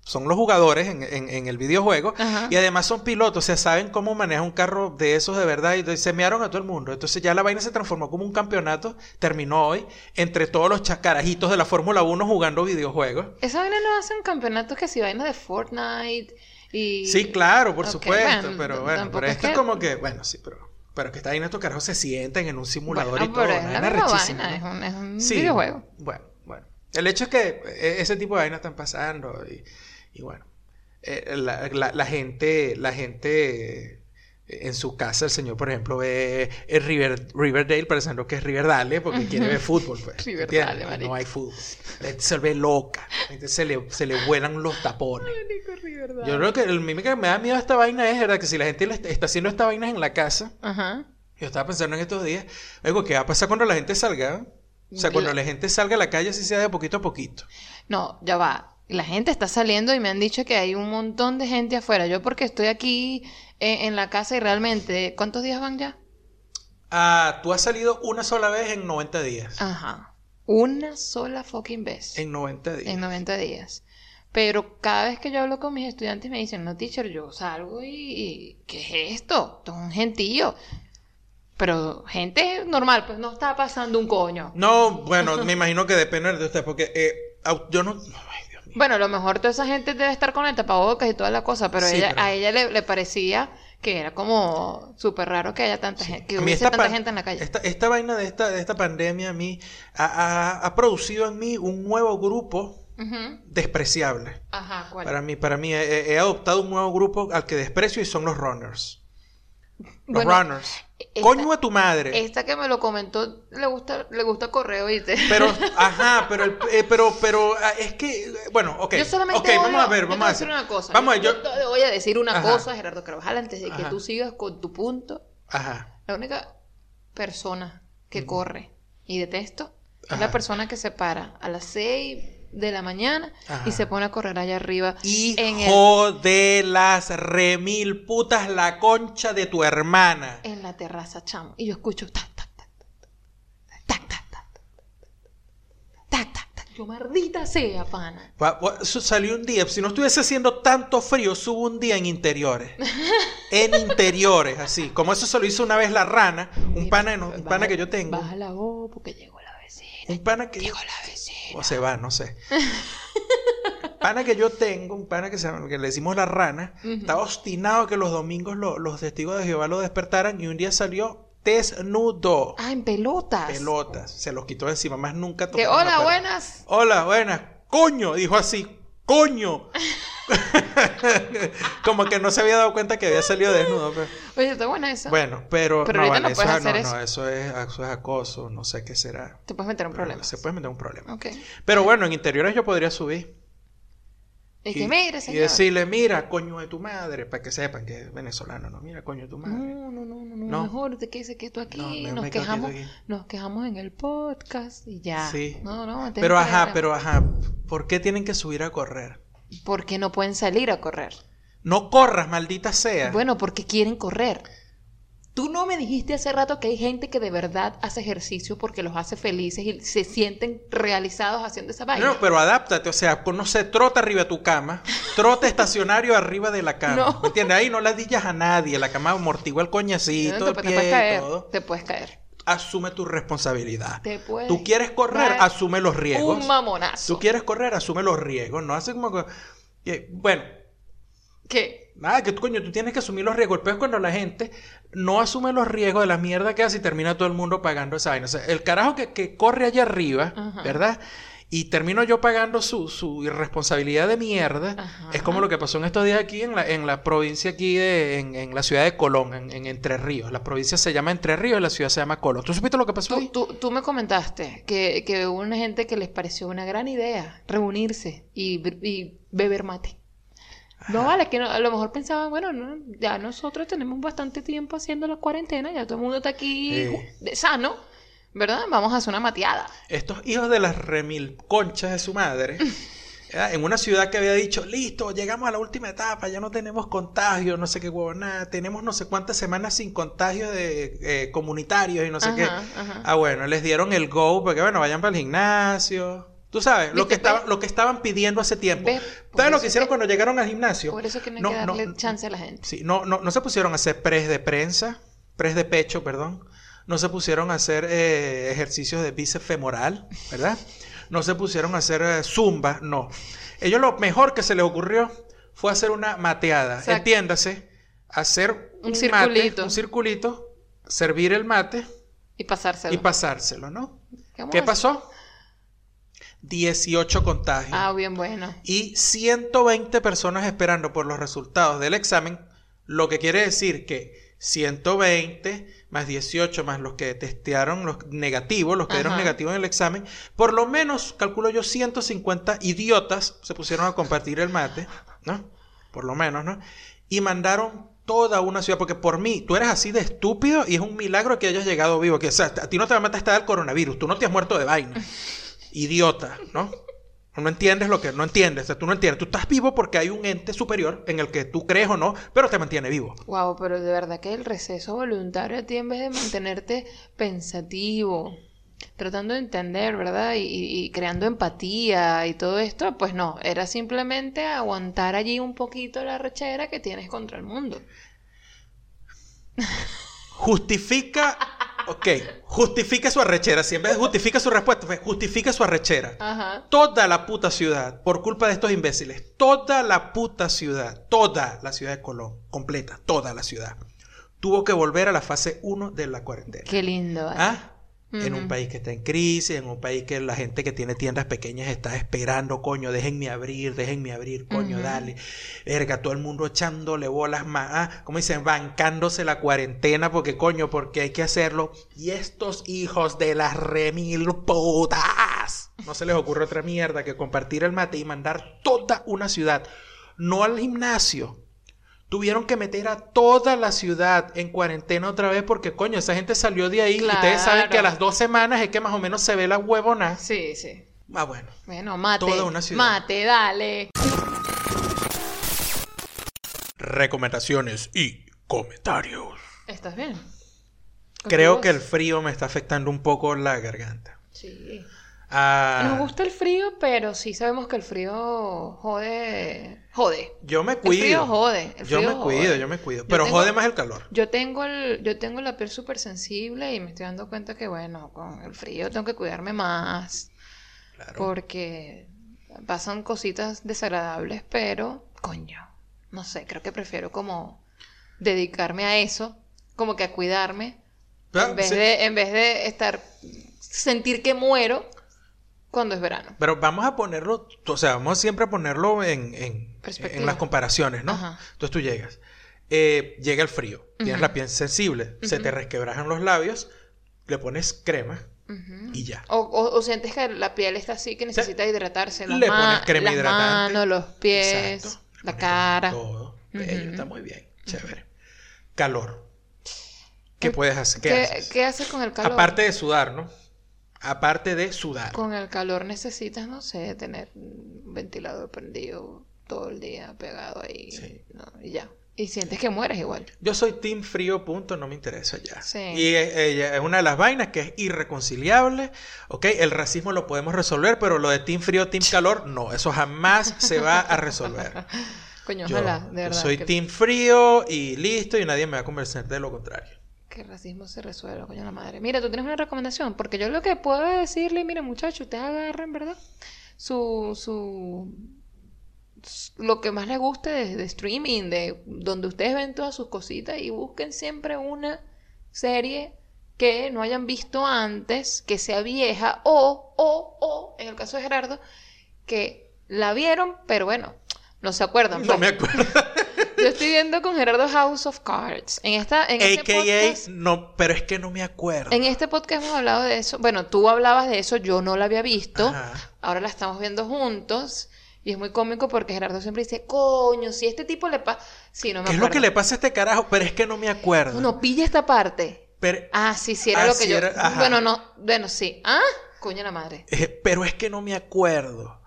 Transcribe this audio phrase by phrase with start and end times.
[0.04, 2.48] son los jugadores en, en- en el videojuego Ajá.
[2.50, 5.74] y además son pilotos, o sea, saben cómo manejar un carro de esos de verdad
[5.76, 6.92] y entonces se mearon a todo el mundo.
[6.92, 11.52] Entonces ya la vaina se transformó como un campeonato, terminó hoy, entre todos los chacarajitos
[11.52, 13.26] de la Fórmula 1 jugando videojuegos.
[13.42, 16.34] Esa vaina no hacen campeonatos que si vainas de Fortnite
[16.72, 17.06] y...
[17.06, 20.24] Sí, claro, por supuesto, bueno, pero bueno, pero es esto es que- como que, bueno,
[20.24, 23.28] sí, pero, pero que está ahí estos carajos se sienten en un simulador Bueno, y
[23.34, 24.56] todo, pero es una la vaina misma vaina, ¿no?
[24.56, 25.86] es un, es un Sí, videojuego.
[25.98, 26.66] Bueno, bueno.
[26.94, 29.64] El hecho es que eh, ese tipo de vainas están pasando y,
[30.12, 30.44] y bueno,
[31.02, 34.01] eh, la, la- la gente, la gente
[34.60, 39.00] en su casa, el señor, por ejemplo, ve el River, Riverdale pensando que es Riverdale
[39.00, 39.98] porque quiere ver fútbol.
[40.04, 41.54] Pues, Riverdale, no hay fútbol.
[42.00, 45.28] La gente se ve loca, la gente se le, se le vuelan los tapones.
[46.26, 48.38] Yo creo que el mime que me da miedo a esta vaina es, ¿verdad?
[48.38, 51.04] Que si la gente le está- haciendo esta vaina en la casa, Ajá.
[51.38, 52.44] yo estaba pensando en estos días,
[52.82, 54.44] algo ¿qué va a pasar cuando la gente salga?
[54.92, 57.00] O sea, cuando La- la gente salga a la calle, así sea de poquito a
[57.00, 57.44] poquito.
[57.88, 58.68] No, ya va.
[58.88, 62.06] La gente está saliendo y me han dicho que hay un montón de gente afuera.
[62.06, 63.22] Yo porque estoy aquí
[63.62, 65.14] eh, en la casa y realmente...
[65.16, 65.96] ¿Cuántos días van ya?
[66.90, 69.62] Ah, tú has salido una sola vez en 90 días.
[69.62, 70.16] Ajá.
[70.46, 72.18] Una sola fucking vez.
[72.18, 72.92] En 90 días.
[72.92, 73.84] En 90 días.
[74.32, 77.84] Pero cada vez que yo hablo con mis estudiantes me dicen, no, teacher, yo salgo
[77.84, 78.58] y...
[78.66, 79.58] ¿Qué es esto?
[79.60, 80.56] Esto es un gentío.
[81.56, 84.50] Pero gente normal, pues no está pasando un coño.
[84.56, 87.14] No, bueno, me imagino que depende de usted, porque eh,
[87.70, 88.02] yo no...
[88.74, 91.42] Bueno, a lo mejor toda esa gente debe estar con el tapabocas y toda la
[91.44, 95.54] cosa, pero, Sí, ella, pero- a ella le, le parecía que era como súper raro
[95.54, 97.42] que haya tanta gente, que hubiese tanta gente en la calle.
[97.42, 99.60] Esta, esta vaina de esta, de esta pandemia a mí
[99.94, 102.78] ha, ha- ha producido en mí un nuevo grupo
[103.46, 104.40] despreciable.
[104.52, 105.04] Ajá, ¿cuál?
[105.04, 108.24] Para mí, para mí he, he adoptado un nuevo grupo al que desprecio y son
[108.24, 109.02] los runners.
[110.06, 110.84] Los Bueno, runners.
[111.14, 112.18] Esta- Coño a tu madre.
[112.24, 115.16] Esta que me lo comentó le gusta, le gusta correo, ¿viste?
[115.28, 118.94] Pero, ajá, pero, el- eh, pero, pero, ah, es que, bueno, ok.
[118.96, 120.92] yo solamente ok, vamos odio- a ver, vamos voy a decir una cosa.
[120.92, 122.42] Vamos yo, yo, voy a decir una Ajá.
[122.52, 123.88] cosa, Gerardo Carvajal, antes de que Ajá.
[123.90, 125.22] tú sigas con tu punto.
[125.48, 126.56] ajá, La única
[127.14, 128.70] persona que corre
[129.04, 129.74] y detesto
[130.10, 133.62] es la persona que se para a las 6 de la mañana Ajá.
[133.66, 138.78] y se pone a correr allá arriba en el hijo de las remil putas, la
[138.78, 140.40] concha de tu hermana.
[140.42, 141.54] en la terraza, chamo.
[141.56, 142.68] Y yo escucho tac, tac, tac,
[143.86, 144.30] tac, tac, tac,
[146.10, 146.68] tac, tac, tac.
[146.76, 148.34] Yo, maldita sea, pana.
[148.82, 149.66] Salió un día.
[149.68, 152.70] Si no estuviese haciendo tanto frío, subo un día en interiores.
[153.50, 154.88] en interiores, así.
[154.90, 156.50] Como eso se lo hizo una vez la rana.
[156.74, 158.12] Un pana, no, un pana que yo tengo.
[158.18, 159.88] Baja la voz porque llegó la vecina.
[160.08, 160.64] Un pana que yo.
[160.66, 161.31] Llegó la vecina.
[161.56, 162.36] O se va, no sé.
[164.00, 167.86] pana que yo tengo, un pana que, se que le decimos la rana, estaba obstinado
[167.86, 172.54] que los domingos lo- los testigos de Jehová lo despertaran y un día salió desnudo.
[172.58, 173.50] Ah, en pelotas.
[173.50, 174.10] Pelotas.
[174.10, 176.64] Se los quitó de encima, más nunca Que, la hola, buenas.
[176.66, 177.40] Hola, buenas.
[177.68, 178.78] Coño, dijo así.
[179.04, 179.70] Coño.
[181.84, 183.92] Como que no se había dado cuenta que había salido desnudo.
[183.92, 185.10] pero- Oye, está buena esa.
[185.10, 186.96] Bueno, pero, Pero no, ahorita vale, no puedes eso, hacer no, eso.
[186.96, 189.40] no, eso es, eso es acoso, no sé qué será.
[189.46, 190.26] Te puedes meter en problemas.
[190.26, 191.12] Se puede meter un problema.
[191.14, 191.26] Ok.
[191.64, 193.41] Pero bueno, en interiores yo podría subir.
[194.64, 195.42] Y que mire, y señor.
[195.42, 199.22] decirle, mira, coño de tu madre, para que sepan que es venezolano, no, mira, coño
[199.22, 199.56] de tu madre.
[199.56, 202.70] No, no, no, no, no, mejor te quedes quieto aquí, No, mejor nos me quejamos,
[202.70, 202.84] aquí.
[203.08, 205.28] nos quejamos en el podcast y ya.
[205.30, 205.56] Sí.
[205.64, 207.24] No, no, Pero ajá, pero ajá,
[207.66, 209.20] ¿por qué tienen que subir a correr?
[209.64, 211.12] porque no pueden salir a correr.
[211.62, 213.10] No corras, maldita sea.
[213.10, 214.42] Bueno, porque quieren correr.
[215.34, 218.82] Tú no me dijiste hace rato que hay gente que de verdad hace ejercicio porque
[218.82, 222.04] los hace felices y se sienten realizados haciendo esa vaina.
[222.04, 224.82] No, pero adáptate, o sea, pues, no sé, trota arriba de tu cama,
[225.16, 226.92] trota estacionario arriba de la cama.
[227.14, 227.20] No.
[227.22, 227.56] ¿Me entiendes?
[227.56, 230.72] Ahí no la dillas a nadie, la cama amortigua el coñacito, te, el te pie
[230.74, 231.20] puedes y caer.
[231.20, 231.44] todo.
[231.44, 232.18] Te puedes caer.
[232.44, 234.02] Asume tu responsabilidad.
[234.02, 236.38] Te puedes Tú quieres correr, asume los riesgos.
[236.38, 237.14] Un mamonazo.
[237.14, 238.62] Tú quieres correr, asume los riesgos.
[238.64, 239.24] No hace como que.
[239.84, 240.42] que- Bueno,
[241.48, 241.81] ¿Qué?
[241.96, 243.58] Nada, que tú, coño, tú tienes que asumir los riesgos.
[243.58, 244.50] El peor es cuando la gente
[244.92, 247.96] no asume los riesgos de la mierda que hace y termina todo el mundo pagando
[247.96, 248.26] esa vaina.
[248.26, 250.62] O sea, el carajo que, que corre allá arriba, Ajá.
[250.62, 251.00] ¿verdad?
[251.54, 254.74] Y termino yo pagando su, su irresponsabilidad de mierda.
[254.78, 255.10] Ajá.
[255.12, 257.76] Es como lo que pasó en estos días aquí en la, en la provincia aquí
[257.76, 260.32] de, en, en la ciudad de Colón, en, en Entre Ríos.
[260.32, 262.42] La provincia se llama Entre Ríos y la ciudad se llama Colón.
[262.42, 263.28] ¿Tú supiste lo que pasó Tú, ahí?
[263.28, 267.42] tú, tú me comentaste que, que hubo una gente que les pareció una gran idea
[267.46, 269.98] reunirse y, y beber mate.
[270.88, 274.76] No vale, que no- a lo mejor pensaban, bueno, no, ya nosotros tenemos bastante tiempo
[274.76, 276.86] haciendo la cuarentena, ya todo el mundo está aquí
[277.24, 277.36] Sí.
[277.36, 277.76] sano,
[278.34, 278.62] ¿verdad?
[278.70, 279.66] Vamos a hacer una mateada.
[279.88, 282.58] Estos hijos de las remil conchas de su madre,
[283.32, 283.54] ¿verdad?
[283.54, 286.86] en una ciudad que había dicho, listo, llegamos a la última etapa, ya no tenemos
[286.88, 291.30] contagio, no sé qué huevo, nada, tenemos no sé cuántas semanas sin contagio de eh,
[291.32, 292.42] comunitarios y no sé Ajá, qué.
[292.44, 293.02] ajá.
[293.04, 296.28] Ah, bueno, les dieron el go, porque bueno, vayan para el gimnasio.
[296.52, 298.90] Tú sabes, lo que, estaba, lo que estaban pidiendo hace tiempo.
[299.34, 300.92] ¿Sabes lo que hicieron que- cuando llegaron al gimnasio?
[300.92, 302.60] Por eso es que no hay No, que darle no, chance a la gente.
[302.64, 305.00] Sí, no, no, no se pusieron a hacer press de prensa,
[305.36, 306.44] press de pecho, perdón.
[306.86, 310.58] No se pusieron a hacer eh, ejercicios de bíceps femoral, ¿verdad?
[311.08, 313.08] No se pusieron a hacer eh, zumba, no.
[313.60, 315.10] Ellos lo mejor que se les ocurrió
[315.54, 316.74] fue hacer una mateada.
[316.80, 316.92] Exacto.
[316.98, 317.68] Entiéndase,
[318.10, 319.64] hacer Un mate, circulito.
[319.64, 320.48] un circulito,
[320.86, 321.86] servir el mate
[322.36, 322.92] Y pasárselo.
[322.92, 324.00] y pasárselo, ¿no?
[324.36, 324.64] ¿Cómo ¿Qué es?
[324.64, 325.08] pasó?
[326.42, 328.54] 18 contagios Ah, bien bueno.
[328.64, 332.38] y 120 personas esperando por los resultados del examen,
[332.86, 338.88] lo que quiere decir que 120 más 18 más los que testearon los negativos, los
[338.88, 339.22] que dieron Ajá.
[339.22, 340.04] negativos en el examen,
[340.36, 344.86] por lo menos, calculo yo, 150 idiotas se pusieron a compartir el mate,
[345.24, 345.48] ¿no?
[345.92, 346.58] Por lo menos, ¿no?
[347.08, 350.80] Y mandaron toda una ciudad, porque por mí, tú eres así de estúpido y es
[350.80, 353.02] un milagro que hayas llegado vivo, que o sea, a ti no te va a
[353.02, 354.94] matar hasta el coronavirus, tú no te has muerto de vaina
[355.72, 356.70] idiota, ¿no?
[357.36, 359.18] No entiendes lo que no entiendes, o sea, tú no entiendes.
[359.18, 362.14] Tú estás vivo porque hay un ente superior en el que tú crees o no,
[362.34, 363.14] pero te mantiene vivo.
[363.26, 368.36] Wow, pero de verdad que el receso voluntario a ti en vez de mantenerte pensativo,
[368.96, 370.34] tratando de entender, ¿verdad?
[370.34, 375.54] Y, y- y creando empatía y todo esto, pues no, era simplemente aguantar allí un
[375.54, 377.80] poquito la rechera que tienes contra el mundo.
[380.28, 381.38] Justifica,
[381.86, 382.06] ok,
[382.44, 383.62] justifica su arrechera.
[383.62, 386.16] Si en vez de justifica su respuesta, fue justifica su arrechera.
[386.20, 386.66] Ajá.
[386.68, 391.72] Toda la puta ciudad, por culpa de estos imbéciles, toda la puta ciudad, toda la
[391.72, 393.76] ciudad de Colón, completa, toda la ciudad,
[394.40, 396.64] tuvo que volver a la fase 1 de la cuarentena.
[396.68, 397.24] Qué lindo.
[397.24, 397.36] ¿vale?
[397.38, 397.72] ¿Ah?
[398.12, 400.94] En un país que está en crisis, en un país que la gente que tiene
[400.94, 405.16] tiendas pequeñas está esperando, coño, déjenme abrir, déjenme abrir, coño, dale.
[405.64, 410.68] Verga, todo el mundo echándole bolas más, ah, como dicen, bancándose la cuarentena porque, coño,
[410.68, 411.72] porque hay que hacerlo.
[411.96, 417.64] Y estos hijos de las remil putas, no se les ocurre otra mierda que compartir
[417.64, 419.64] el mate y mandar toda una ciudad,
[420.18, 421.38] no al gimnasio,
[422.12, 426.34] Tuvieron que meter a toda la ciudad en cuarentena otra vez porque, coño, esa gente
[426.34, 427.84] salió de ahí y ustedes saben que a Claro.
[427.88, 430.18] las dos semanas es que más o menos se ve la huevona.
[430.18, 430.84] Sí, sí.
[431.14, 431.48] Ah, bueno.
[431.64, 432.26] Bueno, mate.
[432.26, 432.84] Toda una ciudad.
[432.84, 433.88] Mate, dale.
[436.76, 439.38] Recomendaciones y comentarios.
[439.66, 440.12] ¿Estás bien?
[441.22, 444.18] Creo ¿Con que el frío me está afectando un poco la garganta.
[444.32, 444.84] Sí.
[445.34, 449.78] Ah, Nos gusta el frío, pero sí sabemos que el frío jode.
[449.94, 450.32] Jode.
[450.42, 451.02] yo me El cuido.
[451.02, 451.74] frío jode.
[451.78, 453.06] el yo me cuido, yo me cuido.
[453.08, 454.06] Pero tengo- jode más el calor.
[454.10, 457.66] Yo tengo, el, yo tengo la piel súper sensible y me estoy dando cuenta que,
[457.66, 460.30] bueno, con el frío tengo que cuidarme más
[460.96, 461.14] Claro.
[461.16, 462.08] porque
[462.66, 465.66] pasan cositas desagradables, pero, coño,
[466.10, 467.64] no sé, creo que prefiero como
[468.18, 469.36] dedicarme a eso,
[469.76, 470.78] como que a cuidarme,
[471.34, 471.74] Ah, en, vez sí.
[471.74, 473.00] de, en vez de estar,
[473.60, 474.88] sentir que muero
[475.72, 476.36] cuando es verano.
[476.38, 481.02] Pero vamos a ponerlo, o sea, vamos siempre a ponerlo en, en, en las comparaciones,
[481.02, 481.12] ¿no?
[481.12, 481.38] Ajá.
[481.54, 482.20] Entonces tú llegas,
[482.70, 486.70] eh, llega el frío, tienes la piel sensible, se te resquebrajan los labios,
[487.26, 488.20] le pones crema
[488.92, 489.24] y ya.
[489.28, 492.26] O, o- o sientes que la piel está así, que necesita hidratarse.
[492.26, 493.74] Las, Le pones crema las hidratante.
[493.74, 495.00] manos, los pies, Exacto.
[495.22, 495.90] La cara.
[495.90, 496.36] Todo.
[496.52, 498.04] Bello, está muy bien, chévere.
[498.74, 499.26] Calor.
[500.38, 501.00] ¿Qué puedes hacer?
[501.00, 501.48] ¿Qué, ¿Qué, haces?
[501.50, 502.32] qué haces con el calor?
[502.32, 503.30] Aparte de sudar, ¿no?
[504.02, 505.12] Aparte de sudar.
[505.12, 510.90] Con el calor necesitas, no sé, tener un ventilador prendido todo el día pegado ahí.
[510.90, 511.22] Sí.
[511.32, 511.44] ¿no?
[511.62, 511.88] Y ya.
[512.14, 513.24] Y sientes que mueres igual.
[513.40, 515.62] Yo soy team frío, punto, no me interesa ya.
[515.62, 515.78] Sí.
[515.78, 518.92] Y eh, es una de las vainas que es irreconciliable,
[519.28, 519.46] ¿ok?
[519.46, 523.54] El racismo lo podemos resolver, pero lo de team frío, team calor, no, eso jamás
[523.58, 524.84] se va a resolver.
[525.44, 526.42] Coño, Yo, ojalá, de yo verdad.
[526.42, 529.98] soy que, team frío y listo y nadie me va a convencer de lo contrario.
[530.32, 532.00] Que el racismo se resuelva, coño la madre.
[532.00, 535.92] Mira, tú tienes una recomendación, porque yo lo que puedo decirle, mire muchachos, ustedes agarren,
[535.92, 536.16] ¿verdad?
[536.76, 538.12] Su, su,
[539.58, 543.58] lo que más les guste de, de streaming, de donde ustedes ven todas sus cositas
[543.58, 545.00] y busquen siempre una
[545.50, 546.14] serie
[546.56, 551.24] que no hayan visto antes, que sea vieja, o, o, o, en el caso de
[551.24, 551.60] Gerardo,
[552.24, 554.14] que la vieron, pero bueno,
[554.62, 555.22] no se acuerdan.
[555.22, 555.40] No pues.
[555.40, 555.84] me acuerdo.
[556.62, 558.80] Yo estoy viendo con Gerardo House of Cards.
[558.82, 561.90] En esta, en este AKA, podcast, no, pero es que no me acuerdo.
[561.92, 563.38] en este podcast hemos hablado de eso.
[563.38, 565.68] Bueno, tú hablabas de eso, yo no la había visto.
[565.68, 566.10] Ajá.
[566.20, 567.88] Ahora la estamos viendo juntos.
[568.24, 571.40] Y es muy cómico porque Gerardo siempre dice, coño, si este tipo le pasa...
[571.72, 573.26] Sí, no me ¿Qué es lo que le pasa a este carajo?
[573.28, 574.40] Pero es que no me acuerdo.
[574.40, 575.70] No, pilla esta parte.
[575.80, 577.16] Pero, Ah, sí, sí, era Ah, lo que sí yo...
[577.16, 577.54] era-.
[577.56, 578.80] Bueno, no, bueno, sí.
[578.84, 579.00] Ah,
[579.40, 580.06] coño la madre.
[580.08, 582.00] eh, pero es que no me acuerdo.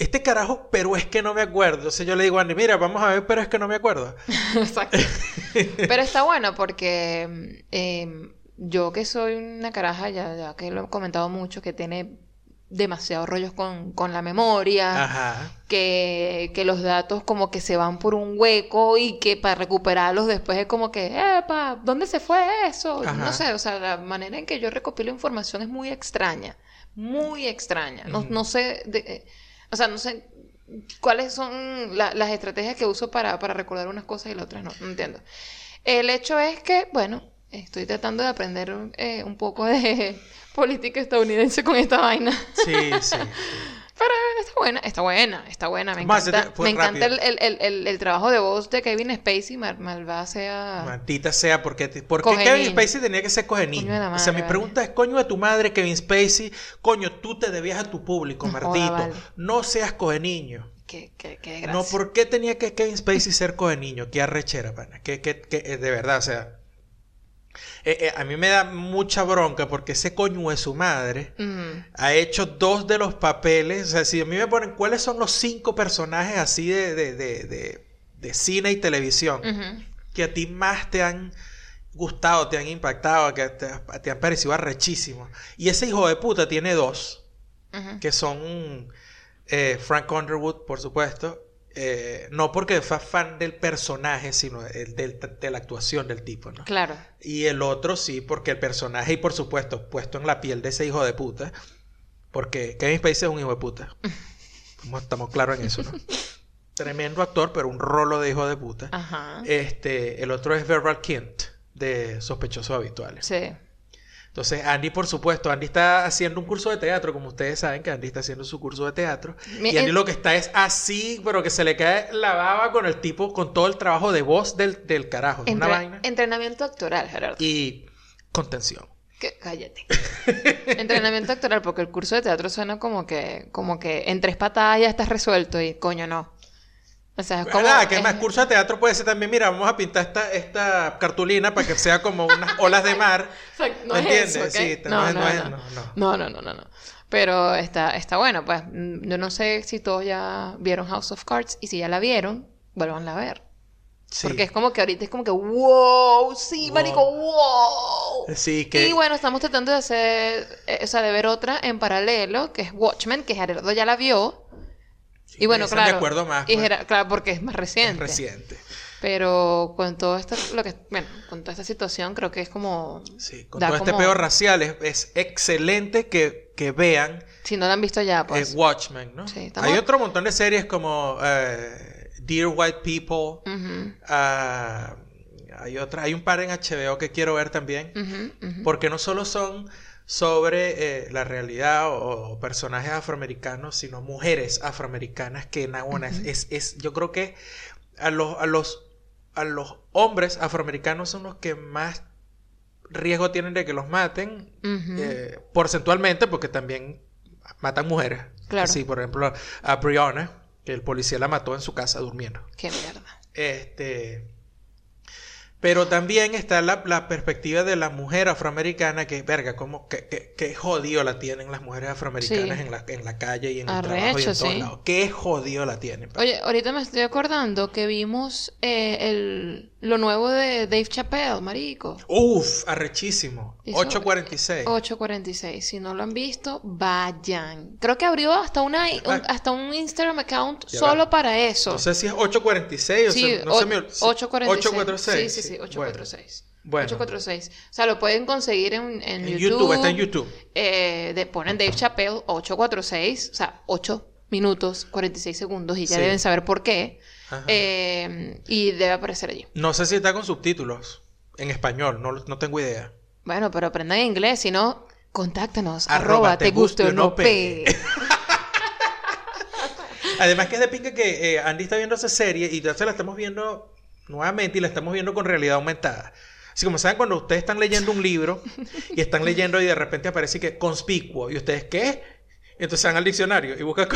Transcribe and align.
Este 0.00 0.22
carajo, 0.22 0.68
pero 0.72 0.96
es 0.96 1.06
que 1.06 1.22
no 1.22 1.34
me 1.34 1.42
acuerdo. 1.42 1.76
Entonces 1.78 2.06
yo 2.06 2.16
le 2.16 2.24
digo 2.24 2.38
a 2.38 2.42
Andy, 2.42 2.54
mira, 2.54 2.76
vamos 2.76 3.02
a 3.02 3.08
ver, 3.08 3.26
pero 3.26 3.40
es 3.42 3.48
que 3.48 3.58
no 3.58 3.68
me 3.68 3.74
acuerdo. 3.76 4.16
Exacto. 4.56 4.98
Pero 5.76 6.02
está 6.02 6.22
bueno 6.22 6.54
porque 6.54 7.64
eh, 7.70 8.32
yo 8.56 8.92
que 8.92 9.04
soy 9.04 9.34
una 9.36 9.72
caraja, 9.72 10.08
ya, 10.10 10.34
ya 10.36 10.56
que 10.56 10.70
lo 10.70 10.84
he 10.84 10.88
comentado 10.88 11.28
mucho, 11.28 11.60
que 11.62 11.72
tiene 11.72 12.18
demasiados 12.70 13.28
rollos 13.28 13.52
con, 13.52 13.92
con 13.92 14.12
la 14.12 14.22
memoria, 14.22 15.04
Ajá. 15.04 15.50
que, 15.68 16.52
que 16.54 16.64
los 16.64 16.80
datos 16.82 17.22
como 17.24 17.50
que 17.50 17.60
se 17.60 17.76
van 17.76 17.98
por 17.98 18.14
un 18.14 18.34
hueco 18.38 18.96
y 18.96 19.18
que 19.18 19.36
para 19.36 19.56
recuperarlos 19.56 20.28
después 20.28 20.56
es 20.56 20.66
como 20.66 20.92
que, 20.92 21.06
epa, 21.38 21.78
¿dónde 21.82 22.06
se 22.06 22.20
fue 22.20 22.40
eso? 22.68 23.02
Ajá. 23.02 23.12
No 23.14 23.32
sé, 23.32 23.52
o 23.54 23.58
sea, 23.58 23.80
la 23.80 23.96
manera 23.96 24.38
en 24.38 24.46
que 24.46 24.60
yo 24.60 24.70
recopilo 24.70 25.10
información 25.10 25.62
es 25.62 25.68
muy 25.68 25.88
extraña, 25.88 26.56
muy 26.94 27.46
extraña. 27.48 28.04
No, 28.04 28.24
no 28.30 28.44
sé, 28.44 28.82
de- 28.86 28.98
eh, 29.00 29.26
o 29.70 29.76
sea, 29.76 29.88
no 29.88 29.98
sé 29.98 30.24
cuáles 31.00 31.32
son 31.32 31.96
la- 31.96 32.14
las 32.14 32.30
estrategias 32.30 32.76
que 32.76 32.86
uso 32.86 33.10
para, 33.10 33.38
para 33.38 33.54
recordar 33.54 33.88
unas 33.88 34.04
cosas 34.04 34.32
y 34.32 34.34
las 34.34 34.44
otras 34.44 34.62
no, 34.64 34.70
no 34.80 34.86
entiendo. 34.86 35.20
El 35.84 36.10
hecho 36.10 36.38
es 36.38 36.62
que, 36.62 36.88
bueno, 36.92 37.22
estoy 37.50 37.86
tratando 37.86 38.22
de 38.22 38.28
aprender 38.28 38.72
eh, 38.96 39.24
un 39.24 39.36
poco 39.36 39.64
de 39.64 40.16
política 40.54 41.00
estadounidense 41.00 41.64
con 41.64 41.76
esta 41.76 41.98
vaina. 41.98 42.32
Sí, 42.54 42.90
sí. 43.00 43.16
Buena, 44.60 44.80
está 44.80 45.00
buena, 45.00 45.44
está 45.48 45.68
buena. 45.68 45.94
Me 45.94 46.02
encanta, 46.02 46.52
me 46.58 46.70
encanta 46.70 47.06
el, 47.06 47.38
el, 47.40 47.86
el, 47.86 47.98
trabajo 47.98 48.30
de 48.30 48.38
voz 48.38 48.68
de 48.70 48.82
Kevin 48.82 49.14
Spacey, 49.14 49.56
mal, 49.56 49.78
malvada 49.78 50.26
sea... 50.26 50.82
Maldita 50.84 51.32
sea, 51.32 51.62
porque 51.62 51.88
¿por 51.88 52.20
qué 52.20 52.30
Coge 52.30 52.44
Kevin. 52.44 52.70
Spacey 52.70 53.00
tenía 53.00 53.22
que 53.22 53.30
ser 53.30 53.46
coge 53.46 53.66
niño? 53.66 53.82
Coño 53.82 53.94
de 53.94 53.98
la 54.00 54.14
o 54.14 54.18
sea, 54.18 54.32
madre, 54.32 54.32
mi 54.32 54.40
vale. 54.42 54.48
pregunta 54.48 54.82
es, 54.82 54.90
coño 54.90 55.16
de 55.16 55.24
tu 55.24 55.36
madre, 55.36 55.72
Kevin 55.72 55.96
Spacey, 55.96 56.52
coño, 56.82 57.10
tú 57.10 57.38
te 57.38 57.50
debías 57.50 57.78
a 57.78 57.90
tu 57.90 58.04
público, 58.04 58.46
maldito. 58.48 58.92
vale. 58.92 59.14
No 59.36 59.62
seas 59.62 59.92
coge 59.92 60.20
niño. 60.20 60.70
Qué, 60.86 61.12
qué, 61.16 61.38
qué. 61.40 61.66
No, 61.68 61.84
¿por 61.84 62.12
qué 62.12 62.26
tenía 62.26 62.58
que 62.58 62.74
Kevin 62.74 62.96
Spacey 62.96 63.32
ser 63.32 63.56
coge 63.56 63.76
niño? 63.76 64.10
Qué 64.10 64.20
arrechera, 64.20 64.74
pana. 64.74 65.00
Que, 65.02 65.20
que, 65.20 65.40
que, 65.40 65.60
de 65.62 65.90
verdad, 65.90 66.18
o 66.18 66.22
sea. 66.22 66.59
Eh, 67.84 67.98
eh, 68.00 68.12
a 68.16 68.24
mí 68.24 68.36
me 68.36 68.48
da 68.48 68.64
mucha 68.64 69.22
bronca 69.22 69.68
porque 69.68 69.92
ese 69.92 70.14
coño 70.14 70.50
de 70.50 70.56
su 70.56 70.74
madre 70.74 71.34
ha 71.94 72.14
hecho 72.14 72.46
dos 72.46 72.86
de 72.86 72.98
los 72.98 73.14
papeles. 73.14 73.88
O 73.88 73.90
sea, 73.90 74.04
si 74.04 74.20
a 74.20 74.24
mí 74.24 74.36
me 74.36 74.46
ponen 74.46 74.72
cuáles 74.72 75.02
son 75.02 75.18
los 75.18 75.32
cinco 75.32 75.74
personajes 75.74 76.38
así 76.38 76.68
de, 76.68 76.94
de, 76.94 77.14
de, 77.14 77.86
de, 78.18 78.34
cine 78.34 78.70
y 78.72 78.76
televisión 78.76 79.42
que 80.12 80.24
a 80.24 80.34
ti 80.34 80.46
más 80.46 80.90
te 80.90 81.02
han 81.02 81.32
gustado, 81.94 82.48
te 82.48 82.58
han 82.58 82.68
impactado, 82.68 83.32
que 83.34 83.48
te, 83.48 83.68
te 84.02 84.10
han 84.10 84.20
parecido 84.20 84.52
arrechísimos. 84.52 85.28
Y 85.56 85.68
ese 85.68 85.86
hijo 85.86 86.06
de 86.08 86.16
puta 86.16 86.48
tiene 86.48 86.74
dos, 86.74 87.24
que 88.00 88.12
son 88.12 88.92
eh, 89.46 89.78
Frank 89.80 90.10
Underwood, 90.10 90.66
por 90.66 90.80
supuesto. 90.80 91.49
Eh, 91.74 92.28
no 92.32 92.52
porque 92.52 92.80
fue 92.82 92.98
fan 92.98 93.38
del 93.38 93.54
personaje, 93.54 94.32
sino 94.32 94.66
el 94.66 94.94
del- 94.96 95.18
de 95.40 95.50
la 95.50 95.58
actuación 95.58 96.08
del 96.08 96.22
tipo, 96.22 96.50
¿no? 96.52 96.64
Claro. 96.64 96.96
Y 97.20 97.44
el 97.46 97.62
otro 97.62 97.96
sí, 97.96 98.20
porque 98.20 98.50
el 98.52 98.58
personaje, 98.58 99.12
y 99.14 99.16
por 99.16 99.32
supuesto, 99.32 99.88
puesto 99.88 100.18
en 100.18 100.26
la 100.26 100.40
piel 100.40 100.62
de 100.62 100.70
ese 100.70 100.84
hijo 100.86 101.04
de 101.04 101.12
puta, 101.12 101.52
porque 102.32 102.76
Kevin 102.76 102.98
Spacey 102.98 103.28
es 103.28 103.32
un 103.34 103.38
hijo 103.40 103.50
de 103.50 103.56
puta. 103.56 103.96
Estamos 104.96 105.30
claros 105.30 105.58
en 105.58 105.66
eso, 105.66 105.82
¿no? 105.82 105.92
Tremendo 106.74 107.20
actor, 107.22 107.52
pero 107.52 107.68
un 107.68 107.78
rolo 107.78 108.20
de 108.20 108.30
hijo 108.30 108.48
de 108.48 108.56
puta. 108.56 108.88
Ajá. 108.92 109.42
Este, 109.44 110.22
el 110.22 110.30
otro 110.30 110.54
es 110.56 110.66
Verbal 110.66 111.00
Kint, 111.02 111.42
de 111.74 112.20
Sospechosos 112.22 112.74
Habituales. 112.74 113.26
Sí. 113.26 113.52
Entonces, 114.30 114.64
Andy, 114.64 114.90
por 114.90 115.08
supuesto, 115.08 115.50
Andy 115.50 115.66
está 115.66 116.04
haciendo 116.04 116.38
un 116.38 116.46
curso 116.46 116.70
de 116.70 116.76
teatro, 116.76 117.12
como 117.12 117.28
ustedes 117.28 117.58
saben 117.58 117.82
que 117.82 117.90
Andy 117.90 118.06
está 118.06 118.20
haciendo 118.20 118.44
su 118.44 118.60
curso 118.60 118.86
de 118.86 118.92
teatro. 118.92 119.36
Y 119.60 119.76
Andy 119.76 119.90
lo 119.90 120.04
que 120.04 120.12
está 120.12 120.36
es 120.36 120.52
así, 120.54 121.20
pero 121.24 121.42
que 121.42 121.50
se 121.50 121.64
le 121.64 121.74
cae 121.74 122.12
la 122.12 122.34
baba 122.34 122.70
con 122.70 122.86
el 122.86 123.00
tipo, 123.00 123.32
con 123.32 123.52
todo 123.52 123.66
el 123.66 123.76
trabajo 123.76 124.12
de 124.12 124.22
voz 124.22 124.56
del, 124.56 124.86
del 124.86 125.08
carajo. 125.08 125.42
Es 125.46 125.54
una 125.54 125.66
vaina. 125.66 125.98
Entrenamiento 126.04 126.62
actoral, 126.62 127.08
Gerardo. 127.08 127.36
Y 127.40 127.86
contención. 128.30 128.86
Cállate. 129.40 129.84
Entrenamiento 130.78 131.32
actoral, 131.32 131.60
porque 131.60 131.82
el 131.82 131.90
curso 131.90 132.14
de 132.14 132.22
teatro 132.22 132.48
suena 132.48 132.78
como 132.78 133.06
que, 133.06 133.48
como 133.50 133.80
que 133.80 134.04
en 134.06 134.20
tres 134.20 134.36
patadas 134.36 134.80
ya 134.80 134.88
estás 134.88 135.08
resuelto 135.08 135.60
y 135.60 135.74
coño 135.74 136.06
no. 136.06 136.32
O 137.16 137.22
sea, 137.22 137.40
es 137.42 137.46
como. 137.48 137.64
¿Verdad? 137.64 137.86
Que 137.88 137.96
es- 137.96 138.02
más 138.02 138.14
curso 138.14 138.40
de 138.40 138.46
teatro 138.46 138.80
puede 138.80 138.94
ser 138.94 139.04
también, 139.06 139.30
mira, 139.30 139.50
vamos 139.50 139.68
a 139.68 139.76
pintar 139.76 140.06
esta, 140.06 140.32
esta 140.32 140.96
cartulina 140.98 141.52
para 141.54 141.66
que 141.66 141.74
sea 141.76 142.00
como 142.02 142.24
unas 142.26 142.58
olas 142.58 142.82
de 142.84 142.94
mar. 142.94 143.28
O 143.54 143.56
sea, 143.56 143.68
no 143.84 143.94
¿Me 143.94 144.00
es 144.00 144.34
entiendes? 144.36 144.52
Sí, 144.54 144.78
no, 144.88 144.90
no, 144.90 145.12
no, 145.12 145.20
no 145.20 145.28
es- 145.28 145.44
no. 145.44 145.50
no, 145.50 145.56
no. 145.56 145.92
No, 145.96 146.16
no, 146.16 146.30
no, 146.30 146.40
no, 146.42 146.54
no. 146.54 146.64
Pero 147.10 147.54
está, 147.56 147.96
está 147.96 148.16
bueno, 148.16 148.44
pues. 148.44 148.62
mm, 148.72 149.08
Yo 149.08 149.18
no 149.18 149.30
sé 149.30 149.62
si 149.64 149.80
todos 149.80 150.04
ya 150.04 150.54
vieron 150.60 150.86
House 150.86 151.12
of 151.12 151.24
Cards 151.24 151.58
y 151.60 151.66
si 151.66 151.78
ya 151.78 151.88
la 151.88 151.98
vieron, 151.98 152.46
vuelvan 152.74 153.06
a 153.08 153.16
ver. 153.16 153.42
Sí. 154.10 154.26
Porque 154.26 154.42
es 154.44 154.50
como 154.50 154.72
que 154.72 154.80
ahorita 154.80 155.04
es 155.04 155.10
como 155.10 155.22
que, 155.22 155.30
wow, 155.30 156.34
sí, 156.34 156.66
Wow. 156.70 156.74
marico, 156.74 157.04
wow. 157.14 158.26
Sí, 158.34 158.64
que... 158.66 158.88
Y 158.88 158.92
bueno, 158.92 159.14
estamos 159.14 159.40
tratando 159.40 159.70
de 159.72 159.78
hacer, 159.78 160.58
eh, 160.66 160.80
o 160.82 160.86
sea, 160.86 161.02
de 161.02 161.12
ver 161.12 161.26
otra 161.26 161.58
en 161.62 161.78
paralelo, 161.78 162.52
que 162.52 162.62
es 162.62 162.70
Watchmen, 162.72 163.22
que 163.24 163.34
Gerardo 163.34 163.70
ya 163.72 163.84
la 163.84 163.96
vio. 163.96 164.39
Sí, 165.30 165.36
y 165.40 165.46
bueno, 165.46 165.68
claro. 165.68 165.90
me 165.92 165.96
acuerdo 165.96 166.26
más. 166.26 166.48
y 166.48 166.54
pues, 166.54 166.62
Gera- 166.68 166.84
claro, 166.86 167.08
porque 167.08 167.30
es 167.30 167.42
más 167.42 167.54
reciente. 167.54 167.92
es 168.04 168.10
reciente. 168.10 168.58
Pero 169.00 169.74
con 169.76 169.96
todo 169.96 170.18
esto, 170.18 170.36
lo 170.54 170.62
que, 170.62 170.74
bueno, 170.90 171.06
con 171.30 171.40
toda 171.42 171.52
esta 171.52 171.64
situación, 171.64 172.14
creo 172.14 172.30
que 172.30 172.40
es 172.42 172.48
como, 172.50 173.02
Sí, 173.18 173.44
con 173.46 173.60
todo 173.60 173.76
este 173.76 173.92
como- 173.92 173.98
peo 173.98 174.12
racial 174.14 174.60
es, 174.62 174.74
es 174.82 175.12
excelente 175.14 176.08
que, 176.08 176.52
que 176.56 176.72
vean 176.72 177.24
si 177.44 177.56
no 177.56 177.66
la 177.66 177.72
han 177.72 177.80
visto 177.80 178.02
ya, 178.02 178.26
pues. 178.26 178.52
eh, 178.52 178.56
Watchmen, 178.56 179.12
¿no? 179.16 179.26
Sí, 179.26 179.46
estamos- 179.46 179.70
Hay 179.70 179.78
otro 179.78 179.98
montón 179.98 180.24
de 180.24 180.32
series 180.32 180.66
como 180.66 181.18
eh, 181.22 182.10
Dear 182.18 182.48
White 182.48 182.78
People. 182.84 183.40
Ujú, 183.50 183.94
ah, 184.08 184.96
hay 185.58 185.78
otra, 185.78 186.02
hay 186.02 186.12
un 186.14 186.22
par 186.22 186.40
en 186.40 186.50
HBO 186.50 186.98
que 186.98 187.10
quiero 187.10 187.34
ver 187.34 187.48
también. 187.50 187.92
ujú, 187.96 188.46
ujú. 188.46 188.62
Porque 188.62 188.90
no 188.90 188.98
solo 188.98 189.24
son 189.24 189.68
sobre 190.10 191.04
eh, 191.04 191.08
la 191.12 191.22
realidad 191.22 191.88
o, 191.88 192.32
o 192.32 192.40
personajes 192.40 192.90
afroamericanos, 192.90 193.76
sino 193.76 194.00
mujeres 194.00 194.60
afroamericanas 194.64 195.46
que 195.46 195.62
en 195.62 195.70
Nahuana 195.70 196.08
es, 196.08 196.18
es, 196.26 196.46
es- 196.50 196.78
yo 196.78 196.92
creo 196.92 197.12
que 197.12 197.36
a 197.96 198.10
los, 198.10 198.36
a 198.40 198.46
los 198.46 198.86
a 199.34 199.44
los 199.44 199.76
hombres 199.92 200.36
afroamericanos 200.38 201.10
son 201.10 201.22
los 201.22 201.36
que 201.36 201.54
más 201.54 202.02
riesgo 202.88 203.30
tienen 203.30 203.54
de 203.54 203.64
que 203.64 203.72
los 203.72 203.88
maten 203.88 204.52
eh, 204.64 205.38
porcentualmente 205.54 206.26
porque 206.26 206.48
también 206.48 207.00
matan 207.60 207.86
mujeres. 207.86 208.22
Claro. 208.48 208.64
Así, 208.64 208.82
por 208.82 208.98
ejemplo, 208.98 209.32
a 209.62 209.76
Brianna, 209.76 210.32
que 210.64 210.72
el 210.72 210.82
policía 210.82 211.20
la 211.20 211.28
mató 211.28 211.54
en 211.54 211.60
su 211.60 211.72
casa 211.72 212.00
durmiendo. 212.00 212.44
Qué 212.56 212.68
mierda. 212.72 213.20
Este. 213.34 214.26
Pero 215.60 215.88
también 215.88 216.34
está 216.34 216.62
la, 216.62 216.82
la 216.86 217.06
perspectiva 217.06 217.64
de 217.64 217.76
la 217.76 217.90
mujer 217.90 218.28
afroamericana 218.28 219.06
que, 219.06 219.22
verga, 219.22 219.56
como 219.56 219.88
que, 219.88 220.08
que, 220.08 220.34
que 220.36 220.54
jodido 220.54 221.04
la 221.04 221.18
tienen 221.18 221.50
las 221.52 221.60
mujeres 221.62 221.90
afroamericanas 221.90 222.58
Sí. 222.58 222.64
en, 222.64 222.70
la, 222.70 222.84
en 222.88 223.04
la 223.04 223.18
calle 223.18 223.52
y 223.52 223.60
en 223.60 223.68
el 223.68 223.74
Arrecho, 223.74 223.82
trabajo 223.82 224.18
y 224.18 224.24
en 224.24 224.36
todos 224.36 224.54
sí. 224.54 224.58
lados. 224.58 224.80
Qué 224.84 225.10
jodido 225.10 225.66
la 225.66 225.78
tienen. 225.78 226.08
Oye, 226.16 226.38
ahorita 226.40 226.72
me 226.72 226.80
estoy 226.82 227.02
acordando 227.02 227.72
que 227.72 227.86
vimos 227.86 228.54
eh, 228.62 229.10
el, 229.10 229.69
lo 229.82 229.96
nuevo 229.98 230.28
de 230.28 230.66
Dave 230.66 230.84
Chappelle, 230.86 231.40
marico. 231.40 231.96
Uf, 232.08 232.64
arrechísimo. 232.68 233.56
Hizo- 233.64 233.78
846. 233.78 234.66
846. 234.66 235.66
Si 235.66 235.80
no 235.80 235.94
lo 235.94 236.02
han 236.02 236.12
visto, 236.12 236.60
vayan. 236.64 237.76
Creo 237.80 237.96
que 237.96 238.04
abrió 238.04 238.32
hasta 238.32 238.62
una 238.62 238.84
un- 239.06 239.22
hasta 239.26 239.50
un 239.50 239.72
Instagram 239.72 240.18
account 240.18 240.66
Ya 240.66 240.78
solo 240.78 241.04
va. 241.04 241.10
para 241.10 241.38
eso. 241.38 241.72
No 241.72 241.78
sé 241.78 241.94
si 241.94 242.06
es 242.06 242.12
846 242.12 243.08
o 243.08 243.12
sí, 243.12 243.20
sea, 243.20 243.44
no 243.44 243.54
o- 243.54 243.58
se 243.58 243.66
me 243.66 243.76
ol- 243.76 243.86
846. 244.00 244.58
846. 244.66 245.32
Sí, 245.34 245.42
sí, 245.42 245.48
sí, 245.48 245.54
846. 245.60 246.44
Bueno. 246.62 246.84
846. 246.84 247.50
O 247.70 247.72
sea, 247.72 247.86
lo 247.86 247.98
pueden 247.98 248.26
conseguir 248.26 248.74
en, 248.74 249.02
en 249.02 249.26
En 249.26 249.38
YouTube. 249.38 249.40
YouTube, 249.60 249.72
está 249.72 249.88
en 249.88 249.96
YouTube. 249.96 250.28
Eh, 250.54 251.12
de, 251.14 251.24
ponen 251.26 251.56
Dave 251.56 251.72
Chappelle 251.74 252.20
846, 252.26 253.30
o 253.32 253.34
sea, 253.34 253.62
8 253.66 254.06
minutos 254.28 254.84
46 254.84 255.36
segundos 255.38 255.78
y 255.78 255.86
ya 255.86 255.96
Sí. 255.96 256.02
deben 256.02 256.18
saber 256.18 256.44
por 256.44 256.62
qué. 256.62 257.00
Eh, 257.46 258.40
y 258.48 258.72
debe 258.72 258.92
aparecer 258.92 259.30
allí. 259.30 259.46
No 259.54 259.72
sé 259.74 259.86
si 259.86 259.96
está 259.96 260.12
con 260.12 260.24
subtítulos 260.24 261.02
en 261.36 261.50
español, 261.50 262.02
no, 262.02 262.12
no 262.12 262.38
tengo 262.38 262.60
idea. 262.60 262.92
Bueno, 263.24 263.50
pero 263.50 263.68
aprendan 263.68 263.98
inglés, 263.98 264.40
si 264.40 264.50
no, 264.50 264.86
contáctanos. 265.12 265.88
Arroba 265.88 266.36
te 266.38 266.50
guste 266.50 266.84
o 266.84 266.92
no 266.92 267.14
pe. 267.14 267.64
Además 270.18 270.48
que 270.48 270.56
es 270.56 270.60
de 270.60 270.68
pinga 270.68 270.92
que 270.92 271.34
eh, 271.34 271.40
Andy 271.40 271.64
está 271.64 271.76
viendo 271.76 271.94
esa 271.94 272.08
serie 272.08 272.50
y 272.52 272.58
entonces 272.58 272.84
la 272.84 272.90
estamos 272.90 273.16
viendo 273.16 273.74
nuevamente 274.08 274.58
y 274.58 274.60
la 274.60 274.68
estamos 274.68 274.92
viendo 274.92 275.14
con 275.14 275.24
realidad 275.24 275.54
aumentada. 275.56 276.12
Así 276.52 276.66
como 276.66 276.76
saben 276.76 276.98
cuando 276.98 277.16
ustedes 277.16 277.38
están 277.38 277.58
leyendo 277.58 277.90
un 277.90 278.02
libro 278.02 278.42
y 278.90 279.00
están 279.00 279.24
leyendo 279.24 279.60
y 279.62 279.64
de 279.64 279.74
repente 279.74 280.08
aparece 280.08 280.38
que 280.38 280.58
conspicuo 280.58 281.30
y 281.30 281.36
ustedes 281.36 281.64
¿qué? 281.64 282.02
Entonces 282.58 282.84
van 282.84 282.96
al 282.96 283.04
diccionario 283.04 283.58
y 283.58 283.62
buscan... 283.62 283.88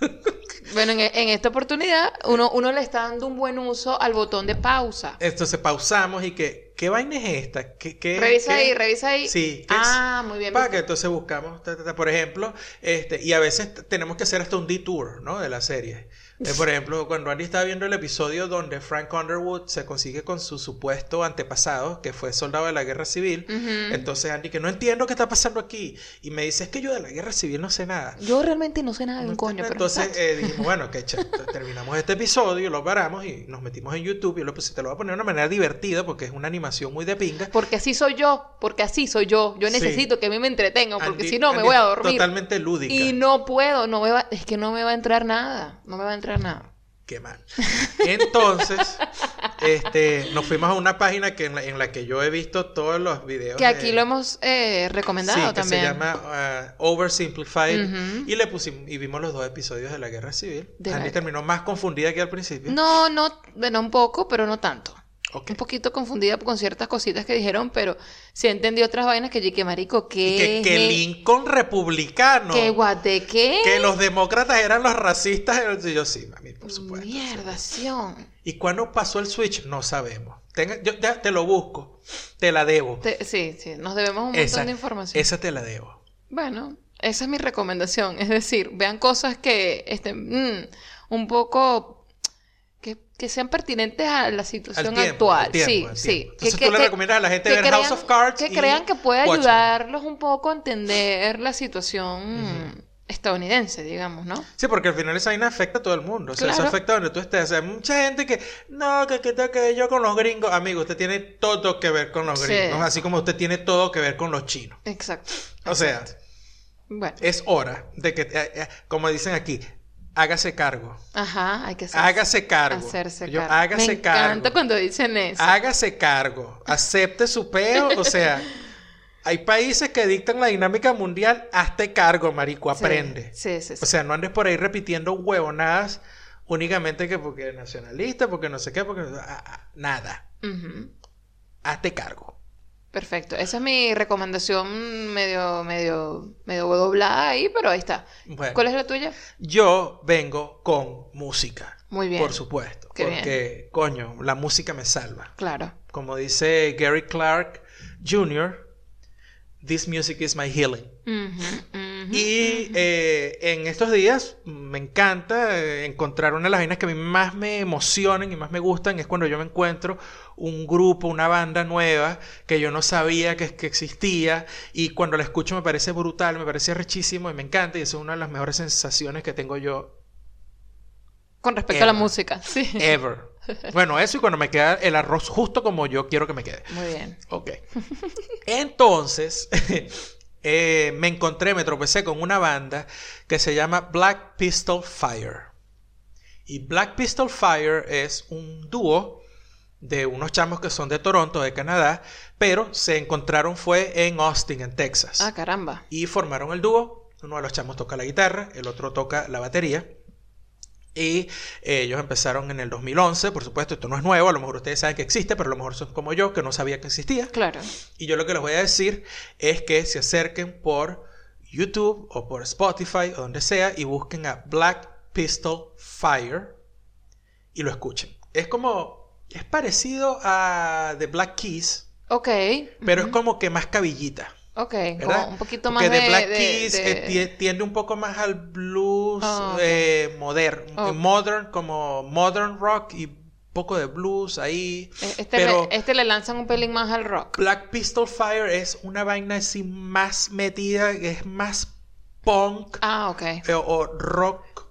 Bueno, 0.76 0.92
en, 0.92 1.00
en 1.00 1.30
esta 1.30 1.48
oportunidad 1.48 2.12
uno, 2.26 2.50
uno 2.50 2.70
le 2.70 2.82
está 2.82 3.08
dando 3.08 3.26
un 3.26 3.38
buen 3.38 3.58
uso 3.58 3.98
al 3.98 4.12
botón 4.12 4.46
de 4.46 4.56
pausa. 4.56 5.16
Entonces 5.20 5.58
pausamos 5.58 6.22
y 6.22 6.32
que 6.32 6.65
¿qué 6.76 6.88
vaina 6.88 7.16
es 7.16 7.44
esta? 7.44 7.76
¿Qué, 7.76 7.98
qué- 7.98 8.20
Revisa 8.20 8.48
qué? 8.54 8.60
ahí, 8.60 8.74
revisa 8.74 9.08
ahí. 9.08 9.28
Sí. 9.28 9.64
¿qué 9.68 9.74
es? 9.74 9.80
Ah, 9.84 10.24
muy 10.26 10.38
bien. 10.38 10.52
Para 10.52 10.70
que 10.70 10.78
entonces 10.78 11.08
buscamos, 11.10 11.62
ta, 11.62 11.76
ta, 11.76 11.84
ta, 11.84 11.96
por 11.96 12.08
ejemplo, 12.08 12.54
este, 12.82 13.22
y 13.22 13.32
a 13.32 13.40
veces 13.40 13.70
tenemos 13.88 14.16
que 14.16 14.22
hacer 14.24 14.40
hasta 14.42 14.56
un 14.56 14.66
detour, 14.66 15.22
¿no? 15.22 15.38
De 15.40 15.48
la 15.48 15.60
serie. 15.60 16.08
Eh, 16.40 16.52
por 16.56 16.68
ejemplo, 16.68 17.08
cuando 17.08 17.30
Andy 17.30 17.44
estaba 17.44 17.64
viendo 17.64 17.86
el 17.86 17.92
episodio 17.94 18.46
donde 18.46 18.80
Frank 18.82 19.10
Underwood 19.12 19.68
se 19.68 19.86
consigue 19.86 20.22
con 20.22 20.38
su 20.38 20.58
supuesto 20.58 21.24
antepasado, 21.24 22.02
que 22.02 22.12
fue 22.12 22.34
soldado 22.34 22.66
de 22.66 22.72
la 22.72 22.84
guerra 22.84 23.06
civil, 23.06 23.46
Ujú. 23.48 23.94
entonces 23.94 24.30
Andy 24.30 24.50
que 24.50 24.60
no 24.60 24.68
entiendo 24.68 25.06
qué 25.06 25.14
está 25.14 25.30
pasando 25.30 25.58
aquí, 25.60 25.96
y 26.20 26.30
me 26.30 26.42
dice, 26.42 26.64
es 26.64 26.68
que 26.70 26.82
yo 26.82 26.92
de 26.92 27.00
la 27.00 27.08
guerra 27.08 27.32
civil 27.32 27.60
no 27.62 27.70
sé 27.70 27.86
nada. 27.86 28.16
Yo 28.20 28.42
realmente 28.42 28.82
no 28.82 28.92
sé 28.92 29.06
nada 29.06 29.20
de 29.20 29.26
un 29.28 29.32
No 29.32 29.36
coño, 29.38 29.56
pero 29.62 29.72
entonces 29.72 30.10
eh, 30.18 30.36
dijimos, 30.36 30.66
bueno, 30.66 30.90
que 30.90 31.02
terminamos 31.52 31.96
este 31.96 32.12
episodio, 32.12 32.68
lo 32.68 32.84
paramos 32.84 33.24
y 33.24 33.46
nos 33.48 33.62
metimos 33.62 33.94
en 33.94 34.02
YouTube 34.02 34.36
y 34.38 34.44
lo 34.44 34.52
puse, 34.52 34.74
te 34.74 34.82
lo 34.82 34.90
voy 34.90 34.94
a 34.94 34.98
poner 34.98 35.12
de 35.12 35.14
una 35.14 35.24
manera 35.24 35.48
divertida 35.48 36.04
porque 36.04 36.26
es 36.26 36.32
una 36.32 36.48
animación 36.48 36.65
muy 36.90 37.04
de 37.04 37.16
pinga. 37.16 37.48
Porque 37.52 37.76
así 37.76 37.94
soy 37.94 38.14
yo, 38.14 38.56
porque 38.60 38.82
así 38.82 39.06
soy 39.06 39.26
yo. 39.26 39.56
Yo 39.58 39.68
Sí. 39.68 39.74
necesito 39.74 40.18
que 40.20 40.26
a 40.26 40.30
mí 40.30 40.38
me 40.38 40.46
entretengan, 40.48 40.98
porque 41.04 41.22
Andy- 41.24 41.28
si 41.30 41.38
no 41.38 41.52
me 41.52 41.58
Andy 41.58 41.66
voy 41.68 41.76
a 41.76 41.80
dormir. 41.80 42.12
Totalmente 42.14 42.58
lúdica. 42.58 42.92
Y 42.92 43.12
no 43.12 43.44
puedo, 43.44 43.86
no 43.86 44.00
me 44.02 44.10
va, 44.10 44.26
es 44.30 44.44
que 44.44 44.56
no 44.56 44.72
me 44.72 44.82
va 44.84 44.90
a 44.90 44.94
entrar 44.94 45.24
nada, 45.24 45.80
no 45.84 45.96
me 45.96 46.04
va 46.04 46.10
a 46.12 46.14
entrar 46.14 46.40
nada. 46.40 46.72
Qué 47.06 47.20
mal. 47.20 47.38
Entonces, 48.00 48.98
este, 49.60 50.28
nos 50.34 50.44
fuimos 50.44 50.70
a 50.70 50.72
una 50.74 50.98
página 50.98 51.36
que 51.36 51.44
en, 51.44 51.54
la, 51.54 51.62
en 51.62 51.78
la 51.78 51.92
que 51.92 52.04
yo 52.04 52.20
he 52.20 52.30
visto 52.30 52.66
todos 52.72 53.00
los 53.00 53.24
videos. 53.26 53.56
Que 53.58 53.64
aquí 53.66 53.86
de- 53.88 53.92
lo 53.92 54.00
hemos 54.00 54.40
eh, 54.42 54.88
recomendado 54.90 55.38
Sí, 55.38 55.46
que 55.46 55.52
también. 55.52 55.82
se 55.82 55.86
llama 55.86 56.72
uh, 56.80 56.84
Oversimplified. 56.84 58.26
Y 58.26 58.34
le 58.34 58.48
pusimos, 58.48 58.88
y 58.90 58.98
vimos 58.98 59.20
los 59.20 59.32
dos 59.32 59.46
episodios 59.46 59.92
de 59.92 59.98
la 59.98 60.08
guerra 60.08 60.32
civil. 60.32 60.68
De 60.80 60.92
Andy 60.92 61.06
la- 61.06 61.12
terminó 61.12 61.42
más 61.44 61.62
confundida 61.62 62.12
que 62.12 62.20
al 62.22 62.28
principio. 62.28 62.72
No, 62.72 63.08
no, 63.08 63.40
bueno, 63.54 63.78
un 63.78 63.92
poco, 63.92 64.26
pero 64.26 64.44
no 64.44 64.58
tanto. 64.58 64.92
Un 65.34 65.56
poquito 65.56 65.92
confundida 65.92 66.38
con 66.38 66.56
ciertas 66.56 66.88
cositas 66.88 67.26
que 67.26 67.34
dijeron, 67.34 67.70
pero 67.70 67.96
sí 68.32 68.46
entendí 68.46 68.82
otras 68.82 69.06
vainas 69.06 69.30
que 69.30 69.52
que 69.52 69.64
marico, 69.64 70.08
que, 70.08 70.60
que 70.64 70.76
es- 70.86 70.88
Lincoln 70.88 71.46
republicano. 71.46 72.54
¿Qué 72.54 72.70
guate 72.70 73.24
qué? 73.26 73.60
Que 73.64 73.78
los 73.80 73.98
demócratas 73.98 74.60
eran 74.60 74.82
los 74.82 74.94
racistas. 74.94 75.60
Y 75.84 75.92
yo 75.92 76.04
sí, 76.04 76.26
mami, 76.28 76.52
por 76.52 76.72
supuesto. 76.72 77.06
Mierdación. 77.06 78.14
¿Y 78.44 78.54
cuándo 78.56 78.92
pasó 78.92 79.18
el 79.18 79.26
switch? 79.26 79.64
No 79.66 79.82
sabemos. 79.82 80.36
Tenga- 80.54 80.80
yo 80.82 80.92
ya 81.00 81.20
te 81.20 81.30
lo 81.32 81.44
busco. 81.44 82.00
Te 82.38 82.52
la 82.52 82.64
debo. 82.64 82.98
Te- 83.02 83.22
sí, 83.24 83.56
sí, 83.58 83.74
nos 83.76 83.94
debemos 83.94 84.20
un 84.20 84.26
montón 84.28 84.40
esa, 84.44 84.64
de 84.64 84.70
información. 84.70 85.20
esa 85.20 85.38
te 85.38 85.50
la 85.50 85.62
debo. 85.62 86.02
Bueno, 86.30 86.76
esa 87.00 87.24
es 87.24 87.30
mi 87.30 87.36
recomendación. 87.38 88.18
Es 88.20 88.28
decir, 88.28 88.70
vean 88.72 88.98
cosas 88.98 89.36
que 89.36 89.84
estén 89.86 90.28
mm, 90.28 90.68
un 91.10 91.26
poco. 91.26 92.05
Que, 93.16 93.26
que 93.26 93.28
sean 93.28 93.48
pertinentes 93.48 94.06
a 94.08 94.30
la 94.30 94.44
situación 94.44 94.94
tiempo, 94.94 95.32
actual. 95.32 95.46
al 95.46 95.52
tiempo, 95.52 95.96
sí, 95.96 96.02
sí. 96.02 96.28
Entonces 96.32 96.60
tú 96.60 96.70
le 96.70 96.78
recomiendas 96.78 97.16
a 97.16 97.20
la 97.20 97.30
gente 97.30 97.48
que 97.50 97.62
ver 97.62 97.72
House 97.72 97.90
of 97.92 98.04
Cards 98.04 98.38
Que 98.40 98.46
y 98.52 98.56
crean 98.56 98.84
que 98.84 98.94
puede 98.94 99.20
ayudarlos 99.20 100.02
un 100.04 100.18
poco 100.18 100.50
a 100.50 100.52
entender 100.54 101.38
la 101.40 101.52
situación 101.52 102.84
estadounidense, 103.08 103.84
digamos, 103.84 104.26
¿no? 104.26 104.44
Sí, 104.56 104.66
porque 104.66 104.88
al 104.88 104.94
final 104.94 105.16
esa 105.16 105.30
vaina 105.30 105.46
afecta 105.46 105.78
a 105.78 105.82
todo 105.82 105.94
el 105.94 106.00
mundo. 106.00 106.32
O 106.32 106.36
sea, 106.36 106.48
eso 106.48 106.56
Claro. 106.56 106.68
afecta 106.70 106.92
a 106.92 106.94
donde 106.96 107.10
tú 107.10 107.20
estés. 107.20 107.44
O 107.44 107.46
sea, 107.46 107.58
hay 107.58 107.64
mucha 107.64 108.02
gente 108.04 108.26
que, 108.26 108.40
no, 108.68 109.06
que, 109.06 109.20
que, 109.20 109.32
que 109.50 109.74
yo 109.76 109.88
con 109.88 110.02
los 110.02 110.16
gringos. 110.16 110.52
Amigo, 110.52 110.80
usted 110.80 110.96
tiene 110.96 111.20
todo 111.20 111.78
que 111.78 111.90
ver 111.90 112.10
con 112.10 112.26
los 112.26 112.40
Sí. 112.40 112.46
gringos. 112.52 112.82
Así 112.82 113.00
como 113.02 113.18
usted 113.18 113.36
tiene 113.36 113.58
todo 113.58 113.92
que 113.92 114.00
ver 114.00 114.16
con 114.16 114.32
los 114.32 114.44
chinos. 114.46 114.78
Exacto. 114.84 115.32
O 115.66 115.74
sea, 115.76 116.04
Bueno, 116.88 117.14
es 117.20 117.42
hora 117.46 117.86
de 117.96 118.12
que, 118.14 118.22
eh, 118.22 118.28
eh, 118.54 118.68
como 118.88 119.08
dicen 119.08 119.34
aquí, 119.34 119.60
hágase 120.16 120.54
cargo. 120.54 120.96
ajá, 121.14 121.66
hay 121.66 121.76
que 121.76 121.84
hacer- 121.84 122.00
Hágase 122.00 122.46
cargo. 122.46 122.86
hacerse 122.86 123.30
Yo, 123.30 123.40
cargo. 123.40 123.54
hágase 123.54 123.86
Me 123.88 124.00
cargo. 124.00 124.24
encanta 124.26 124.50
cuando 124.50 124.74
dicen 124.74 125.16
eso. 125.16 125.40
Hágase 125.42 125.96
cargo. 125.96 126.60
Acepte 126.66 127.26
su 127.28 127.50
peo. 127.50 127.88
O 127.96 128.02
sea, 128.04 128.42
hay 129.24 129.38
países 129.38 129.90
que 129.90 130.06
dictan 130.06 130.40
la 130.40 130.46
dinámica 130.46 130.92
mundial. 130.92 131.48
Hazte 131.52 131.92
cargo, 131.92 132.32
marico. 132.32 132.70
Aprende. 132.70 133.30
Sí, 133.34 133.60
sí, 133.60 133.76
sí. 133.76 133.80
O 133.82 133.86
sea, 133.86 134.02
no 134.02 134.14
andes 134.14 134.30
por 134.30 134.46
ahí 134.46 134.56
repitiendo 134.56 135.12
huevonadas 135.12 136.00
únicamente 136.46 137.08
que 137.08 137.18
porque 137.18 137.52
nacionalista, 137.52 138.28
porque 138.28 138.48
no 138.48 138.58
sé 138.58 138.72
qué, 138.72 138.84
porque 138.84 139.02
ah, 139.20 139.42
ah, 139.46 139.68
nada. 139.74 140.30
Ujú. 140.42 140.90
Hazte 141.62 141.92
cargo. 141.92 142.35
Perfecto. 142.96 143.36
Esa 143.36 143.58
es 143.58 143.62
mi 143.62 143.92
recomendación 143.92 145.12
medio, 145.12 145.62
medio, 145.64 146.32
medio 146.46 146.66
doblada 146.66 147.28
ahí, 147.28 147.50
pero 147.50 147.68
ahí 147.68 147.78
está. 147.78 148.06
Bueno, 148.24 148.54
¿Cuál 148.54 148.68
es 148.68 148.72
la 148.72 148.86
tuya? 148.86 149.12
yo 149.38 150.00
vengo 150.04 150.62
con 150.62 151.08
música. 151.12 151.76
Muy 151.90 152.08
bien. 152.08 152.22
Por 152.22 152.32
supuesto. 152.32 152.88
Qué 152.94 153.04
porque, 153.04 153.68
coño, 153.70 154.16
la 154.22 154.34
música 154.34 154.72
me 154.72 154.86
salva. 154.86 155.34
Claro. 155.36 155.74
Como 155.92 156.16
dice 156.16 156.74
Gary 156.78 157.02
Clark 157.02 157.62
Jr., 158.02 158.64
This 159.62 159.88
music 159.88 160.22
is 160.22 160.34
my 160.34 160.48
healing. 160.48 160.84
Y 162.12 162.70
eh, 162.74 163.38
en 163.40 163.66
estos 163.66 163.90
días 163.90 164.36
me 164.44 164.78
encanta 164.78 165.58
eh, 165.58 165.84
encontrar 165.86 166.34
una 166.34 166.44
de 166.44 166.50
las 166.50 166.60
vainas 166.60 166.78
que 166.78 166.86
a 166.86 166.88
mí 166.88 166.94
más 166.94 167.34
me 167.34 167.58
emocionan 167.58 168.32
y 168.32 168.36
más 168.36 168.50
me 168.50 168.58
gustan 168.58 168.98
es 168.98 169.06
cuando 169.06 169.26
yo 169.26 169.38
me 169.38 169.44
encuentro 169.44 169.98
un 170.36 170.66
grupo, 170.66 171.08
una 171.08 171.28
banda 171.28 171.64
nueva 171.64 172.20
que 172.46 172.60
yo 172.60 172.70
no 172.70 172.82
sabía 172.82 173.36
que, 173.36 173.56
que 173.56 173.66
existía 173.66 174.46
y 174.72 174.90
cuando 174.90 175.16
la 175.16 175.22
escucho 175.22 175.54
me 175.54 175.62
parece 175.62 175.92
brutal, 175.92 176.38
me 176.38 176.44
parece 176.44 176.74
rechísimo 176.74 177.30
y 177.30 177.34
me 177.34 177.42
encanta 177.42 177.78
y 177.78 177.82
es 177.82 177.94
una 177.94 178.12
de 178.12 178.18
las 178.18 178.30
mejores 178.30 178.56
sensaciones 178.56 179.22
que 179.22 179.32
tengo 179.32 179.56
yo. 179.56 180.00
Con 181.40 181.54
respecto 181.54 181.84
a 181.84 181.86
la 181.86 181.92
música, 181.92 182.42
sí. 182.44 182.68
Ever. 182.74 183.36
Bueno, 183.72 183.98
eso 183.98 184.16
y 184.16 184.20
cuando 184.20 184.36
me 184.36 184.50
queda 184.50 184.74
el 184.74 184.96
arroz 184.96 185.28
justo 185.28 185.62
como 185.62 185.86
yo 185.86 186.08
quiero 186.08 186.26
que 186.26 186.32
me 186.32 186.42
quede. 186.42 186.62
Muy 186.70 186.86
bien. 186.88 187.16
Ok. 187.28 187.50
Entonces, 188.46 189.48
eh, 190.48 190.92
me 190.92 191.08
encontré, 191.08 191.56
me 191.56 191.64
tropecé 191.64 192.04
con 192.04 192.22
una 192.22 192.38
banda 192.38 192.86
que 193.26 193.40
se 193.40 193.56
llama 193.56 193.80
Black 193.80 194.36
Pistol 194.36 194.84
Fire. 194.84 195.46
Y 196.44 196.60
Black 196.60 196.94
Pistol 196.94 197.28
Fire 197.28 197.84
es 197.88 198.26
un 198.28 198.70
dúo 198.70 199.22
de 199.80 200.06
unos 200.06 200.30
chamos 200.30 200.60
que 200.60 200.70
son 200.70 200.88
de 200.88 201.00
Toronto, 201.00 201.42
de 201.42 201.52
Canadá, 201.52 202.04
pero 202.38 202.72
se 202.72 202.96
encontraron 202.96 203.56
fue 203.56 204.06
en 204.06 204.20
Austin, 204.20 204.60
en 204.60 204.76
Texas. 204.76 205.20
Ah, 205.20 205.34
caramba. 205.34 205.84
Y 205.90 206.06
formaron 206.06 206.52
el 206.52 206.60
dúo. 206.60 207.10
Uno 207.24 207.34
de 207.34 207.42
los 207.42 207.52
chamos 207.52 207.74
toca 207.74 207.96
la 207.96 208.04
guitarra, 208.04 208.48
el 208.54 208.68
otro 208.68 208.92
toca 208.92 209.26
la 209.26 209.40
batería. 209.40 209.84
Y 210.96 211.28
eh, 211.62 211.82
ellos 211.82 212.00
empezaron 212.00 212.50
en 212.50 212.58
el 212.58 212.70
2011, 212.70 213.30
por 213.30 213.44
supuesto, 213.44 213.74
esto 213.74 213.86
no 213.86 213.96
es 213.98 214.02
nuevo, 214.02 214.28
a 214.28 214.32
lo 214.32 214.40
mejor 214.40 214.56
ustedes 214.56 214.80
saben 214.80 214.96
que 214.96 215.02
existe, 215.02 215.36
pero 215.36 215.48
a 215.48 215.50
lo 215.50 215.56
mejor 215.56 215.74
son 215.74 215.92
como 215.92 216.14
yo, 216.14 216.32
que 216.32 216.42
no 216.42 216.52
sabía 216.52 216.80
que 216.80 216.86
existía. 216.86 217.28
Claro. 217.28 217.60
Y 217.98 218.06
yo 218.06 218.16
lo 218.16 218.24
que 218.24 218.32
les 218.32 218.40
voy 218.40 218.52
a 218.54 218.60
decir 218.60 219.04
es 219.38 219.60
que 219.62 219.84
se 219.84 219.98
acerquen 219.98 220.60
por 220.62 221.04
YouTube 221.50 222.08
o 222.10 222.26
por 222.28 222.42
Spotify 222.42 223.12
o 223.16 223.20
donde 223.20 223.40
sea 223.42 223.74
y 223.76 223.84
busquen 223.84 224.24
a 224.26 224.42
Black 224.46 224.88
Pistol 225.12 225.72
Fire 225.76 226.56
y 227.52 227.62
lo 227.62 227.70
escuchen. 227.70 228.16
Es 228.32 228.48
como, 228.48 229.20
es 229.30 229.44
parecido 229.44 230.18
a 230.22 230.94
The 230.98 231.06
Black 231.06 231.36
Keys, 231.36 231.90
Ok. 232.08 232.28
pero 232.84 233.02
es 233.02 233.08
como 233.08 233.38
que 233.38 233.50
más 233.50 233.66
cabillita. 233.66 234.34
Ok, 234.58 234.74
un 235.28 235.36
poquito 235.36 235.70
más 235.70 235.82
Porque 235.82 235.94
de... 235.94 236.00
The 236.02 236.08
Black 236.08 236.28
de- 236.28 236.36
Keys 236.36 236.72
de- 236.72 236.90
eh, 236.90 237.08
tie- 237.08 237.36
tiende 237.38 237.62
un 237.62 237.72
poco 237.74 237.94
más 237.96 238.16
al 238.16 238.34
blues 238.34 239.22
Ah, 239.24 239.56
eh, 239.60 240.16
modern, 240.18 240.62
Ok. 240.78 240.94
modern, 240.94 241.50
como 241.50 242.02
modern 242.04 242.58
rock 242.58 242.94
y 242.94 243.04
un 243.04 243.30
poco 243.52 243.76
de 243.76 243.84
blues 243.86 244.38
ahí. 244.38 244.90
eh, 245.02 245.14
Este, 245.18 245.24
pero 245.36 245.68
le, 245.70 245.76
este 245.76 245.92
le 245.94 246.04
lanzan 246.04 246.38
un 246.38 246.46
pelín 246.46 246.72
más 246.72 246.90
al 246.90 247.04
rock. 247.04 247.36
Black 247.36 247.68
Pistol 247.70 248.08
Fire 248.08 248.48
es 248.48 248.78
una 248.82 249.04
vaina 249.04 249.36
así 249.36 249.62
más 249.62 250.30
metida, 250.30 250.90
es 250.90 251.26
más 251.26 251.68
punk 252.22 252.78
Ah, 252.80 253.10
ok. 253.10 253.22
eh, 253.22 253.42
o 253.54 253.86
rock, 253.98 254.68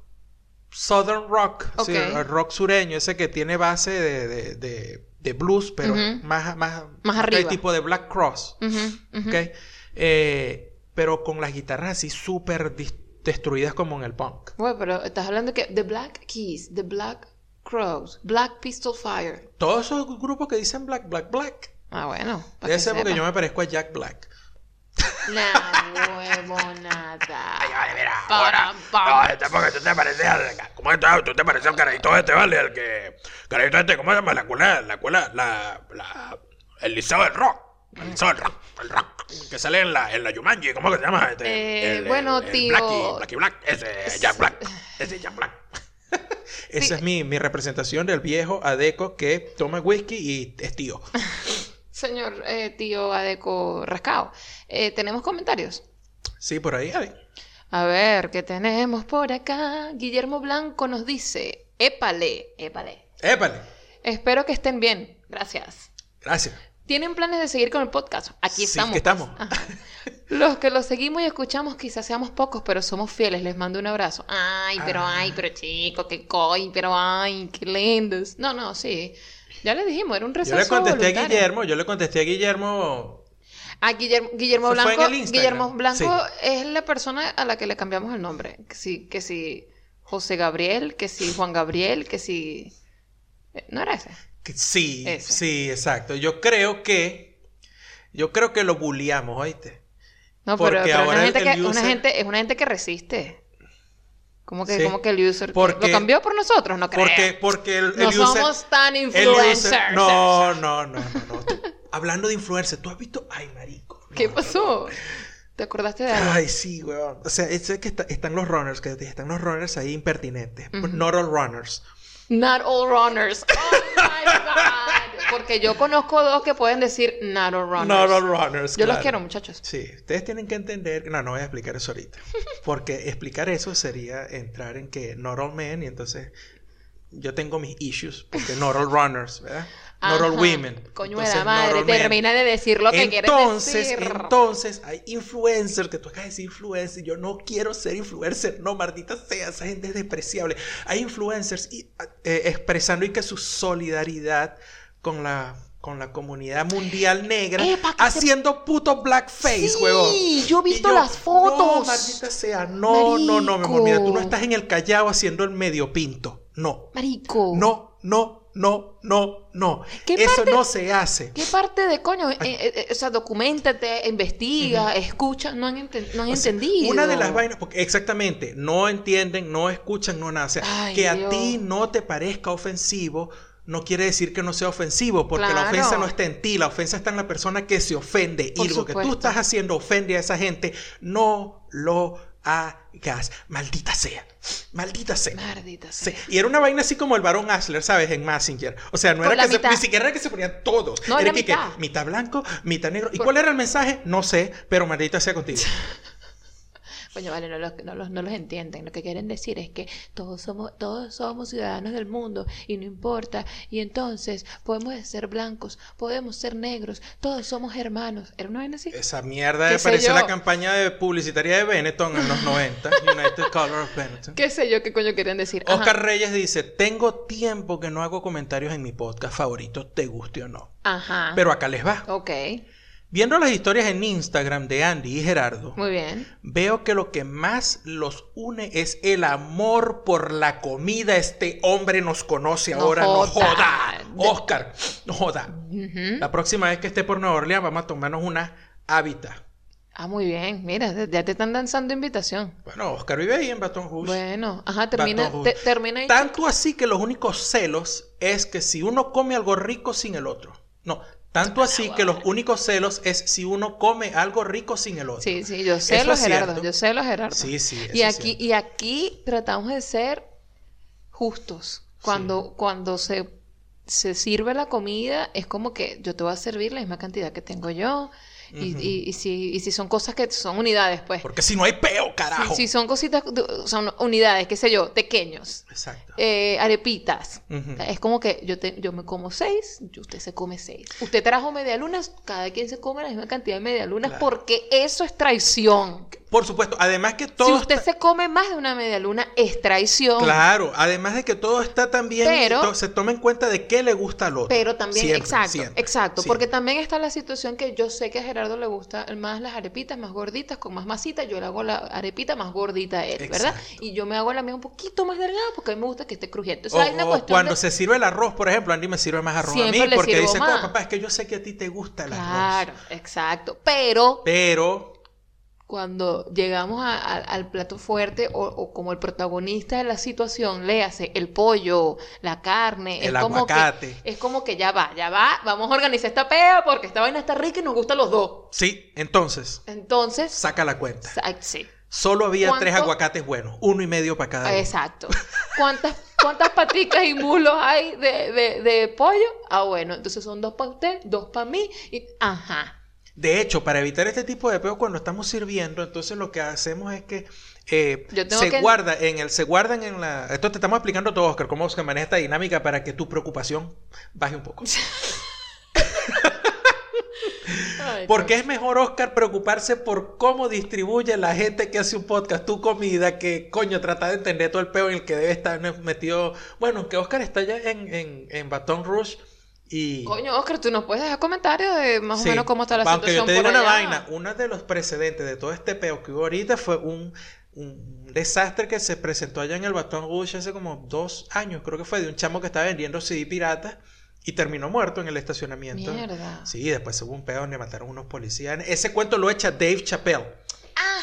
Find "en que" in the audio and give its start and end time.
134.77-135.15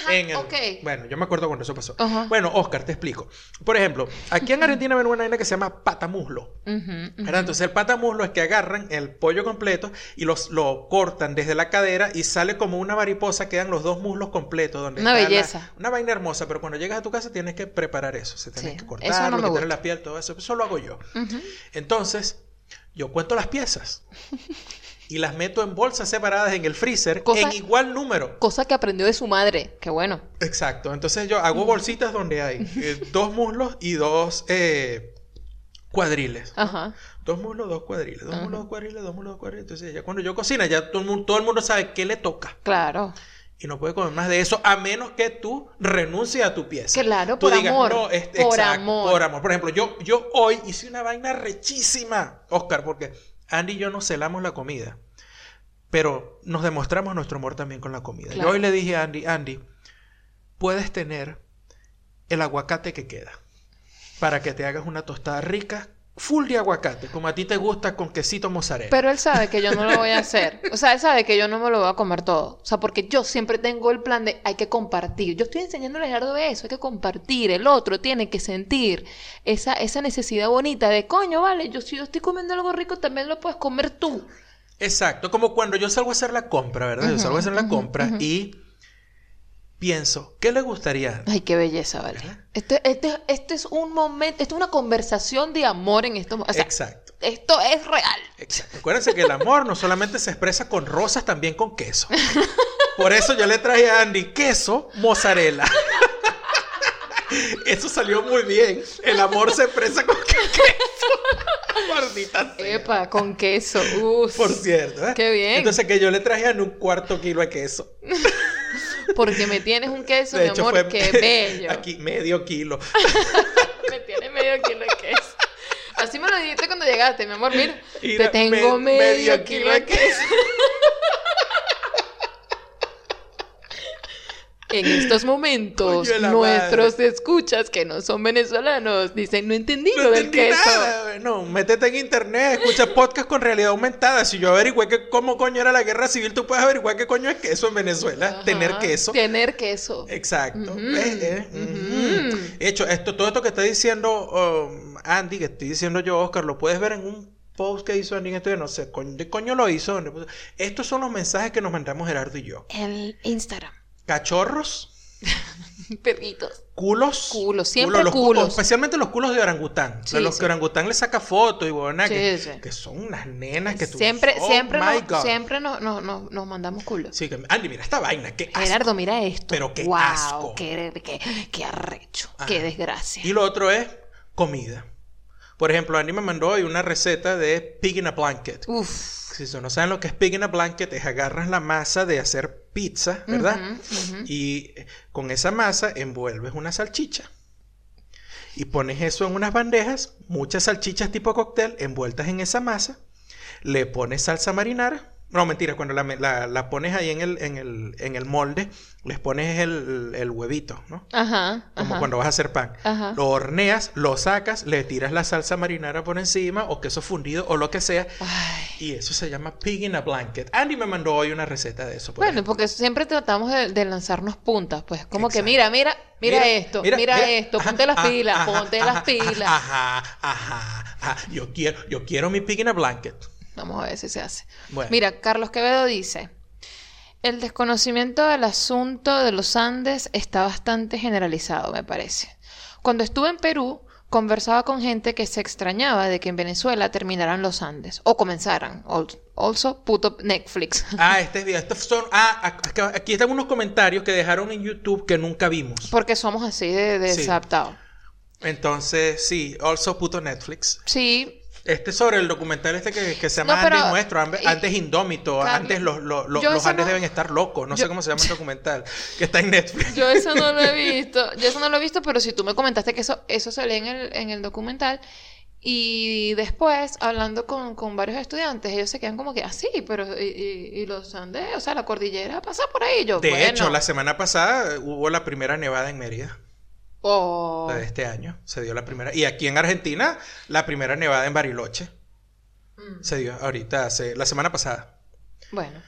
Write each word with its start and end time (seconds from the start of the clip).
Ajá, 0.04 0.14
en 0.14 0.30
el- 0.30 0.36
ok. 0.36 0.54
Bueno, 0.82 1.06
yo 1.06 1.16
me 1.16 1.24
acuerdo 1.24 1.46
cuando 1.48 1.62
eso 1.62 1.74
pasó. 1.74 1.94
Bueno, 2.28 2.50
Oscar, 2.54 2.84
te 2.84 2.92
explico. 2.92 3.28
Por 3.64 3.76
ejemplo, 3.76 4.08
aquí 4.30 4.52
en 4.52 4.62
Argentina 4.62 4.94
ven 4.96 5.06
una 5.06 5.18
vaina 5.24 5.38
que 5.38 5.44
se 5.44 5.50
llama 5.50 5.82
patamuslo. 5.84 6.56
Entonces 6.66 7.60
el 7.60 7.70
patamuslo 7.70 8.24
es 8.24 8.30
que 8.30 8.40
agarran 8.40 8.86
el 8.90 9.14
pollo 9.14 9.44
completo 9.44 9.90
y 10.16 10.24
los, 10.24 10.50
lo 10.50 10.88
cortan 10.88 11.34
desde 11.34 11.54
la 11.54 11.70
cadera 11.70 12.10
y 12.14 12.24
sale 12.24 12.56
como 12.56 12.78
una 12.78 12.94
mariposa, 12.96 13.48
quedan 13.48 13.70
los 13.70 13.82
dos 13.82 14.00
muslos 14.00 14.30
completos. 14.30 14.82
Donde 14.82 15.00
Una 15.02 15.14
la- 15.14 15.20
belleza. 15.28 15.70
una 15.78 15.90
vaina 15.90 16.12
hermosa, 16.12 16.46
pero 16.48 16.60
cuando 16.60 16.78
llegas 16.78 16.98
a 16.98 17.02
tu 17.02 17.10
casa 17.10 17.32
tienes 17.32 17.54
que 17.54 17.66
preparar 17.66 18.16
eso. 18.16 18.36
Se 18.36 18.50
tienes 18.50 18.72
Sí, 18.72 18.76
que 18.78 18.84
eso 18.84 18.86
cortarlo, 18.88 19.38
no 19.38 19.48
quitarle 19.48 19.68
la 19.68 19.82
piel, 19.82 20.02
todo 20.02 20.18
eso. 20.18 20.34
Eso 20.36 20.54
lo 20.54 20.64
hago 20.64 20.78
yo. 20.78 20.98
Entonces, 21.72 22.42
yo 22.94 23.12
cuento 23.12 23.34
las 23.34 23.46
piezas 23.48 24.04
y 25.14 25.18
las 25.18 25.34
meto 25.34 25.62
en 25.62 25.74
bolsas 25.74 26.08
separadas 26.08 26.54
en 26.54 26.64
el 26.64 26.74
freezer 26.74 27.22
Cosa- 27.22 27.40
en 27.42 27.52
igual 27.52 27.92
número. 27.92 28.38
Cosa 28.38 28.64
que 28.64 28.72
aprendió 28.74 29.04
de 29.04 29.12
su 29.12 29.26
madre. 29.26 29.76
Qué 29.80 29.90
bueno. 29.90 30.20
Exacto. 30.40 30.94
Entonces 30.94 31.28
yo 31.28 31.38
hago 31.38 31.64
bolsitas 31.66 32.12
donde 32.12 32.40
hay 32.40 32.66
eh, 32.76 33.00
dos 33.12 33.32
muslos 33.32 33.76
y 33.80 33.92
dos 33.92 34.44
eh, 34.48 35.14
cuadriles. 35.90 36.52
Ajá. 36.56 36.94
Dos 37.24 37.38
muslos, 37.40 37.68
dos 37.68 37.82
cuadriles, 37.84 38.24
dos 38.24 38.32
Ajá. 38.34 38.42
muslos, 38.42 38.60
dos 38.60 38.68
cuadriles, 38.68 39.02
dos 39.02 39.14
muslos, 39.14 39.32
dos 39.34 39.40
cuadriles. 39.40 39.64
Entonces 39.64 39.92
ya 39.94 40.02
cuando 40.02 40.22
yo 40.22 40.34
cocina, 40.34 40.66
ya 40.66 40.90
todo 40.90 41.02
el 41.02 41.08
mundo, 41.08 41.24
todo 41.26 41.38
el 41.38 41.44
mundo 41.44 41.60
sabe 41.60 41.92
qué 41.92 42.04
le 42.04 42.16
toca. 42.16 42.56
Claro. 42.62 43.12
Y 43.58 43.66
no 43.68 43.78
puede 43.78 43.94
comer 43.94 44.12
más 44.12 44.28
de 44.28 44.40
eso, 44.40 44.60
a 44.64 44.76
menos 44.76 45.12
que 45.12 45.30
tú 45.30 45.68
renuncies 45.78 46.44
a 46.44 46.52
tu 46.54 46.68
pieza. 46.68 47.00
Claro, 47.02 47.34
Tú 47.38 47.46
por 47.48 47.56
digas, 47.56 47.72
amor, 47.72 47.92
"No, 47.94 48.10
este- 48.10 48.42
por 48.42 48.54
exacto, 48.58 48.80
amor". 48.80 49.10
Por 49.12 49.22
amor. 49.22 49.42
Por 49.42 49.50
ejemplo, 49.52 49.70
yo, 49.70 49.96
yo 50.00 50.26
hoy 50.32 50.58
hice 50.66 50.88
una 50.88 51.02
vaina 51.02 51.32
rechísima, 51.32 52.42
Oscar, 52.48 52.82
porque 52.82 53.12
Andy 53.52 53.74
y 53.74 53.78
yo 53.78 53.90
nos 53.90 54.06
celamos 54.06 54.42
la 54.42 54.52
comida. 54.52 54.98
Pero 55.90 56.40
nos 56.42 56.62
demostramos 56.62 57.14
nuestro 57.14 57.38
amor 57.38 57.54
también 57.54 57.80
con 57.80 57.92
la 57.92 58.02
comida. 58.02 58.32
Claro. 58.32 58.48
Yo 58.48 58.54
hoy 58.54 58.58
le 58.58 58.72
dije 58.72 58.96
a 58.96 59.02
Andy, 59.02 59.26
Andy, 59.26 59.60
puedes 60.58 60.90
tener 60.90 61.38
el 62.28 62.40
aguacate 62.40 62.92
que 62.92 63.06
queda 63.06 63.32
para 64.18 64.40
que 64.40 64.54
te 64.54 64.64
hagas 64.64 64.86
una 64.86 65.02
tostada 65.02 65.40
rica, 65.40 65.88
full 66.16 66.46
de 66.46 66.58
aguacate, 66.58 67.08
como 67.08 67.26
a 67.26 67.34
ti 67.34 67.44
te 67.44 67.56
gusta 67.56 67.96
con 67.96 68.10
quesito 68.12 68.50
mozzarella. 68.50 68.90
Pero 68.90 69.10
él 69.10 69.18
sabe 69.18 69.48
que 69.48 69.62
yo 69.62 69.74
no 69.74 69.84
lo 69.84 69.96
voy 69.96 70.10
a 70.10 70.18
hacer. 70.18 70.60
O 70.70 70.76
sea, 70.76 70.92
él 70.92 71.00
sabe 71.00 71.24
que 71.24 71.38
yo 71.38 71.48
no 71.48 71.58
me 71.58 71.70
lo 71.70 71.80
voy 71.80 71.88
a 71.88 71.94
comer 71.94 72.22
todo. 72.22 72.58
O 72.62 72.64
sea, 72.64 72.78
porque 72.78 73.08
yo 73.08 73.24
siempre 73.24 73.58
tengo 73.58 73.90
el 73.90 74.02
plan 74.02 74.24
de 74.24 74.40
hay 74.44 74.54
que 74.54 74.68
compartir. 74.68 75.36
Yo 75.36 75.44
estoy 75.44 75.62
enseñándole 75.62 76.04
a 76.04 76.08
Gerardo 76.08 76.36
eso, 76.36 76.64
hay 76.64 76.68
que 76.68 76.78
compartir. 76.78 77.50
El 77.50 77.66
otro 77.66 78.00
tiene 78.00 78.28
que 78.28 78.40
sentir 78.40 79.06
esa, 79.44 79.72
esa 79.72 80.02
necesidad 80.02 80.48
bonita 80.48 80.88
de 80.90 81.06
coño, 81.06 81.42
vale, 81.42 81.70
yo 81.70 81.80
si 81.80 81.96
yo 81.96 82.04
estoy 82.04 82.20
comiendo 82.20 82.54
algo 82.54 82.72
rico, 82.72 82.98
también 82.98 83.28
lo 83.28 83.40
puedes 83.40 83.56
comer 83.56 83.90
tú. 83.90 84.26
Exacto, 84.78 85.30
como 85.30 85.54
cuando 85.54 85.76
yo 85.76 85.88
salgo 85.88 86.10
a 86.10 86.12
hacer 86.12 86.32
la 86.32 86.48
compra, 86.48 86.86
¿verdad? 86.86 87.10
yo 87.10 87.18
salgo 87.18 87.36
a 87.36 87.40
hacer 87.40 87.52
la 87.52 87.68
compra 87.68 88.10
y 88.18 88.61
pienso, 89.82 90.36
¿qué 90.38 90.52
le 90.52 90.60
gustaría? 90.60 91.24
Ay, 91.26 91.40
qué 91.40 91.56
belleza, 91.56 92.00
vale. 92.00 92.20
Este, 92.54 92.80
este, 92.88 93.18
este 93.26 93.54
es 93.54 93.66
un 93.66 93.92
momento, 93.92 94.40
esto 94.40 94.54
es 94.54 94.56
una 94.56 94.70
conversación 94.70 95.52
de 95.52 95.64
amor 95.66 96.06
en 96.06 96.16
estos 96.16 96.38
mo- 96.38 96.44
O 96.48 96.52
sea, 96.52 96.62
Exacto, 96.62 97.12
esto 97.20 97.60
es 97.60 97.84
real. 97.84 98.20
exacto. 98.38 98.78
Acuérdense 98.78 99.12
que 99.12 99.22
el 99.22 99.30
amor 99.32 99.66
no 99.66 99.74
solamente 99.74 100.20
se 100.20 100.30
expresa 100.30 100.68
con 100.68 100.86
rosas, 100.86 101.24
también 101.24 101.54
con 101.54 101.74
queso. 101.74 102.06
Por 102.96 103.12
eso 103.12 103.36
yo 103.36 103.44
le 103.46 103.58
traje 103.58 103.90
a 103.90 104.02
Andy 104.02 104.32
queso 104.32 104.88
mozzarella. 104.94 105.64
Eso 107.66 107.88
salió 107.88 108.22
muy 108.22 108.42
bien. 108.44 108.84
El 109.02 109.18
amor 109.18 109.52
se 109.52 109.64
expresa 109.64 110.04
con 110.06 110.16
queso. 110.28 111.88
Maldita 111.88 112.54
sea. 112.56 112.74
Epa, 112.76 113.10
con 113.10 113.34
queso. 113.34 113.80
Uf. 114.00 114.36
Por 114.36 114.52
cierto. 114.52 115.08
¿eh? 115.08 115.12
Qué 115.16 115.30
bien. 115.32 115.54
Entonces 115.56 115.86
que 115.86 115.98
yo 115.98 116.08
le 116.12 116.20
traje 116.20 116.46
a 116.46 116.52
un 116.52 116.70
cuarto 116.78 117.20
kilo 117.20 117.40
de 117.40 117.48
queso. 117.48 117.90
Porque 119.14 119.46
me 119.46 119.60
tienes 119.60 119.90
un 119.90 120.04
queso, 120.04 120.36
De 120.36 120.44
mi 120.44 120.50
hecho, 120.50 120.68
amor, 120.68 120.88
qué 120.88 121.10
bello. 121.12 121.70
aquí 121.70 121.96
medio 121.96 122.44
kilo. 122.44 122.78
Me 123.90 124.00
tienes 124.00 124.32
medio 124.32 124.60
kilo 124.62 124.80
de 124.80 124.86
queso. 125.00 125.36
Así 125.96 126.18
me 126.18 126.26
lo 126.28 126.36
dijiste 126.38 126.66
cuando 126.66 126.84
llegaste, 126.86 127.26
mi 127.26 127.34
amor. 127.34 127.54
Mira, 127.54 127.78
te 128.00 128.28
tengo 128.28 128.78
me- 128.78 128.92
medio, 128.96 129.32
medio 129.34 129.44
kilo 129.44 129.70
de 129.70 129.84
queso. 129.84 130.00
En 134.72 134.86
estos 134.86 135.24
momentos, 135.24 136.08
nuestros 136.20 136.98
escuchas 136.98 137.70
que 137.70 137.84
no 137.84 138.00
son 138.00 138.22
venezolanos 138.22 139.14
dicen, 139.14 139.46
no 139.48 139.54
entendí 139.54 139.92
No 139.96 140.04
lo 140.04 140.10
del 140.10 140.26
entendí 140.26 140.48
queso. 140.48 140.70
nada. 140.70 141.18
No, 141.18 141.42
métete 141.44 141.86
en 141.88 141.96
internet, 141.96 142.60
escucha 142.60 142.94
podcast 142.94 143.28
con 143.28 143.40
realidad 143.40 143.70
aumentada. 143.70 144.24
Si 144.24 144.38
yo 144.38 144.50
averigüé 144.50 144.88
que 144.88 145.08
cómo 145.08 145.36
coño 145.36 145.60
era 145.60 145.72
la 145.72 145.82
guerra 145.82 146.08
civil, 146.08 146.32
tú 146.34 146.46
puedes 146.46 146.64
averiguar 146.64 146.96
qué 146.96 147.06
coño 147.06 147.28
es 147.30 147.36
queso 147.36 147.68
en 147.68 147.74
Venezuela. 147.74 148.28
Ajá, 148.28 148.44
Tener 148.44 148.78
queso. 148.78 149.12
Tener 149.12 149.56
queso. 149.56 150.06
Exacto. 150.08 150.74
Eh. 150.78 151.46
De 152.58 152.68
hecho, 152.68 152.86
esto, 152.86 153.14
todo 153.16 153.28
esto 153.28 153.42
que 153.42 153.48
está 153.48 153.62
diciendo 153.62 154.28
um, 154.30 154.96
Andy, 155.04 155.38
que 155.38 155.44
estoy 155.46 155.68
diciendo 155.68 156.00
yo, 156.00 156.18
Oscar, 156.18 156.44
lo 156.44 156.58
puedes 156.58 156.80
ver 156.80 156.92
en 156.92 157.06
un 157.06 157.32
post 157.56 157.86
que 157.86 157.96
hizo 157.96 158.16
Andy 158.16 158.30
en 158.30 158.36
esto, 158.36 158.56
no 158.56 158.68
sé, 158.68 158.90
coño, 158.90 159.16
¿de 159.16 159.28
coño 159.28 159.54
lo 159.54 159.68
hizo? 159.68 160.02
Estos 160.56 160.86
son 160.86 161.02
los 161.02 161.10
mensajes 161.10 161.52
que 161.52 161.60
nos 161.60 161.72
mandamos 161.72 162.08
Gerardo 162.08 162.38
y 162.38 162.42
yo. 162.42 162.66
El 162.70 163.18
Instagram. 163.24 163.72
Cachorros, 164.06 164.90
Perritos. 166.02 166.64
culos. 166.74 167.28
Culos, 167.32 167.68
siempre 167.68 168.02
los 168.02 168.12
cu- 168.12 168.26
culos. 168.26 168.48
Especialmente 168.48 168.96
los 168.96 169.08
culos 169.08 169.34
de 169.34 169.40
orangután. 169.40 170.00
Sí, 170.06 170.16
de 170.16 170.22
los 170.22 170.34
sí. 170.34 170.40
que 170.40 170.46
orangután 170.46 170.88
le 170.88 170.94
saca 170.94 171.20
fotos 171.20 171.68
y 171.68 171.70
buena, 171.70 172.08
Sí, 172.08 172.14
que, 172.14 172.72
son 172.72 172.98
unas 172.98 173.26
nenas 173.26 173.76
que 173.76 173.86
tú... 173.86 173.98
Siempre, 173.98 174.34
Oh 174.40 174.46
siempre, 174.48 174.78
nos, 174.80 175.22
siempre 175.22 175.60
nos, 175.60 175.80
nos, 175.80 176.02
nos, 176.02 176.30
nos 176.30 176.46
mandamos 176.46 176.82
culo. 176.84 177.12
Sí, 177.12 177.28
que, 177.28 177.42
Andy, 177.48 177.68
mira 177.68 177.82
esta 177.82 178.00
vaina, 178.00 178.34
qué 178.34 178.44
asco. 178.52 178.60
Gerardo, 178.60 178.94
mira 178.94 179.22
esto. 179.22 179.46
Pero 179.48 179.74
qué 179.74 179.84
wow, 179.84 179.94
asco. 179.96 180.54
Qué, 180.56 180.92
qué, 181.04 181.20
qué 181.50 181.64
arrecho. 181.64 182.30
Ajá. 182.38 182.46
Qué 182.46 182.60
desgracia. 182.62 183.22
Y 183.24 183.32
lo 183.32 183.42
otro 183.42 183.70
es 183.70 183.86
comida. 184.34 184.86
Por 185.58 185.70
ejemplo, 185.70 185.96
Andy 185.98 186.12
me 186.12 186.22
mandó 186.22 186.48
hoy 186.48 186.62
una 186.62 186.82
receta 186.82 187.36
de 187.36 187.60
pig 187.60 187.98
in 187.98 188.06
a 188.08 188.10
blanket. 188.12 188.64
Uf. 188.66 189.21
Si 189.32 189.44
no 189.60 189.70
saben 189.70 189.90
lo 189.90 189.98
que 189.98 190.08
es 190.08 190.12
pig 190.12 190.34
in 190.34 190.42
a 190.42 190.48
blanket, 190.48 190.92
es 190.92 191.06
agarras 191.06 191.48
la 191.48 191.60
masa 191.60 192.04
de 192.04 192.18
hacer 192.18 192.66
pizza, 192.72 193.24
¿verdad? 193.26 193.58
Y 194.26 194.72
eh, 194.76 194.86
con 195.10 195.30
esa 195.30 195.50
masa 195.50 195.90
envuelves 195.94 196.52
una 196.54 196.70
salchicha. 196.70 197.30
Y 198.54 198.66
pones 198.66 199.00
eso 199.00 199.26
en 199.26 199.34
unas 199.34 199.52
bandejas, 199.52 200.14
muchas 200.28 200.64
salchichas 200.64 201.10
tipo 201.10 201.32
cóctel 201.32 201.74
envueltas 201.78 202.28
en 202.28 202.40
esa 202.40 202.60
masa. 202.60 202.98
Le 203.62 203.86
pones 203.86 204.22
salsa 204.22 204.52
marinara. 204.52 205.11
No, 205.32 205.46
mentira, 205.46 205.74
cuando 205.76 205.94
la, 205.94 206.02
la- 206.04 206.46
la 206.46 206.70
pones 206.70 206.94
ahí 206.94 207.08
en 207.10 207.20
el, 207.22 207.38
en 207.42 207.56
el, 207.56 207.96
en 207.98 208.16
el 208.16 208.26
molde, 208.26 208.68
les 209.04 209.18
pones 209.18 209.58
el, 209.60 210.12
el 210.14 210.30
huevito, 210.30 210.82
¿no? 210.88 211.06
Ajá. 211.10 211.70
Como 211.74 211.90
ajá. 211.94 211.98
cuando 211.98 212.18
vas 212.18 212.26
a 212.26 212.28
hacer 212.28 212.52
pan. 212.52 212.74
Ajá. 212.84 213.14
Lo 213.16 213.28
horneas, 213.28 213.90
lo 213.94 214.16
sacas, 214.18 214.64
le 214.66 214.84
tiras 214.84 215.10
la 215.10 215.24
salsa 215.24 215.56
marinara 215.56 216.04
por 216.04 216.18
encima 216.18 216.64
o 216.64 216.80
queso 216.82 217.00
fundido 217.00 217.46
o 217.48 217.56
lo 217.56 217.70
que 217.70 217.80
sea. 217.80 218.06
Ay. 218.20 218.64
Y 218.78 218.92
eso 218.92 219.14
se 219.14 219.30
llama 219.30 219.58
pig 219.58 219.82
in 219.84 219.96
a 219.96 220.02
blanket. 220.02 220.50
Andy 220.54 220.76
me 220.76 220.84
mandó 220.86 221.14
hoy 221.14 221.32
una 221.32 221.46
receta 221.46 221.86
de 221.86 221.96
eso. 221.96 222.12
por 222.12 222.24
Bueno, 222.24 222.32
ejemplo. 222.32 222.52
porque 222.52 222.68
siempre 222.68 223.06
tratamos 223.06 223.50
de, 223.50 223.70
de 223.70 223.84
lanzarnos 223.86 224.36
puntas, 224.36 224.82
pues. 224.84 225.06
Como 225.06 225.30
que 225.30 225.42
mira, 225.42 225.70
mira, 225.70 225.96
mira, 226.20 226.46
esto, 226.46 226.82
mira, 226.82 226.96
mira, 226.98 227.30
esto, 227.30 227.58
ajá, 227.58 227.70
ponte 227.70 227.86
las 227.86 227.96
ajá, 227.96 228.08
pilas, 228.08 228.36
ajá, 228.36 228.52
ponte 228.60 228.78
las 228.80 229.02
pilas. 229.02 229.42
Ajá, 229.48 229.98
ajá, 230.20 230.96
ajá. 231.00 231.16
Yo 231.30 231.52
quiero, 231.54 231.78
yo 231.88 232.04
quiero 232.04 232.28
mi 232.28 232.42
pig 232.42 232.60
in 232.60 232.68
a 232.68 232.72
blanket. 232.74 233.14
Vamos 233.56 233.82
a 233.82 233.86
ver 233.86 233.98
si 233.98 234.08
se 234.08 234.20
hace. 234.20 234.44
Bueno. 234.70 234.90
Mira, 234.90 235.20
Carlos 235.20 235.50
Quevedo 235.50 235.84
dice, 235.84 236.30
el 237.22 237.40
desconocimiento 237.40 238.26
del 238.26 238.44
asunto 238.44 239.16
de 239.24 239.32
los 239.32 239.56
Andes 239.56 240.08
está 240.12 240.42
bastante 240.44 240.98
generalizado, 240.98 241.72
me 241.72 241.84
parece. 241.84 242.36
Cuando 242.82 243.04
estuve 243.04 243.28
en 243.28 243.36
Perú, 243.36 243.82
conversaba 244.10 244.64
con 244.64 244.82
gente 244.82 245.14
que 245.14 245.26
se 245.26 245.40
extrañaba 245.40 246.08
de 246.08 246.20
que 246.20 246.28
en 246.28 246.36
Venezuela 246.36 246.90
terminaran 246.90 247.40
los 247.42 247.62
Andes, 247.62 248.00
o 248.04 248.16
comenzaran. 248.16 248.84
Al- 248.88 249.06
Also, 249.34 249.82
puto 249.84 250.18
Netflix. 250.22 250.84
Ah, 250.98 251.20
este 251.20 251.38
es 251.40 251.44
bien. 251.46 251.58
Estos 251.58 251.78
son. 251.78 252.04
Ah, 252.12 252.58
aquí 252.94 253.12
están 253.14 253.30
unos 253.30 253.46
comentarios 253.46 254.02
que 254.04 254.12
dejaron 254.12 254.50
en 254.52 254.62
YouTube 254.62 255.06
que 255.06 255.16
nunca 255.16 255.48
vimos. 255.48 255.88
Porque 255.90 256.16
somos 256.16 256.42
así 256.42 256.68
de 256.70 256.96
Sí. 257.12 257.20
desadaptados. 257.20 257.74
Entonces, 258.40 259.26
sí, 259.26 259.56
also 259.60 259.96
puto 259.98 260.20
Netflix. 260.20 260.80
Sí, 260.84 261.41
Este 261.64 261.90
es 261.90 261.96
sobre 261.96 262.16
el 262.18 262.26
documental 262.26 262.74
este 262.74 262.90
que, 262.92 263.16
que 263.16 263.30
se 263.30 263.36
llama 263.42 263.54
No, 263.56 263.62
pero- 263.62 263.76
Andes 263.76 263.90
Nuestro, 263.90 264.20
Ambe- 264.20 264.40
y- 264.72 264.76
Indómito, 264.76 265.38
Carlos, 265.38 265.54
antes 265.54 265.80
los, 265.80 266.02
los, 266.02 266.28
los- 266.28 266.44
Andes 266.66 266.84
no- 266.84 266.86
deben 266.86 267.04
estar 267.04 267.30
locos, 267.30 267.68
no 267.68 267.76
sé 267.76 267.86
cómo 267.86 268.02
se 268.02 268.10
llama 268.10 268.22
el 268.22 268.28
documental, 268.28 268.84
que 269.18 269.24
está 269.24 269.38
en 269.40 269.50
Netflix. 269.50 269.94
Yo 269.94 270.10
eso 270.10 270.34
no 270.34 270.52
lo 270.52 270.60
he 270.60 270.72
visto, 270.92 271.32
yo 271.36 271.48
eso 271.48 271.60
no 271.60 271.68
lo 271.68 271.76
he 271.76 271.80
visto, 271.80 272.02
pero 272.02 272.18
si 272.18 272.32
tú 272.32 272.42
me 272.42 272.54
comentaste 272.54 272.94
que 272.94 273.02
eso, 273.02 273.22
eso 273.28 273.52
se 273.52 273.64
lee 273.66 273.76
en 273.76 273.86
el, 273.86 274.16
en 274.16 274.30
el 274.30 274.42
documental 274.42 275.00
y 275.64 276.34
después, 276.34 276.94
hablando 276.98 277.46
con, 277.46 277.76
con 277.76 277.94
varios 277.94 278.18
estudiantes, 278.18 278.72
ellos 278.72 278.90
se 278.90 278.98
quedan 278.98 279.16
como 279.16 279.32
que 279.32 279.44
así, 279.44 279.68
pero 279.86 280.18
y, 280.20 280.24
y- 280.24 280.80
y 280.80 280.86
los 280.86 281.14
Andes, 281.14 281.44
o 281.56 281.60
sea, 281.60 281.74
la 281.74 281.84
cordillera 281.84 282.42
pasa 282.42 282.64
por 282.72 282.82
ahí. 282.82 283.04
Yo, 283.04 283.20
De 283.20 283.30
bueno, 283.30 283.44
hecho, 283.46 283.70
la 283.70 283.80
semana 283.80 284.16
pasada 284.16 284.80
hubo 284.80 285.08
la 285.10 285.24
primera 285.24 285.56
nevada 285.56 285.88
en 285.90 285.98
Mérida. 285.98 286.36
Oh, 287.02 287.66
La 287.68 287.76
de 287.76 287.84
este 287.84 288.06
año 288.06 288.38
se 288.44 288.62
dio 288.62 288.74
la 288.74 288.84
primera. 288.84 289.14
Y 289.14 289.24
aquí 289.24 289.46
en 289.46 289.58
Argentina, 289.58 290.18
la 290.48 290.64
primera 290.66 290.96
nevada 290.96 291.26
en 291.26 291.34
Bariloche. 291.34 291.88
Mm. 292.76 293.02
Se 293.02 293.16
dio 293.18 293.34
ahorita, 293.40 293.86
hace, 293.86 294.16
la 294.16 294.26
semana 294.26 294.50
pasada. 294.50 294.98
bueno, 295.52 295.80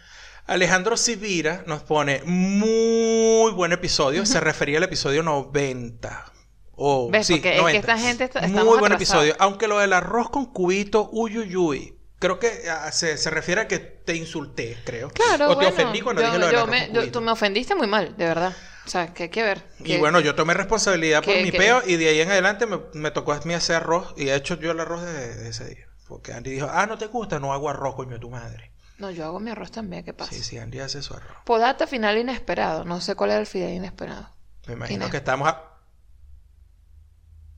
Alejandro 0.47 0.97
Sivira 0.99 1.65
nos 1.67 1.83
pone 1.83 2.21
muy 2.25 3.51
buen 3.53 3.73
episodio. 3.73 4.27
Se 4.27 4.41
refería 4.41 4.77
al 4.79 4.85
episodio 4.85 5.23
90. 5.23 6.33
O, 6.77 7.11
¿Ves? 7.11 7.27
sí, 7.29 7.35
Porque 7.35 7.49
es 7.51 7.55
que 7.55 7.61
90. 7.63 7.79
esta 7.79 7.99
gente 7.99 8.25
está- 8.25 8.41
Muy 8.49 8.63
buen 8.79 8.93
atrasados. 8.93 9.25
episodio. 9.25 9.37
Aunque 9.39 9.69
lo 9.69 9.79
del 9.79 9.93
arroz 9.95 10.29
con 10.29 10.47
cubito, 10.53 11.09
uy, 11.13 11.39
uy, 11.39 11.57
uy. 11.57 11.94
Creo 12.25 12.39
que 12.39 12.71
ah, 12.71 12.91
se, 12.91 13.19
se 13.19 13.29
refiere 13.29 13.61
a 13.61 13.69
que 13.69 13.79
te 13.79 14.17
insulté, 14.17 14.79
creo. 14.83 15.11
claro, 15.11 15.51
O 15.51 15.59
te 15.59 15.67
ofendí 15.67 16.01
cuando 16.01 16.23
yo- 16.23 16.29
dije 16.29 16.39
lo 16.39 16.51
yo 16.51 16.67
me- 16.67 16.87
yo- 16.89 17.01
cubito. 17.03 17.13
tú 17.19 17.21
me 17.21 17.31
ofendiste 17.33 17.75
muy 17.75 17.87
mal, 17.87 18.17
de 18.17 18.25
verdad. 18.25 18.57
O 18.87 18.89
sea, 18.89 19.13
que 19.13 19.25
hay 19.25 19.29
que 19.29 19.43
ver. 19.43 19.63
Y 19.81 19.99
bueno, 19.99 20.21
yo 20.21 20.35
tomé 20.35 20.55
responsabilidad 20.55 21.23
por 21.23 21.35
mi 21.35 21.51
que- 21.51 21.59
peo 21.59 21.83
y 21.87 21.97
de 21.97 22.09
ahí 22.09 22.21
en 22.23 22.31
adelante 22.31 22.65
me, 22.65 22.81
me 22.95 23.11
tocó 23.11 23.35
a 23.35 23.41
mí 23.45 23.53
hacer 23.53 23.77
arroz 23.77 24.15
y 24.17 24.31
he 24.31 24.35
hecho 24.35 24.55
yo 24.59 24.71
el 24.71 24.81
arroz 24.81 25.03
de, 25.03 25.37
de 25.37 25.49
ese 25.51 25.67
día. 25.69 25.87
Porque 26.09 26.33
Andy 26.33 26.51
dijo, 26.53 26.67
ah, 26.71 26.87
¿no 26.87 26.97
te 26.97 27.09
gusta? 27.09 27.39
No 27.39 27.53
hago 27.53 27.69
arroz, 27.69 27.95
coño, 27.95 28.13
de 28.13 28.19
tu 28.21 28.31
madre. 28.31 28.73
No, 28.97 29.11
yo 29.11 29.27
hago 29.27 29.39
mi 29.39 29.51
arroz 29.51 29.71
también, 29.71 30.03
¿qué 30.03 30.15
pasa? 30.15 30.33
Sí, 30.33 30.43
sí, 30.43 30.57
Andy 30.57 30.81
hace 30.81 31.03
su 31.03 31.13
arroz. 31.13 31.37
Podata 31.45 31.87
final 31.87 32.17
inesperado, 32.17 32.87
no 32.87 33.03
sé 33.03 33.15
cuál 33.17 33.33
era 33.33 33.41
el 33.41 33.47
final 33.47 33.69
inesperado. 33.71 34.31
Me 34.67 34.73
imagino 34.73 35.11
que 35.11 35.19
estamos 35.19 35.47
a... 35.47 35.63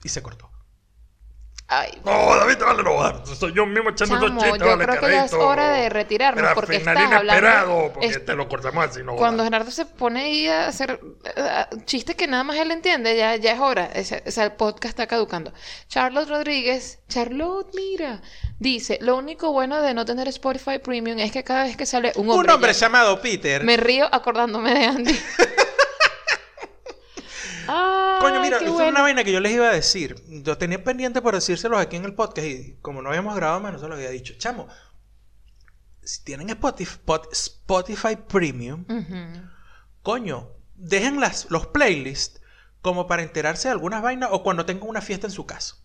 Y 0.03 0.09
se 0.09 0.23
cortó. 0.23 0.46
Ay, 1.69 2.01
No, 2.05 2.13
David, 2.37 2.59
vale, 2.61 2.83
no, 2.85 3.35
soy 3.35 3.53
yo 3.53 3.67
mismo 3.67 3.91
echando 3.91 4.21
Chamo, 4.21 4.41
chistes, 4.41 4.61
yo 4.61 4.67
vale, 4.69 4.85
creo 4.87 5.01
que 5.01 5.11
ya 5.11 5.25
es 5.25 5.33
hora 5.33 5.71
de 5.73 5.89
retirarnos 5.89 6.45
Era 6.45 6.55
porque 6.55 6.79
final 6.79 6.97
estás 6.97 7.11
inesperado, 7.21 7.73
hablando- 7.73 7.93
porque 7.95 8.07
es- 8.07 8.25
te 8.25 8.35
lo 8.35 8.49
cortamos 8.49 8.85
así, 8.85 9.03
no 9.03 9.17
Cuando 9.17 9.39
jodas. 9.43 9.47
Gerardo 9.53 9.71
se 9.73 9.85
pone 9.87 10.21
ahí 10.21 10.47
a 10.47 10.69
hacer 10.69 11.01
chistes 11.85 12.15
que 12.15 12.29
nada 12.29 12.45
más 12.45 12.57
él 12.59 12.71
entiende, 12.71 13.17
ya, 13.17 13.35
ya 13.35 13.53
es 13.53 13.59
hora. 13.59 13.91
O 14.25 14.31
sea, 14.31 14.45
el 14.45 14.53
podcast 14.53 14.91
está 14.91 15.09
caducando. 15.09 15.53
Charlotte 15.89 16.29
Rodríguez, 16.29 17.01
Charlotte, 17.09 17.69
mira, 17.75 18.23
dice: 18.61 18.99
Lo 19.03 19.17
único 19.17 19.51
bueno 19.51 19.83
de 19.83 19.93
no 19.93 20.05
tener 20.05 20.29
Spotify 20.29 20.79
Premium 20.79 21.19
es 21.19 21.33
que 21.33 21.43
cada 21.43 21.65
vez 21.65 21.77
que 21.77 21.85
sale 21.87 22.13
un 22.15 22.27
Un 22.29 22.35
hombre. 22.37 22.53
hombre 22.53 22.73
ya- 22.75 22.79
llamado 22.79 23.21
Peter. 23.21 23.65
Me 23.65 23.77
río 23.77 24.07
acordándome 24.13 24.73
de 24.73 24.85
Andy. 24.87 25.21
Coño, 27.67 28.41
mira, 28.41 28.59
es 28.59 28.69
una 28.71 29.03
vaina 29.03 29.25
que 29.25 29.33
yo 29.33 29.41
les 29.41 29.53
iba 29.53 29.69
a 29.69 29.73
decir. 29.73 30.23
Yo 30.29 30.57
tenía 30.59 30.83
pendiente 30.83 31.21
por 31.23 31.35
decírselos 31.35 31.79
aquí 31.81 31.97
en 31.97 32.05
el 32.05 32.15
podcast 32.15 32.47
y 32.47 32.77
como 32.83 33.03
no 33.03 33.09
habíamos 33.11 33.35
grabado 33.37 33.61
más, 33.61 33.73
no 33.73 33.79
se 33.79 33.89
lo 33.89 33.95
había 33.95 34.11
dicho. 34.11 34.35
Chamo, 34.39 34.69
si 36.03 36.23
tienen 36.25 36.51
Spotify, 36.51 36.91
Spot- 37.05 37.29
Spotify 37.33 38.17
Premium, 38.17 38.85
coño, 40.03 40.51
dejen 40.75 41.21
las, 41.21 41.47
los 41.51 41.67
playlists 41.67 42.41
como 42.83 43.07
para 43.07 43.23
enterarse 43.23 43.69
de 43.69 43.73
algunas 43.73 44.03
vainas 44.03 44.29
o 44.33 44.43
cuando 44.43 44.65
tengan 44.67 44.89
una 44.89 45.01
fiesta 45.01 45.27
en 45.27 45.33
su 45.33 45.47
casa. 45.47 45.77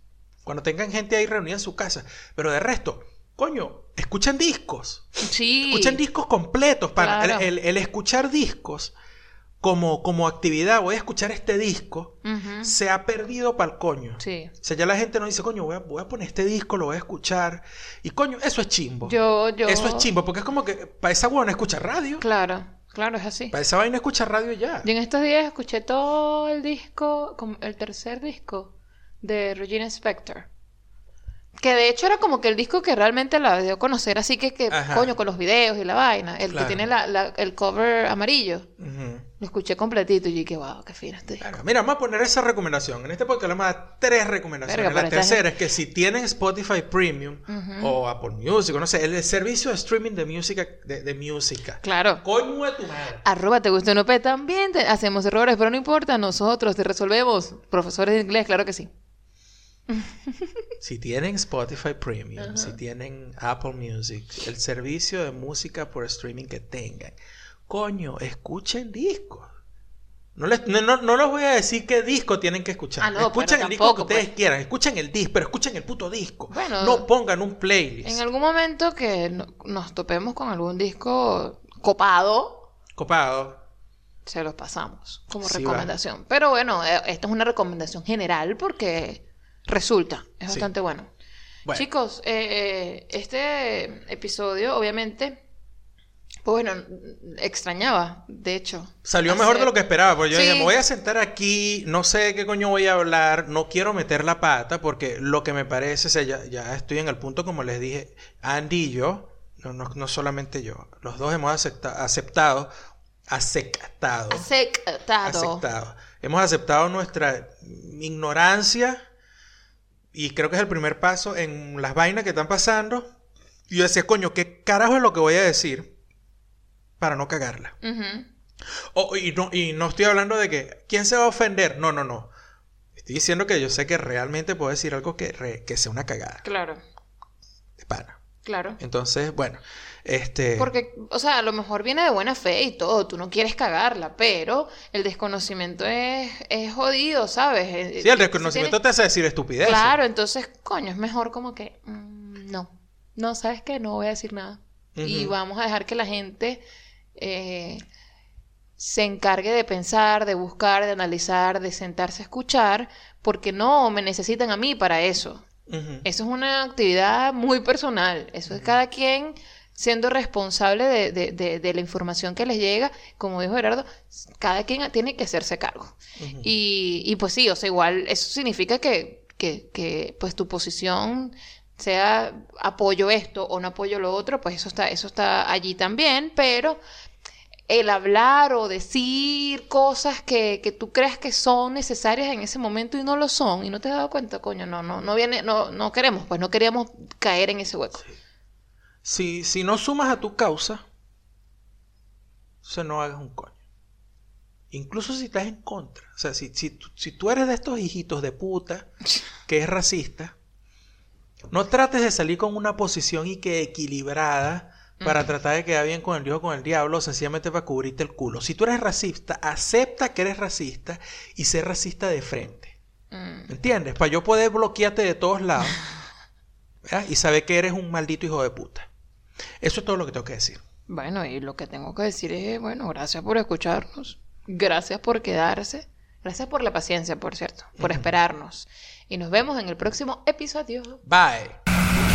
Cuando 0.44 0.64
tengan 0.64 0.92
gente 0.92 1.16
ahí 1.16 1.26
reunida 1.26 1.56
en 1.56 1.60
su 1.60 1.76
casa. 1.76 2.06
Pero 2.36 2.52
de 2.52 2.60
resto, 2.60 3.04
coño, 3.36 3.82
escuchen 3.96 4.38
discos. 4.38 5.08
Sí. 5.12 5.70
Escuchen 5.72 5.98
discos 5.98 6.28
completos. 6.28 6.92
Para 6.92 7.24
Claro. 7.24 7.40
el, 7.44 7.60
el- 7.60 7.66
el 7.66 7.78
escuchar 7.78 8.30
discos 8.32 8.94
como, 9.62 10.02
como 10.02 10.28
actividad, 10.28 10.82
voy 10.82 10.96
a 10.96 10.98
escuchar 10.98 11.30
este 11.32 11.60
disco, 11.60 12.18
se 12.64 12.90
ha 12.90 13.06
perdido 13.06 13.58
para 13.58 13.74
el 13.74 13.78
coño. 13.78 14.20
Sí. 14.20 14.50
O 14.52 14.58
sea, 14.60 14.76
ya 14.76 14.88
la 14.88 14.98
gente 14.98 15.20
no 15.20 15.28
dice, 15.28 15.44
coño, 15.44 15.64
voy 15.64 15.76
a, 15.76 15.80
voy 15.80 16.02
a 16.02 16.08
poner 16.08 16.28
este 16.28 16.44
disco, 16.44 16.78
lo 16.78 16.88
voy 16.88 16.96
a 16.96 16.98
escuchar. 16.98 17.62
Y 18.02 18.10
coño, 18.10 18.40
eso 18.44 18.62
es 18.62 18.68
chimbo. 18.68 19.08
Yo, 19.10 19.50
yo. 19.50 19.68
Eso 19.70 19.88
es 19.88 19.98
chimbo, 19.98 20.26
porque 20.26 20.40
es 20.40 20.46
como 20.46 20.66
que 20.66 20.88
para 20.88 21.12
esa 21.12 21.28
huevona 21.28 21.52
escucha 21.52 21.78
radio. 21.78 22.20
Claro. 22.20 22.66
Claro, 22.92 23.18
es 23.18 23.26
así. 23.26 23.48
Para 23.48 23.62
esa 23.62 23.78
vaina 23.78 23.98
escucha 23.98 24.26
radio 24.26 24.52
ya. 24.52 24.82
Y 24.84 24.92
en 24.92 24.98
estos 24.98 25.22
días 25.22 25.46
escuché 25.46 25.80
todo 25.80 26.50
el 26.50 26.62
disco, 26.62 27.38
el 27.62 27.78
tercer 27.78 28.20
disco 28.20 28.76
de 29.22 29.54
Regina 29.54 29.86
Spector. 29.86 30.50
Que 31.60 31.76
de 31.76 31.90
hecho 31.90 32.08
era 32.08 32.18
como 32.18 32.42
que 32.42 32.48
el 32.48 32.56
disco 32.56 32.82
que 32.82 32.96
realmente 32.96 33.40
la 33.40 33.62
dio 33.62 33.74
a 33.74 33.80
conocer, 33.80 34.18
así 34.18 34.38
que, 34.38 34.54
que 34.54 34.68
Ajá. 34.72 34.96
coño, 34.96 35.16
con 35.16 35.28
los 35.28 35.38
videos 35.38 35.78
y 35.78 35.84
la 35.84 35.94
vaina. 35.94 36.38
El 36.38 36.52
Claro. 36.52 36.66
que 36.68 36.74
tiene 36.76 36.88
la, 36.88 37.06
la- 37.08 37.34
el 37.38 37.54
cover 37.54 38.08
amarillo. 38.08 38.62
Lo 38.80 39.46
escuché 39.46 39.76
completito 39.76 40.30
y 40.30 40.34
dije, 40.34 40.56
wow, 40.56 40.84
qué 40.84 40.94
fino 40.94 41.18
este 41.18 41.34
disco. 41.34 41.50
Claro. 41.50 41.64
Mira, 41.64 41.82
vamos 41.82 41.96
a 41.96 42.00
poner 42.00 42.22
esa 42.22 42.42
recomendación. 42.42 43.04
En 43.06 43.12
este 43.12 43.26
podcast 43.26 43.44
le 43.44 43.56
vamos 43.56 43.66
a 43.66 43.74
dar 43.74 43.98
tres 44.00 44.28
recomendaciones. 44.28 44.86
Verga, 44.86 45.02
la 45.04 45.10
tercera 45.10 45.50
es 45.50 45.56
que 45.56 45.68
si 45.70 45.88
tienen 45.88 46.24
Spotify 46.26 46.82
Premium 46.90 47.38
o 47.84 48.08
Apple 48.08 48.32
Music, 48.32 48.76
o 48.76 48.80
no 48.80 48.86
sé, 48.88 49.04
el 49.04 49.22
servicio 49.24 49.70
de 49.72 49.76
streaming 49.78 50.12
de 50.12 50.26
música, 50.26 50.68
de, 50.86 51.02
de 51.02 51.14
música. 51.16 51.80
Claro. 51.82 52.22
Coño 52.24 52.64
de 52.66 52.72
tu 52.74 52.84
madre. 52.84 53.16
Arroba 53.24 53.62
te 53.62 53.70
gusta 53.72 53.92
o 53.92 53.96
no 53.96 54.06
pe, 54.06 54.20
también 54.20 54.72
te- 54.72 54.86
hacemos 54.88 55.26
errores, 55.26 55.58
pero 55.58 55.70
no 55.72 55.78
importa, 55.78 56.18
nosotros 56.20 56.76
te 56.76 56.84
resolvemos. 56.84 57.56
Profesores 57.70 58.16
de 58.16 58.22
inglés, 58.22 58.46
claro 58.46 58.64
que 58.66 58.74
sí. 58.74 58.90
Si 60.80 61.00
tienen 61.00 61.36
Spotify 61.36 61.94
Premium, 61.94 62.56
si 62.58 62.74
tienen 62.76 63.34
Apple 63.38 63.74
Music, 63.74 64.24
el 64.48 64.56
servicio 64.58 65.24
de 65.24 65.32
música 65.32 65.90
por 65.92 66.06
streaming 66.06 66.46
que 66.46 66.60
tengan, 66.60 67.14
coño, 67.68 68.18
escuchen 68.20 68.92
discos. 68.92 69.48
No 70.34 70.48
les, 70.48 70.66
no, 70.68 70.82
no, 70.82 71.02
no 71.02 71.18
les 71.18 71.28
voy 71.28 71.44
a 71.44 71.52
decir 71.52 71.86
qué 71.86 72.02
disco 72.04 72.40
tienen 72.40 72.64
que 72.64 72.72
escuchar. 72.72 73.04
Ah, 73.04 73.12
no, 73.12 73.20
escuchen 73.28 73.62
el 73.62 73.70
disco 73.70 73.94
que 73.94 74.02
ustedes 74.02 74.26
pues. 74.28 74.36
quieran. 74.38 74.62
Escuchen 74.62 74.98
el 74.98 75.12
disco, 75.12 75.34
pero 75.34 75.46
escuchen 75.48 75.76
el 75.76 75.84
puto 75.84 76.10
disco. 76.10 76.48
Bueno, 76.54 76.84
no 76.86 77.06
pongan 77.06 77.42
un 77.42 77.56
playlist. 77.56 78.10
En 78.10 78.20
algún 78.22 78.40
momento 78.42 78.96
que 78.96 79.30
no- 79.30 79.54
nos 79.66 79.94
topemos 79.94 80.34
con 80.34 80.50
algún 80.50 80.78
disco 80.78 81.62
copado, 81.82 82.72
Copado. 82.96 83.58
se 84.26 84.42
los 84.44 84.54
pasamos 84.54 85.26
como 85.30 85.48
Sí, 85.50 85.58
recomendación. 85.58 86.26
Pero 86.30 86.50
bueno, 86.52 86.84
eh, 86.86 87.02
esta 87.08 87.28
es 87.28 87.34
una 87.34 87.44
recomendación 87.44 88.04
general 88.06 88.56
porque 88.56 89.30
resulta, 89.66 90.26
es 90.40 90.48
Sí. 90.54 90.60
bastante 90.60 90.80
bueno. 90.80 91.08
Bueno. 91.66 91.78
Chicos, 91.78 92.22
eh, 92.26 92.48
eh, 93.06 93.08
este 93.12 94.12
episodio 94.12 94.76
obviamente, 94.76 95.44
pues 96.44 96.64
bueno, 96.64 96.72
extrañaba, 97.38 98.26
de 98.28 98.56
hecho. 98.56 98.92
Salió 99.04 99.36
mejor 99.36 99.60
de 99.60 99.66
lo 99.66 99.74
que 99.74 99.82
esperaba, 99.82 100.16
porque 100.16 100.32
yo 100.32 100.38
Sí. 100.38 100.44
dije, 100.44 100.56
me 100.58 100.64
voy 100.64 100.74
a 100.76 100.82
sentar 100.84 101.18
aquí, 101.20 101.84
no 101.86 102.04
sé 102.04 102.18
de 102.20 102.36
qué 102.36 102.46
coño 102.48 102.70
voy 102.70 102.88
a 102.88 102.94
hablar, 102.94 103.48
no 103.48 103.70
quiero 103.70 103.94
meter 103.94 104.24
la 104.24 104.40
pata, 104.40 104.82
porque 104.82 105.18
lo 105.20 105.44
que 105.44 105.54
me 105.54 105.66
parece, 105.66 106.08
o 106.08 106.10
sea, 106.10 106.24
ya, 106.24 106.44
ya 106.46 106.76
estoy 106.76 106.98
en 106.98 107.08
el 107.08 107.18
punto, 107.20 107.46
como 107.46 107.64
les 107.64 107.80
dije, 107.80 108.16
Andy 108.42 108.86
y 108.86 108.92
yo, 108.92 109.30
no, 109.58 109.72
no, 109.74 109.92
no 109.94 110.08
solamente 110.08 110.64
yo, 110.64 110.88
los 111.02 111.20
dos 111.20 111.32
hemos 111.32 111.52
acepta- 111.54 112.04
aceptado, 112.04 112.70
aceptado, 113.28 114.30
Aceptado. 114.32 115.30
aceptado, 115.30 115.96
hemos 116.24 116.42
aceptado 116.42 116.90
nuestra 116.90 117.50
ignorancia, 118.00 119.02
y 120.14 120.32
creo 120.32 120.50
que 120.50 120.56
es 120.58 120.62
el 120.62 120.68
primer 120.68 121.00
paso 121.00 121.36
en 121.38 121.82
las 121.82 121.94
vainas 121.94 122.24
que 122.24 122.32
están 122.32 122.48
pasando, 122.48 123.18
y 123.70 123.78
yo 123.78 123.84
decía, 123.84 124.04
coño, 124.08 124.34
¿qué 124.34 124.64
carajo 124.64 124.96
es 124.98 125.02
lo 125.02 125.14
que 125.14 125.20
voy 125.22 125.36
a 125.36 125.42
decir 125.42 125.98
para 127.00 127.16
no 127.16 127.28
cagarla? 127.28 127.76
Ujú. 127.82 128.26
Oh, 128.94 129.16
y, 129.16 129.32
no, 129.32 129.50
y 129.52 129.74
no 129.74 129.88
estoy 129.90 130.06
hablando 130.06 130.38
de 130.38 130.50
que 130.50 130.86
quién 130.88 131.06
se 131.06 131.16
va 131.18 131.24
a 131.26 131.30
ofender. 131.30 131.80
No, 131.80 131.92
no, 131.92 132.04
no. 132.04 132.30
Estoy 132.96 133.16
diciendo 133.16 133.48
que 133.48 133.60
yo 133.60 133.70
sé 133.70 133.88
que 133.88 133.98
realmente 133.98 134.56
puedo 134.56 134.70
decir 134.70 134.94
algo 134.94 135.18
que, 135.18 135.32
re- 135.32 135.64
que 135.66 135.78
sea 135.78 135.92
una 135.92 136.06
cagada 136.06 136.42
Claro, 136.44 136.78
de 137.78 137.86
pana. 137.86 138.20
claro. 138.44 138.76
Entonces, 138.80 139.34
bueno, 139.34 139.58
este. 140.04 140.56
Porque, 140.58 140.94
o 141.10 141.20
sea, 141.20 141.38
a 141.38 141.42
lo 141.42 141.54
mejor 141.54 141.84
viene 141.84 142.04
de 142.04 142.10
buena 142.10 142.36
fe 142.36 142.64
y 142.64 142.78
todo, 142.78 143.08
tú 143.08 143.18
no 143.18 143.30
quieres 143.30 143.56
cagarla, 143.56 144.16
pero 144.16 144.68
el 144.94 145.04
desconocimiento 145.04 145.86
es, 145.86 146.32
es 146.50 146.74
jodido, 146.74 147.28
¿sabes? 147.28 147.68
Eh, 147.68 148.02
sí, 148.02 148.10
el 148.10 148.20
desconocimiento 148.20 148.82
te 148.82 148.90
hace 148.90 149.04
decir 149.04 149.26
estupidez. 149.26 149.68
Claro, 149.68 150.04
entonces, 150.04 150.50
coño, 150.64 150.90
es 150.90 150.98
mejor 150.98 151.32
como 151.32 151.54
que, 151.54 151.80
mm, 151.86 152.52
no, 152.52 152.72
no, 153.16 153.36
¿sabes 153.36 153.62
qué? 153.62 153.80
No 153.80 153.94
voy 153.94 154.08
a 154.08 154.10
decir 154.10 154.34
nada. 154.34 154.60
Y 154.94 155.26
vamos 155.26 155.58
a 155.58 155.64
dejar 155.64 155.86
que 155.86 155.96
la 155.96 156.06
gente 156.06 156.62
eh, 157.16 157.78
se 158.76 159.04
encargue 159.04 159.52
de 159.52 159.64
pensar, 159.64 160.26
de 160.26 160.34
buscar, 160.34 160.84
de 160.84 160.92
analizar, 160.92 161.60
de 161.62 161.72
sentarse 161.72 162.22
a 162.22 162.26
escuchar, 162.26 162.90
porque 163.22 163.52
no 163.54 163.90
me 163.90 164.02
necesitan 164.02 164.52
a 164.52 164.58
mí 164.58 164.76
para 164.76 165.02
eso. 165.02 165.46
Eso 166.04 166.24
es 166.24 166.30
una 166.30 166.64
actividad 166.64 167.32
muy 167.32 167.62
personal. 167.62 168.30
Eso 168.34 168.54
es 168.54 168.62
cada 168.62 168.88
quien 168.88 169.34
siendo 169.82 170.10
responsable 170.10 170.84
de, 170.86 171.12
de- 171.12 171.32
de- 171.32 171.60
de 171.60 171.74
la 171.74 171.82
información 171.82 172.36
que 172.36 172.46
les 172.46 172.58
llega. 172.58 172.92
Como 173.18 173.42
dijo 173.42 173.56
Gerardo, 173.56 173.84
cada 174.40 174.64
quien 174.66 174.92
tiene 174.92 175.16
que 175.16 175.24
hacerse 175.24 175.58
cargo. 175.58 175.96
Y, 176.44 177.02
y 177.06 177.16
pues 177.16 177.34
sí, 177.34 177.50
o 177.50 177.56
sea, 177.56 177.68
igual 177.68 178.06
eso 178.08 178.30
significa 178.30 178.78
que, 178.80 179.26
que, 179.38 179.70
que, 179.74 180.16
pues 180.20 180.36
tu 180.36 180.48
posición 180.48 181.36
sea 181.78 182.32
apoyo 182.60 183.10
esto 183.10 183.46
o 183.48 183.60
no 183.60 183.70
apoyo 183.70 183.98
lo 184.00 184.14
otro, 184.14 184.40
pues 184.40 184.56
eso 184.56 184.70
está, 184.70 184.88
eso 184.90 185.08
está 185.08 185.52
allí 185.52 185.74
también, 185.74 186.32
pero 186.36 186.80
el 187.68 187.90
hablar 187.90 188.54
o 188.54 188.68
decir 188.68 189.68
cosas 189.68 190.22
que, 190.22 190.60
que 190.62 190.72
tú 190.72 190.92
creas 190.92 191.18
que 191.18 191.32
son 191.32 191.74
necesarias 191.74 192.28
en 192.34 192.42
ese 192.42 192.60
momento 192.60 192.98
y 193.00 193.04
no 193.04 193.16
lo 193.18 193.28
son, 193.30 193.66
y 193.66 193.70
no 193.72 193.80
te 193.80 193.90
has 193.90 193.96
dado 193.96 194.10
cuenta, 194.12 194.40
coño, 194.40 194.66
no, 194.68 194.84
no, 194.84 195.02
no 195.02 195.16
viene, 195.16 195.42
no, 195.42 195.72
no 195.72 195.92
queremos, 195.92 196.26
pues 196.28 196.40
no 196.40 196.50
queríamos 196.52 196.88
caer 197.18 197.50
en 197.50 197.62
ese 197.62 197.78
hueco. 197.78 198.02
Si, 199.04 199.44
si 199.44 199.64
no 199.64 199.78
sumas 199.78 200.10
a 200.12 200.20
tu 200.20 200.36
causa, 200.36 200.88
se 202.62 202.84
no 202.84 203.02
hagas 203.04 203.20
un 203.20 203.30
coño. 203.36 203.54
Incluso 204.72 205.14
si 205.14 205.26
estás 205.26 205.46
en 205.46 205.62
contra. 205.62 206.04
O 206.16 206.18
sea, 206.18 206.34
si, 206.34 206.52
si, 206.56 206.72
tú- 206.72 206.90
si 206.96 207.12
tú 207.12 207.30
eres 207.30 207.48
de 207.48 207.54
estos 207.54 207.78
hijitos 207.80 208.24
de 208.24 208.32
puta 208.32 208.88
que 209.48 209.60
es 209.60 209.70
racista, 209.70 210.36
no 211.52 211.66
trates 211.68 212.02
de 212.02 212.12
salir 212.12 212.38
con 212.38 212.56
una 212.56 212.78
posición 212.78 213.28
y 213.28 213.38
que 213.38 213.62
equilibrada 213.62 214.76
para 215.04 215.26
tratar 215.26 215.56
de 215.56 215.66
quedar 215.66 215.86
bien 215.88 216.02
con 216.02 216.16
el 216.16 216.24
Dios 216.24 216.38
o 216.38 216.42
con 216.42 216.56
el 216.56 216.62
diablo, 216.64 217.02
sencillamente 217.02 217.52
para 217.52 217.66
cubrirte 217.66 218.04
el 218.04 218.14
culo. 218.14 218.42
Si 218.42 218.54
tú 218.54 218.66
eres 218.66 218.80
racista, 218.80 219.34
acepta 219.42 220.14
que 220.14 220.22
eres 220.22 220.38
racista 220.38 221.00
y 221.36 221.46
sé 221.46 221.62
racista 221.64 222.08
de 222.08 222.22
frente. 222.22 222.80
Mm, 223.10 223.48
¿Me 223.48 223.56
entiendes? 223.56 223.96
Para 223.96 224.12
yo 224.12 224.24
poder 224.24 224.52
bloquearte 224.52 225.02
de 225.04 225.16
todos 225.16 225.42
lados 225.42 225.68
¿verdad? 226.84 227.06
y 227.10 227.16
saber 227.18 227.46
que 227.46 227.58
eres 227.60 227.74
un 227.74 227.92
maldito 227.92 228.28
hijo 228.28 228.44
de 228.44 228.52
puta. 228.52 228.91
Eso 229.62 229.82
es 229.82 229.86
todo 229.86 229.98
lo 229.98 230.06
que 230.06 230.12
tengo 230.12 230.24
que 230.26 230.34
decir. 230.34 230.60
Bueno, 230.88 231.26
y 231.26 231.40
lo 231.40 231.56
que 231.56 231.68
tengo 231.68 231.96
que 231.96 232.04
decir 232.04 232.32
es, 232.34 232.60
bueno, 232.60 232.88
gracias 232.90 233.24
por 233.24 233.38
escucharnos, 233.38 234.20
gracias 234.46 235.00
por 235.00 235.22
quedarse, 235.22 235.88
gracias 236.24 236.48
por 236.48 236.62
la 236.64 236.74
paciencia, 236.74 237.16
por 237.16 237.36
cierto, 237.36 237.64
por 237.80 237.92
esperarnos. 237.92 238.68
Y 239.08 239.18
nos 239.18 239.30
vemos 239.30 239.60
en 239.60 239.70
el 239.70 239.78
próximo 239.78 240.24
episodio. 240.26 240.84
Bye. 241.06 242.11